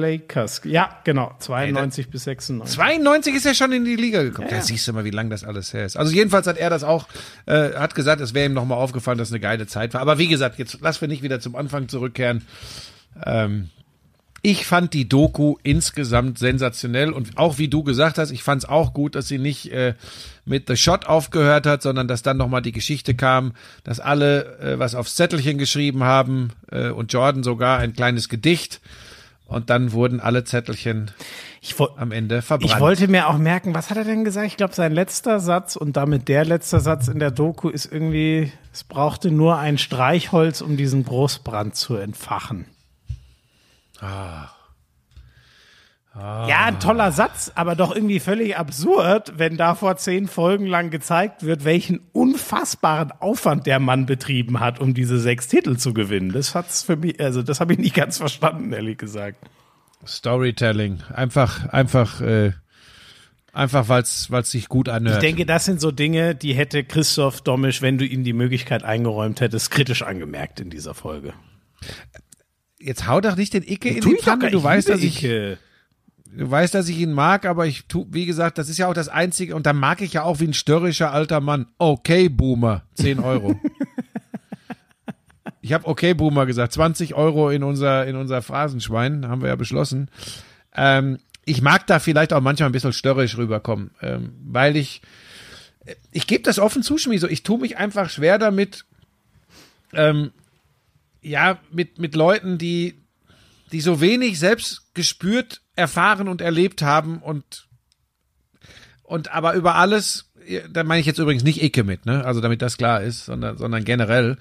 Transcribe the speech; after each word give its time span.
Lakers. 0.00 0.62
Ja, 0.64 0.98
genau, 1.04 1.32
92 1.38 2.10
bis 2.10 2.24
96. 2.24 2.76
92 2.76 3.34
ist 3.36 3.46
er 3.46 3.54
schon 3.54 3.72
in 3.72 3.84
die 3.84 3.96
Liga 3.96 4.22
gekommen. 4.22 4.48
Ja, 4.50 4.60
siehst 4.60 4.86
du 4.88 4.92
mal, 4.92 5.04
wie 5.04 5.10
lang 5.10 5.30
das 5.30 5.44
alles 5.44 5.72
her 5.72 5.86
ist. 5.86 5.96
Also 5.96 6.12
jedenfalls 6.12 6.46
hat 6.46 6.58
er 6.58 6.70
das 6.70 6.82
auch, 6.82 7.06
äh, 7.46 7.72
hat 7.74 7.94
gesagt, 7.94 8.20
es 8.20 8.34
wäre 8.34 8.46
ihm 8.46 8.54
nochmal 8.54 8.78
aufgefallen, 8.78 9.18
dass 9.18 9.28
es 9.28 9.32
eine 9.32 9.40
geile 9.40 9.66
Zeit 9.66 9.94
war. 9.94 10.00
Aber 10.00 10.18
wie 10.18 10.28
gesagt, 10.28 10.58
jetzt 10.58 10.78
lass 10.80 11.00
wir 11.00 11.08
nicht 11.08 11.22
wieder 11.22 11.40
zum 11.40 11.54
Anfang 11.54 11.88
zurückkehren. 11.88 12.44
Ähm, 13.24 13.70
ich 14.42 14.66
fand 14.66 14.94
die 14.94 15.08
Doku 15.08 15.56
insgesamt 15.62 16.38
sensationell 16.38 17.12
und 17.12 17.36
auch 17.36 17.58
wie 17.58 17.68
du 17.68 17.82
gesagt 17.82 18.18
hast, 18.18 18.30
ich 18.30 18.42
fand 18.42 18.62
es 18.62 18.68
auch 18.68 18.92
gut, 18.92 19.14
dass 19.14 19.28
sie 19.28 19.38
nicht 19.38 19.72
äh, 19.72 19.94
mit 20.44 20.68
The 20.68 20.76
Shot 20.76 21.06
aufgehört 21.06 21.66
hat, 21.66 21.82
sondern 21.82 22.06
dass 22.06 22.22
dann 22.22 22.36
nochmal 22.36 22.62
die 22.62 22.72
Geschichte 22.72 23.14
kam, 23.14 23.52
dass 23.82 23.98
alle 23.98 24.58
äh, 24.58 24.78
was 24.78 24.94
aufs 24.94 25.16
Zettelchen 25.16 25.58
geschrieben 25.58 26.04
haben 26.04 26.50
äh, 26.70 26.90
und 26.90 27.12
Jordan 27.12 27.42
sogar 27.42 27.78
ein 27.78 27.94
kleines 27.94 28.28
Gedicht 28.28 28.80
und 29.48 29.70
dann 29.70 29.92
wurden 29.92 30.20
alle 30.20 30.44
Zettelchen 30.44 31.10
am 31.96 32.12
Ende 32.12 32.40
verbrannt. 32.42 32.72
ich 32.72 32.80
wollte 32.80 33.08
mir 33.08 33.28
auch 33.28 33.38
merken, 33.38 33.74
was 33.74 33.90
hat 33.90 33.96
er 33.96 34.04
denn 34.04 34.22
gesagt? 34.22 34.46
Ich 34.46 34.56
glaube, 34.56 34.74
sein 34.74 34.92
letzter 34.92 35.40
Satz 35.40 35.74
und 35.74 35.96
damit 35.96 36.28
der 36.28 36.44
letzte 36.44 36.78
Satz 36.78 37.08
in 37.08 37.18
der 37.18 37.32
Doku 37.32 37.68
ist 37.68 37.90
irgendwie, 37.90 38.52
es 38.72 38.84
brauchte 38.84 39.32
nur 39.32 39.58
ein 39.58 39.78
Streichholz, 39.78 40.60
um 40.60 40.76
diesen 40.76 41.04
Großbrand 41.04 41.74
zu 41.74 41.96
entfachen. 41.96 42.66
Ja, 46.20 46.64
ein 46.64 46.80
toller 46.80 47.12
Satz, 47.12 47.52
aber 47.54 47.76
doch 47.76 47.94
irgendwie 47.94 48.18
völlig 48.18 48.56
absurd, 48.56 49.34
wenn 49.36 49.56
da 49.56 49.76
vor 49.76 49.96
zehn 49.98 50.26
Folgen 50.26 50.66
lang 50.66 50.90
gezeigt 50.90 51.44
wird, 51.44 51.64
welchen 51.64 52.00
unfassbaren 52.12 53.12
Aufwand 53.12 53.66
der 53.66 53.78
Mann 53.78 54.06
betrieben 54.06 54.58
hat, 54.58 54.80
um 54.80 54.94
diese 54.94 55.20
sechs 55.20 55.46
Titel 55.46 55.76
zu 55.76 55.94
gewinnen. 55.94 56.32
Das 56.32 56.56
hat's 56.56 56.82
für 56.82 56.96
mich, 56.96 57.20
also 57.20 57.42
das 57.42 57.60
habe 57.60 57.74
ich 57.74 57.78
nicht 57.78 57.94
ganz 57.94 58.18
verstanden, 58.18 58.72
ehrlich 58.72 58.98
gesagt. 58.98 59.48
Storytelling. 60.04 61.02
Einfach, 61.14 61.68
einfach, 61.68 62.20
äh, 62.20 62.52
einfach, 63.52 63.88
weil 63.88 64.02
es 64.02 64.50
sich 64.50 64.68
gut 64.68 64.88
anhört. 64.88 65.22
Ich 65.22 65.28
denke, 65.28 65.46
das 65.46 65.66
sind 65.66 65.80
so 65.80 65.92
Dinge, 65.92 66.34
die 66.34 66.54
hätte 66.54 66.82
Christoph 66.82 67.42
Domisch, 67.42 67.80
wenn 67.80 67.96
du 67.96 68.04
ihm 68.04 68.24
die 68.24 68.32
Möglichkeit 68.32 68.82
eingeräumt 68.82 69.40
hättest, 69.40 69.70
kritisch 69.70 70.02
angemerkt 70.02 70.58
in 70.58 70.70
dieser 70.70 70.94
Folge. 70.94 71.32
Jetzt 72.80 73.06
hau 73.08 73.20
doch 73.20 73.36
nicht 73.36 73.54
den 73.54 73.62
Icke 73.62 73.88
in 73.88 74.00
die 74.00 74.16
Pfanne. 74.16 74.50
Du 74.50 74.62
weißt, 74.62 74.88
dass 74.88 75.02
ich, 75.02 75.22
du 75.22 75.58
weißt, 76.32 76.74
dass 76.74 76.88
ich 76.88 76.98
ihn 76.98 77.12
mag, 77.12 77.44
aber 77.44 77.66
ich 77.66 77.86
tu, 77.86 78.06
wie 78.10 78.26
gesagt, 78.26 78.58
das 78.58 78.68
ist 78.68 78.78
ja 78.78 78.88
auch 78.88 78.94
das 78.94 79.08
Einzige, 79.08 79.56
und 79.56 79.66
da 79.66 79.72
mag 79.72 80.00
ich 80.00 80.12
ja 80.12 80.22
auch 80.22 80.40
wie 80.40 80.46
ein 80.46 80.54
störrischer 80.54 81.12
alter 81.12 81.40
Mann. 81.40 81.66
Okay, 81.78 82.28
Boomer, 82.28 82.84
10 82.94 83.18
Euro. 83.18 83.60
ich 85.60 85.72
habe 85.72 85.86
okay, 85.86 86.14
Boomer 86.14 86.46
gesagt, 86.46 86.72
20 86.72 87.14
Euro 87.14 87.50
in 87.50 87.62
unser, 87.62 88.06
in 88.06 88.16
unser 88.16 88.42
Phrasenschwein, 88.42 89.26
haben 89.28 89.42
wir 89.42 89.48
ja 89.48 89.56
beschlossen. 89.56 90.10
Ähm, 90.74 91.18
ich 91.44 91.62
mag 91.62 91.86
da 91.86 91.98
vielleicht 91.98 92.32
auch 92.32 92.40
manchmal 92.40 92.68
ein 92.68 92.72
bisschen 92.72 92.92
störrisch 92.92 93.36
rüberkommen, 93.36 93.90
ähm, 94.02 94.34
weil 94.44 94.76
ich, 94.76 95.00
ich 96.12 96.26
gebe 96.26 96.42
das 96.42 96.58
offen 96.58 96.82
zu, 96.82 96.98
Schmieso, 96.98 97.26
ich 97.26 97.42
tue 97.42 97.58
mich 97.58 97.78
einfach 97.78 98.10
schwer 98.10 98.38
damit, 98.38 98.84
ähm, 99.94 100.30
ja, 101.28 101.58
mit, 101.70 101.98
mit 101.98 102.14
Leuten, 102.14 102.58
die, 102.58 103.02
die 103.72 103.80
so 103.80 104.00
wenig 104.00 104.38
selbst 104.38 104.94
gespürt, 104.94 105.60
erfahren 105.76 106.28
und 106.28 106.40
erlebt 106.40 106.82
haben 106.82 107.18
und, 107.18 107.68
und 109.02 109.32
aber 109.32 109.54
über 109.54 109.74
alles, 109.76 110.32
da 110.70 110.84
meine 110.84 111.00
ich 111.00 111.06
jetzt 111.06 111.18
übrigens 111.18 111.44
nicht 111.44 111.62
Icke 111.62 111.84
mit, 111.84 112.06
ne? 112.06 112.24
Also 112.24 112.40
damit 112.40 112.62
das 112.62 112.78
klar 112.78 113.02
ist, 113.02 113.26
sondern, 113.26 113.58
sondern 113.58 113.84
generell. 113.84 114.38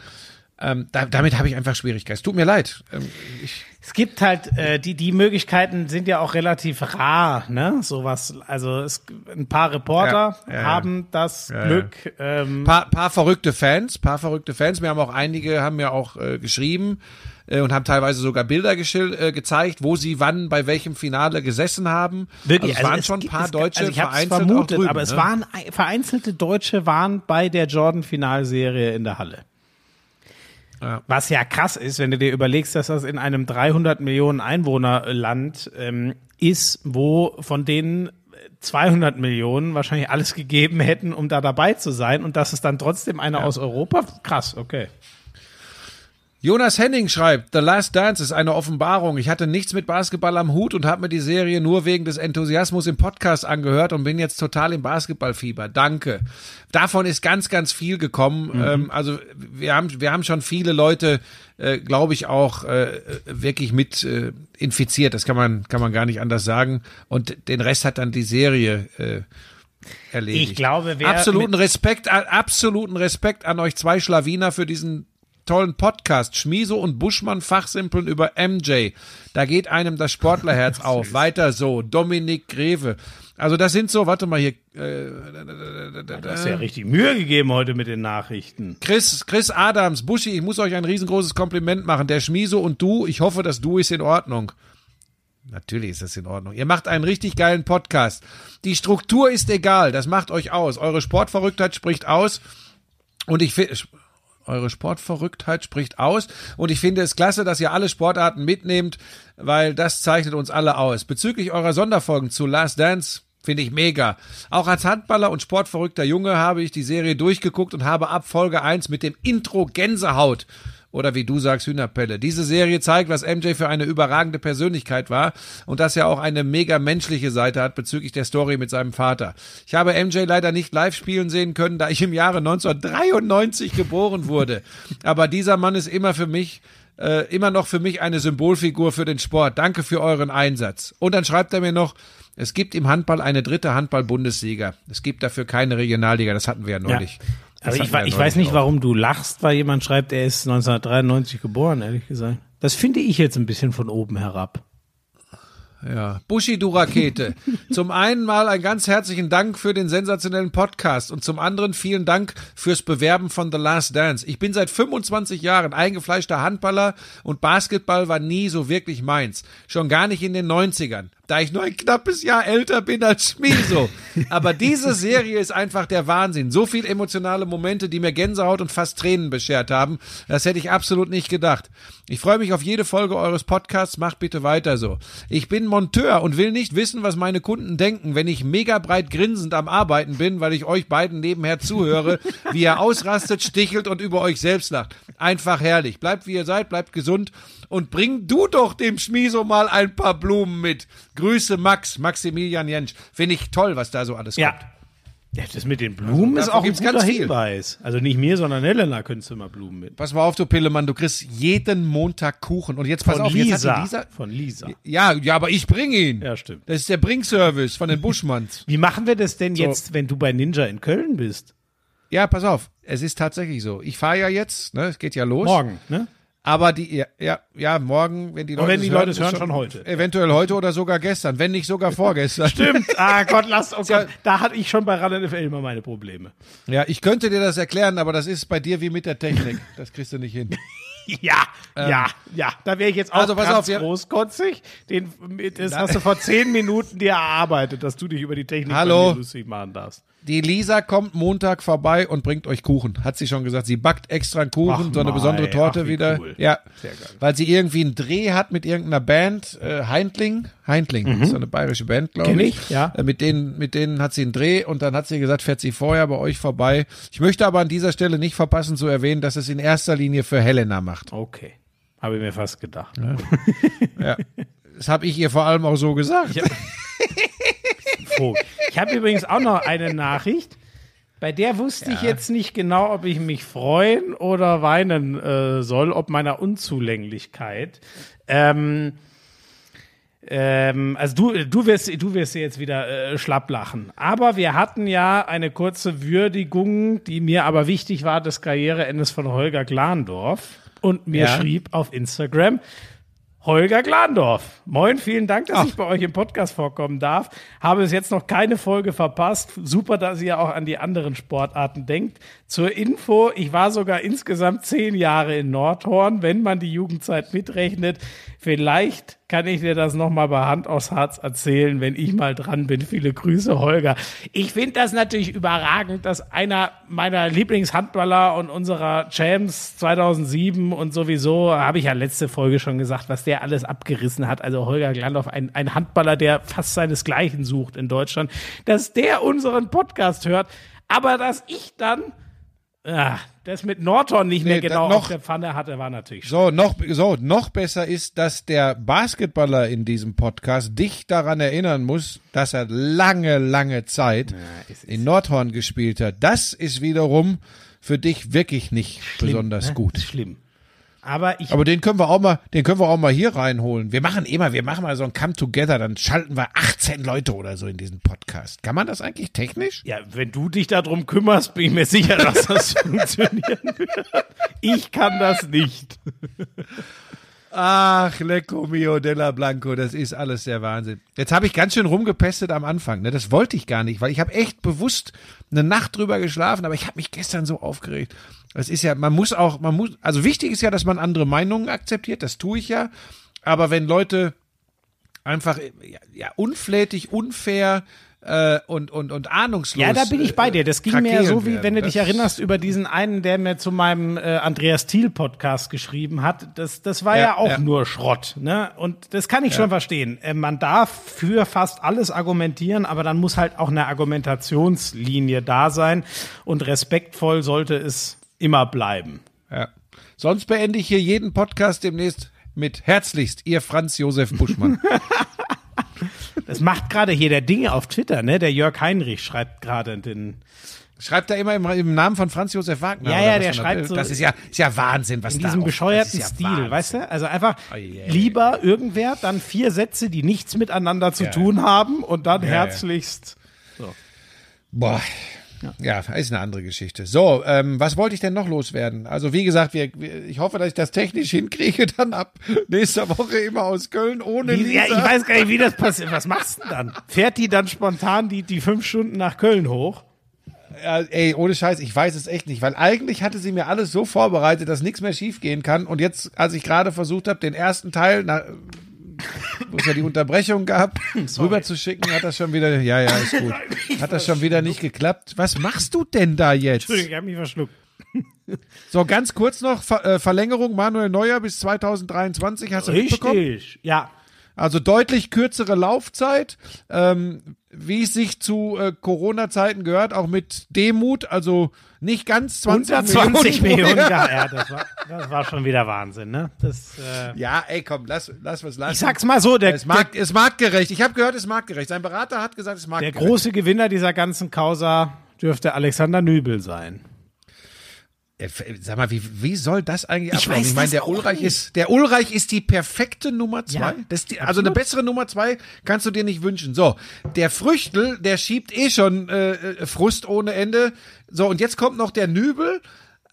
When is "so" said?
81.53-81.81, 83.89-84.05, 168.49-168.69, 176.51-176.65, 184.77-184.97, 204.05-204.15, 219.55-219.61, 223.61-223.81, 254.93-254.99, 261.29-261.37, 275.75-275.95, 346.27-346.49, 346.89-347.15, 364.97-365.05, 367.55-367.65, 387.45-387.61, 401.23-401.45, 433.87-433.95, 447.05-447.43, 463.91-464.05, 478.89-479.03, 499.41-499.57, 516.75-516.95, 521.29-521.47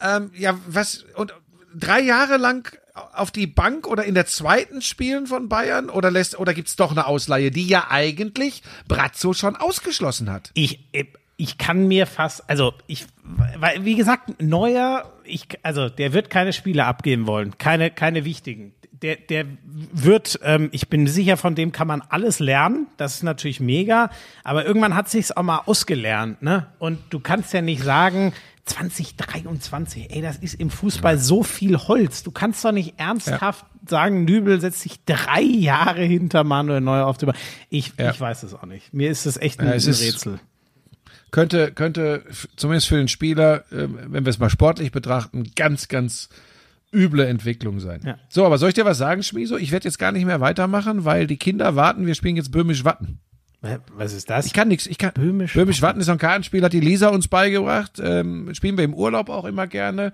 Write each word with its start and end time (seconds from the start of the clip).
Ähm, 0.01 0.31
ja, 0.35 0.59
was, 0.67 1.05
und 1.17 1.35
drei 1.75 2.01
Jahre 2.01 2.37
lang 2.39 2.75
auf 3.13 3.31
die 3.31 3.47
Bank 3.47 3.87
oder 3.87 4.05
in 4.05 4.15
der 4.15 4.27
zweiten 4.27 4.81
spielen 4.81 5.27
von 5.27 5.49
Bayern 5.49 5.91
oder 5.91 6.11
lässt, 6.11 6.39
oder 6.39 6.55
gibt's 6.55 6.77
doch 6.77 6.93
eine 6.93 7.07
Ausleihe, 7.07 7.51
die 7.51 7.67
ja 7.67 7.89
eigentlich 7.91 8.63
Brazzo 8.89 9.33
schon 9.35 9.57
ausgeschlossen 9.57 10.31
hat? 10.31 10.51
Ich, 10.55 10.81
äh, 10.93 11.05
ich 11.37 11.59
kann 11.59 11.89
mir 11.89 12.07
fast, 12.07 12.49
also 12.49 12.74
ich, 12.87 13.07
weil, 13.24 13.85
wie 13.85 13.97
gesagt, 13.97 14.41
Neuer, 14.41 15.11
ich, 15.24 15.49
also 15.62 15.89
der 15.89 16.12
wird 16.12 16.30
keine 16.30 16.53
Spiele 16.53 16.85
abgeben 16.85 17.26
wollen, 17.26 17.59
keine, 17.59 17.91
keine 17.91 18.24
wichtigen. 18.24 18.74
Der, 19.03 19.16
der 19.16 19.45
wird, 19.64 20.39
ähm, 20.43 20.68
ich 20.72 20.89
bin 20.89 21.07
sicher, 21.07 21.37
von 21.37 21.55
dem 21.55 21.72
kann 21.72 21.87
man 21.87 22.03
alles 22.09 22.39
lernen. 22.39 22.87
Das 22.97 23.16
ist 23.16 23.22
natürlich 23.22 23.61
mega. 23.61 24.11
Aber 24.45 24.64
irgendwann 24.64 24.95
hat 24.95 25.11
sich's 25.11 25.32
auch 25.32 25.43
mal 25.43 25.62
ausgelernt, 25.66 26.41
ne? 26.41 26.68
Und 26.78 27.01
du 27.11 27.20
kannst 27.20 27.53
ja 27.53 27.61
nicht 27.61 27.82
sagen, 27.82 28.32
2023, 28.64 30.11
ey, 30.11 30.22
das 30.22 30.39
ist 30.39 30.55
im 30.55 30.70
Fußball 30.70 31.18
so 31.18 31.43
viel 31.43 31.76
Holz. 31.76 32.22
Du 32.22 32.30
kannst 32.30 32.64
doch 32.64 32.72
nicht 32.72 32.95
ernsthaft 32.99 33.66
ja. 33.82 33.89
sagen, 33.91 34.24
Nübel 34.24 34.61
setzt 34.61 34.80
sich 34.80 35.05
drei 35.05 35.43
Jahre 35.43 36.03
hinter 36.03 36.45
Manuel 36.45 36.80
Neuer 36.80 37.07
auf 37.07 37.18
die 37.18 37.26
Bahn. 37.26 37.37
Ich, 37.68 37.93
ja. 37.99 38.11
ich 38.11 38.20
weiß 38.20 38.43
es 38.45 38.55
auch 38.55 38.64
nicht. 38.64 38.95
Mir 38.95 39.11
ist 39.11 39.26
das 39.26 39.37
echt 39.37 39.61
ein, 39.61 39.66
ja, 39.66 39.72
ein 39.72 39.80
Rätsel. 39.80 40.41
Könnte, 41.35 41.72
könnte 41.72 42.22
zumindest 42.55 42.87
für 42.87 42.97
den 42.97 43.09
Spieler, 43.09 43.64
äh, 43.72 43.89
wenn 44.07 44.24
wir 44.24 44.30
es 44.30 44.39
mal 44.39 44.51
sportlich 44.51 44.93
betrachten, 44.93 45.51
ganz, 45.57 45.89
ganz 45.89 46.28
üble 46.93 47.26
Entwicklung 47.26 47.80
sein. 47.80 48.03
Ja. 48.05 48.18
So, 48.28 48.47
aber 48.47 48.57
soll 48.57 48.68
ich 48.68 48.76
dir 48.76 48.85
was 48.85 48.99
sagen, 48.99 49.24
Schmieso? 49.24 49.57
Ich 49.57 49.72
werde 49.72 49.89
jetzt 49.89 49.99
gar 49.99 50.12
nicht 50.12 50.26
mehr 50.26 50.41
weitermachen, 50.41 51.05
weil 51.05 51.26
die 51.26 51.37
Kinder 51.37 51.74
warten, 51.74 52.07
wir 52.07 52.14
spielen 52.14 52.37
jetzt 52.37 52.53
Böhmisch 52.53 52.85
Watten. 52.85 53.18
Was 53.97 54.12
ist 54.12 54.30
das? 54.30 54.47
Ich 54.47 54.53
kann 54.53 54.68
nichts. 54.68 54.87
Ich 54.87 54.97
kann 54.97 55.11
Böhmisch, 55.12 55.55
Böhmisch 55.55 55.82
Watten 55.82 56.01
ist 56.01 56.09
ein 56.09 56.18
Kartenspiel, 56.18 56.62
hat 56.62 56.72
die 56.72 56.78
Lisa 56.78 57.09
uns 57.09 57.26
beigebracht. 57.26 58.01
Ähm, 58.01 58.55
spielen 58.55 58.76
wir 58.76 58.85
im 58.85 58.95
Urlaub 58.95 59.28
auch 59.28 59.45
immer 59.45 59.66
gerne. 59.66 60.12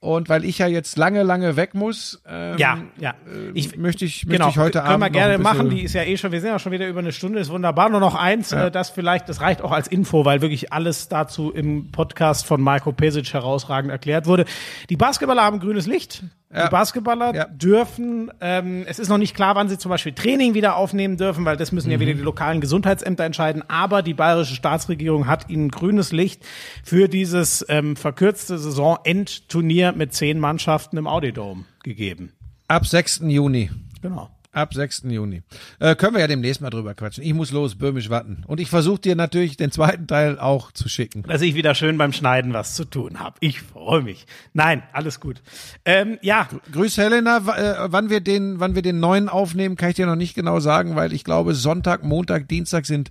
Und 0.00 0.28
weil 0.28 0.44
ich 0.44 0.58
ja 0.58 0.68
jetzt 0.68 0.96
lange, 0.96 1.24
lange 1.24 1.56
weg 1.56 1.74
muss, 1.74 2.22
ähm, 2.24 2.56
ja, 2.56 2.78
ja. 3.00 3.10
Äh, 3.26 3.50
ich, 3.54 3.76
möchte 3.76 4.04
ich, 4.04 4.26
möchte 4.26 4.38
genau, 4.38 4.48
ich 4.48 4.56
heute 4.56 4.78
können 4.78 4.92
Abend. 4.92 5.02
Können 5.02 5.14
wir 5.14 5.20
gerne 5.20 5.38
machen. 5.38 5.70
Die 5.70 5.82
ist 5.82 5.92
ja 5.92 6.04
eh 6.04 6.16
schon, 6.16 6.30
wir 6.30 6.40
sind 6.40 6.50
ja 6.50 6.58
schon 6.60 6.70
wieder 6.70 6.86
über 6.86 7.00
eine 7.00 7.10
Stunde, 7.10 7.40
ist 7.40 7.50
wunderbar. 7.50 7.88
Nur 7.88 7.98
noch 7.98 8.14
eins, 8.14 8.52
ja. 8.52 8.66
äh, 8.66 8.70
das 8.70 8.90
vielleicht, 8.90 9.28
das 9.28 9.40
reicht 9.40 9.60
auch 9.60 9.72
als 9.72 9.88
Info, 9.88 10.24
weil 10.24 10.40
wirklich 10.40 10.72
alles 10.72 11.08
dazu 11.08 11.50
im 11.50 11.90
Podcast 11.90 12.46
von 12.46 12.60
Marco 12.60 12.92
Pesic 12.92 13.32
herausragend 13.32 13.90
erklärt 13.90 14.26
wurde. 14.26 14.44
Die 14.88 14.96
Basketballer 14.96 15.42
haben 15.42 15.58
grünes 15.58 15.88
Licht. 15.88 16.22
Ja. 16.52 16.64
Die 16.64 16.70
Basketballer 16.70 17.34
ja. 17.34 17.44
dürfen, 17.44 18.30
ähm, 18.40 18.84
es 18.86 18.98
ist 18.98 19.10
noch 19.10 19.18
nicht 19.18 19.36
klar, 19.36 19.54
wann 19.54 19.68
sie 19.68 19.76
zum 19.76 19.90
Beispiel 19.90 20.12
Training 20.12 20.54
wieder 20.54 20.76
aufnehmen 20.76 21.18
dürfen, 21.18 21.44
weil 21.44 21.58
das 21.58 21.72
müssen 21.72 21.88
mhm. 21.88 21.92
ja 21.92 22.00
wieder 22.00 22.14
die 22.14 22.22
lokalen 22.22 22.62
Gesundheitsämter 22.62 23.24
entscheiden. 23.24 23.62
Aber 23.68 24.00
die 24.00 24.14
bayerische 24.14 24.54
Staatsregierung 24.54 25.26
hat 25.26 25.50
ihnen 25.50 25.68
grünes 25.68 26.10
Licht 26.10 26.42
für 26.82 27.08
dieses 27.08 27.66
ähm, 27.68 27.96
verkürzte 27.96 28.58
Saisonendturnier 28.58 29.92
mit 29.92 30.14
zehn 30.14 30.38
Mannschaften 30.38 30.96
im 30.96 31.06
Audidome 31.06 31.64
gegeben. 31.82 32.32
Ab 32.66 32.86
6. 32.86 33.22
Juni. 33.24 33.70
Genau. 34.00 34.30
Ab 34.50 34.72
6. 34.72 35.02
Juni. 35.08 35.42
Äh, 35.78 35.94
können 35.94 36.14
wir 36.14 36.20
ja 36.20 36.26
demnächst 36.26 36.62
mal 36.62 36.70
drüber 36.70 36.94
quatschen. 36.94 37.22
Ich 37.22 37.34
muss 37.34 37.52
los, 37.52 37.74
böhmisch 37.74 38.08
warten. 38.08 38.44
Und 38.46 38.60
ich 38.60 38.70
versuche 38.70 39.00
dir 39.00 39.14
natürlich 39.14 39.58
den 39.58 39.70
zweiten 39.70 40.06
Teil 40.06 40.38
auch 40.38 40.72
zu 40.72 40.88
schicken. 40.88 41.22
Dass 41.24 41.42
ich 41.42 41.54
wieder 41.54 41.74
schön 41.74 41.98
beim 41.98 42.14
Schneiden 42.14 42.54
was 42.54 42.74
zu 42.74 42.86
tun 42.86 43.20
habe. 43.20 43.36
Ich 43.40 43.60
freue 43.60 44.00
mich. 44.00 44.26
Nein, 44.54 44.82
alles 44.92 45.20
gut. 45.20 45.42
Ähm, 45.84 46.18
ja. 46.22 46.48
Grüß 46.72 46.96
Helena. 46.96 47.36
Äh, 47.38 47.92
wann 47.92 48.08
wir 48.08 48.20
den, 48.20 48.58
wann 48.58 48.74
wir 48.74 48.82
den 48.82 49.00
neuen 49.00 49.28
aufnehmen, 49.28 49.76
kann 49.76 49.90
ich 49.90 49.96
dir 49.96 50.06
noch 50.06 50.16
nicht 50.16 50.34
genau 50.34 50.60
sagen, 50.60 50.96
weil 50.96 51.12
ich 51.12 51.24
glaube, 51.24 51.54
Sonntag, 51.54 52.02
Montag, 52.02 52.48
Dienstag 52.48 52.86
sind 52.86 53.10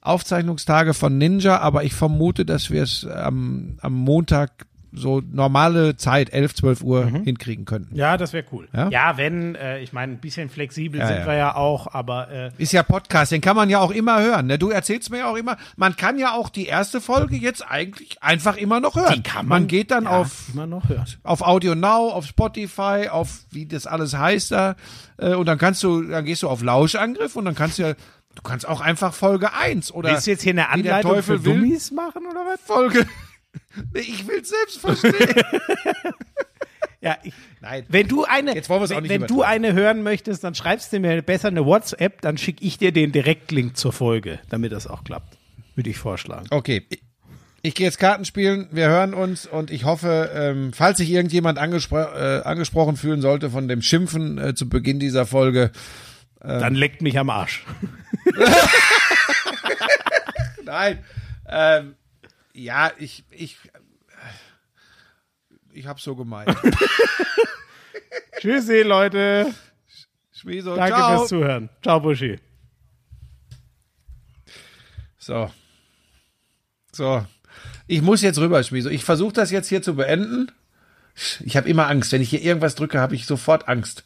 Aufzeichnungstage 0.00 0.94
von 0.94 1.18
Ninja, 1.18 1.58
aber 1.58 1.84
ich 1.84 1.92
vermute, 1.92 2.46
dass 2.46 2.70
wir 2.70 2.82
es 2.82 3.04
am, 3.04 3.78
am 3.82 3.92
Montag 3.92 4.67
so 4.92 5.20
normale 5.20 5.96
Zeit, 5.96 6.32
11, 6.32 6.54
12 6.54 6.82
Uhr 6.82 7.06
mhm. 7.06 7.24
hinkriegen 7.24 7.64
könnten. 7.64 7.94
Ja, 7.94 8.16
das 8.16 8.32
wäre 8.32 8.44
cool. 8.52 8.68
Ja? 8.72 8.88
ja, 8.88 9.16
wenn, 9.16 9.54
äh, 9.54 9.80
ich 9.80 9.92
meine, 9.92 10.12
ein 10.12 10.18
bisschen 10.18 10.48
flexibel 10.48 11.00
ja, 11.00 11.06
sind 11.06 11.18
ja. 11.18 11.26
wir 11.26 11.34
ja 11.34 11.54
auch, 11.54 11.92
aber 11.92 12.30
äh, 12.30 12.50
Ist 12.58 12.72
ja 12.72 12.82
Podcast, 12.82 13.32
den 13.32 13.40
kann 13.40 13.56
man 13.56 13.68
ja 13.70 13.80
auch 13.80 13.90
immer 13.90 14.20
hören. 14.20 14.46
Ne? 14.46 14.58
Du 14.58 14.70
erzählst 14.70 15.10
mir 15.10 15.18
ja 15.18 15.30
auch 15.30 15.36
immer, 15.36 15.56
man 15.76 15.96
kann 15.96 16.18
ja 16.18 16.32
auch 16.32 16.48
die 16.48 16.66
erste 16.66 17.00
Folge 17.00 17.36
jetzt 17.36 17.62
eigentlich 17.68 18.22
einfach 18.22 18.56
immer 18.56 18.80
noch 18.80 18.96
hören. 18.96 19.14
Die 19.14 19.22
kann 19.22 19.46
man, 19.46 19.62
man 19.62 19.68
geht 19.68 19.90
dann 19.90 20.06
auf, 20.06 20.46
immer 20.52 20.66
noch 20.66 20.88
hören. 20.88 21.06
auf 21.22 21.42
Audio 21.42 21.74
Now, 21.74 22.10
auf 22.10 22.26
Spotify, 22.26 23.08
auf 23.10 23.40
wie 23.50 23.66
das 23.66 23.86
alles 23.86 24.16
heißt 24.16 24.52
da. 24.52 24.76
Äh, 25.18 25.34
und 25.34 25.46
dann 25.46 25.58
kannst 25.58 25.82
du, 25.82 26.02
dann 26.02 26.24
gehst 26.24 26.42
du 26.42 26.48
auf 26.48 26.62
Lauschangriff 26.62 27.36
und 27.36 27.44
dann 27.44 27.54
kannst 27.54 27.78
du 27.78 27.82
ja 27.82 27.94
Du 28.34 28.42
kannst 28.42 28.68
auch 28.68 28.80
einfach 28.80 29.14
Folge 29.14 29.52
1 29.52 29.90
oder. 29.90 30.10
Willst 30.10 30.28
du 30.28 30.30
jetzt 30.30 30.42
hier 30.44 30.52
eine 30.52 30.68
Anleitung 30.68 31.24
für 31.24 31.40
Dummies 31.40 31.90
machen 31.90 32.22
oder 32.24 32.42
was? 32.46 32.60
Folge, 32.60 33.04
ich 33.94 34.26
will 34.26 34.40
es 34.40 34.48
selbst 34.48 34.78
verstehen. 34.78 35.14
Ja, 37.00 37.16
ich, 37.22 37.32
Nein. 37.60 37.84
Wenn 37.88 38.08
du 38.08 38.24
eine, 38.24 38.56
wenn, 38.56 39.08
wenn 39.08 39.26
du 39.26 39.42
eine 39.42 39.72
hören 39.72 40.02
möchtest, 40.02 40.42
dann 40.42 40.56
schreibst 40.56 40.92
du 40.92 40.98
mir 40.98 41.22
besser 41.22 41.48
eine 41.48 41.64
WhatsApp, 41.64 42.20
dann 42.22 42.38
schicke 42.38 42.64
ich 42.64 42.78
dir 42.78 42.92
den 42.92 43.12
Direktlink 43.12 43.76
zur 43.76 43.92
Folge, 43.92 44.40
damit 44.48 44.72
das 44.72 44.88
auch 44.88 45.04
klappt. 45.04 45.38
Würde 45.76 45.90
ich 45.90 45.96
vorschlagen. 45.96 46.46
Okay. 46.50 46.84
Ich, 47.62 47.74
gehe 47.76 47.86
jetzt 47.86 47.98
Karten 47.98 48.24
spielen, 48.24 48.68
wir 48.72 48.88
hören 48.88 49.14
uns 49.14 49.46
und 49.46 49.70
ich 49.70 49.84
hoffe, 49.84 50.30
ähm, 50.34 50.72
falls 50.72 50.98
sich 50.98 51.10
irgendjemand 51.10 51.58
angespro 51.58 51.98
äh, 51.98 52.42
angesprochen 52.44 52.96
fühlen 52.96 53.20
sollte 53.20 53.50
von 53.50 53.68
dem 53.68 53.80
Schimpfen 53.80 54.38
äh, 54.38 54.54
zu 54.54 54.68
Beginn 54.68 54.98
dieser 54.98 55.24
Folge. 55.24 55.70
Äh, 56.40 56.58
dann 56.58 56.74
leckt 56.74 57.02
mich 57.02 57.18
am 57.18 57.30
Arsch. 57.30 57.64
Nein. 60.64 60.98
Ähm, 61.48 61.94
ja, 62.58 62.92
ich, 62.98 63.24
ich, 63.30 63.56
ich 65.72 65.86
hab's 65.86 66.02
so 66.02 66.16
gemeint. 66.16 66.54
Tschüssi, 68.40 68.82
Leute. 68.82 69.54
Schmieso, 70.32 70.76
Danke 70.76 70.96
ciao. 70.96 71.18
fürs 71.18 71.28
Zuhören. 71.28 71.70
Ciao, 71.82 72.00
Buschi. 72.00 72.38
So. 75.18 75.50
So. 76.92 77.26
Ich 77.86 78.02
muss 78.02 78.22
jetzt 78.22 78.38
rüber, 78.38 78.62
Schmieso. 78.62 78.88
Ich 78.90 79.04
versuche 79.04 79.32
das 79.32 79.50
jetzt 79.50 79.68
hier 79.68 79.82
zu 79.82 79.94
beenden. 79.96 80.50
Ich 81.40 81.56
habe 81.56 81.68
immer 81.68 81.88
Angst. 81.88 82.12
Wenn 82.12 82.22
ich 82.22 82.30
hier 82.30 82.42
irgendwas 82.42 82.74
drücke, 82.74 83.00
habe 83.00 83.14
ich 83.14 83.26
sofort 83.26 83.68
Angst. 83.68 84.04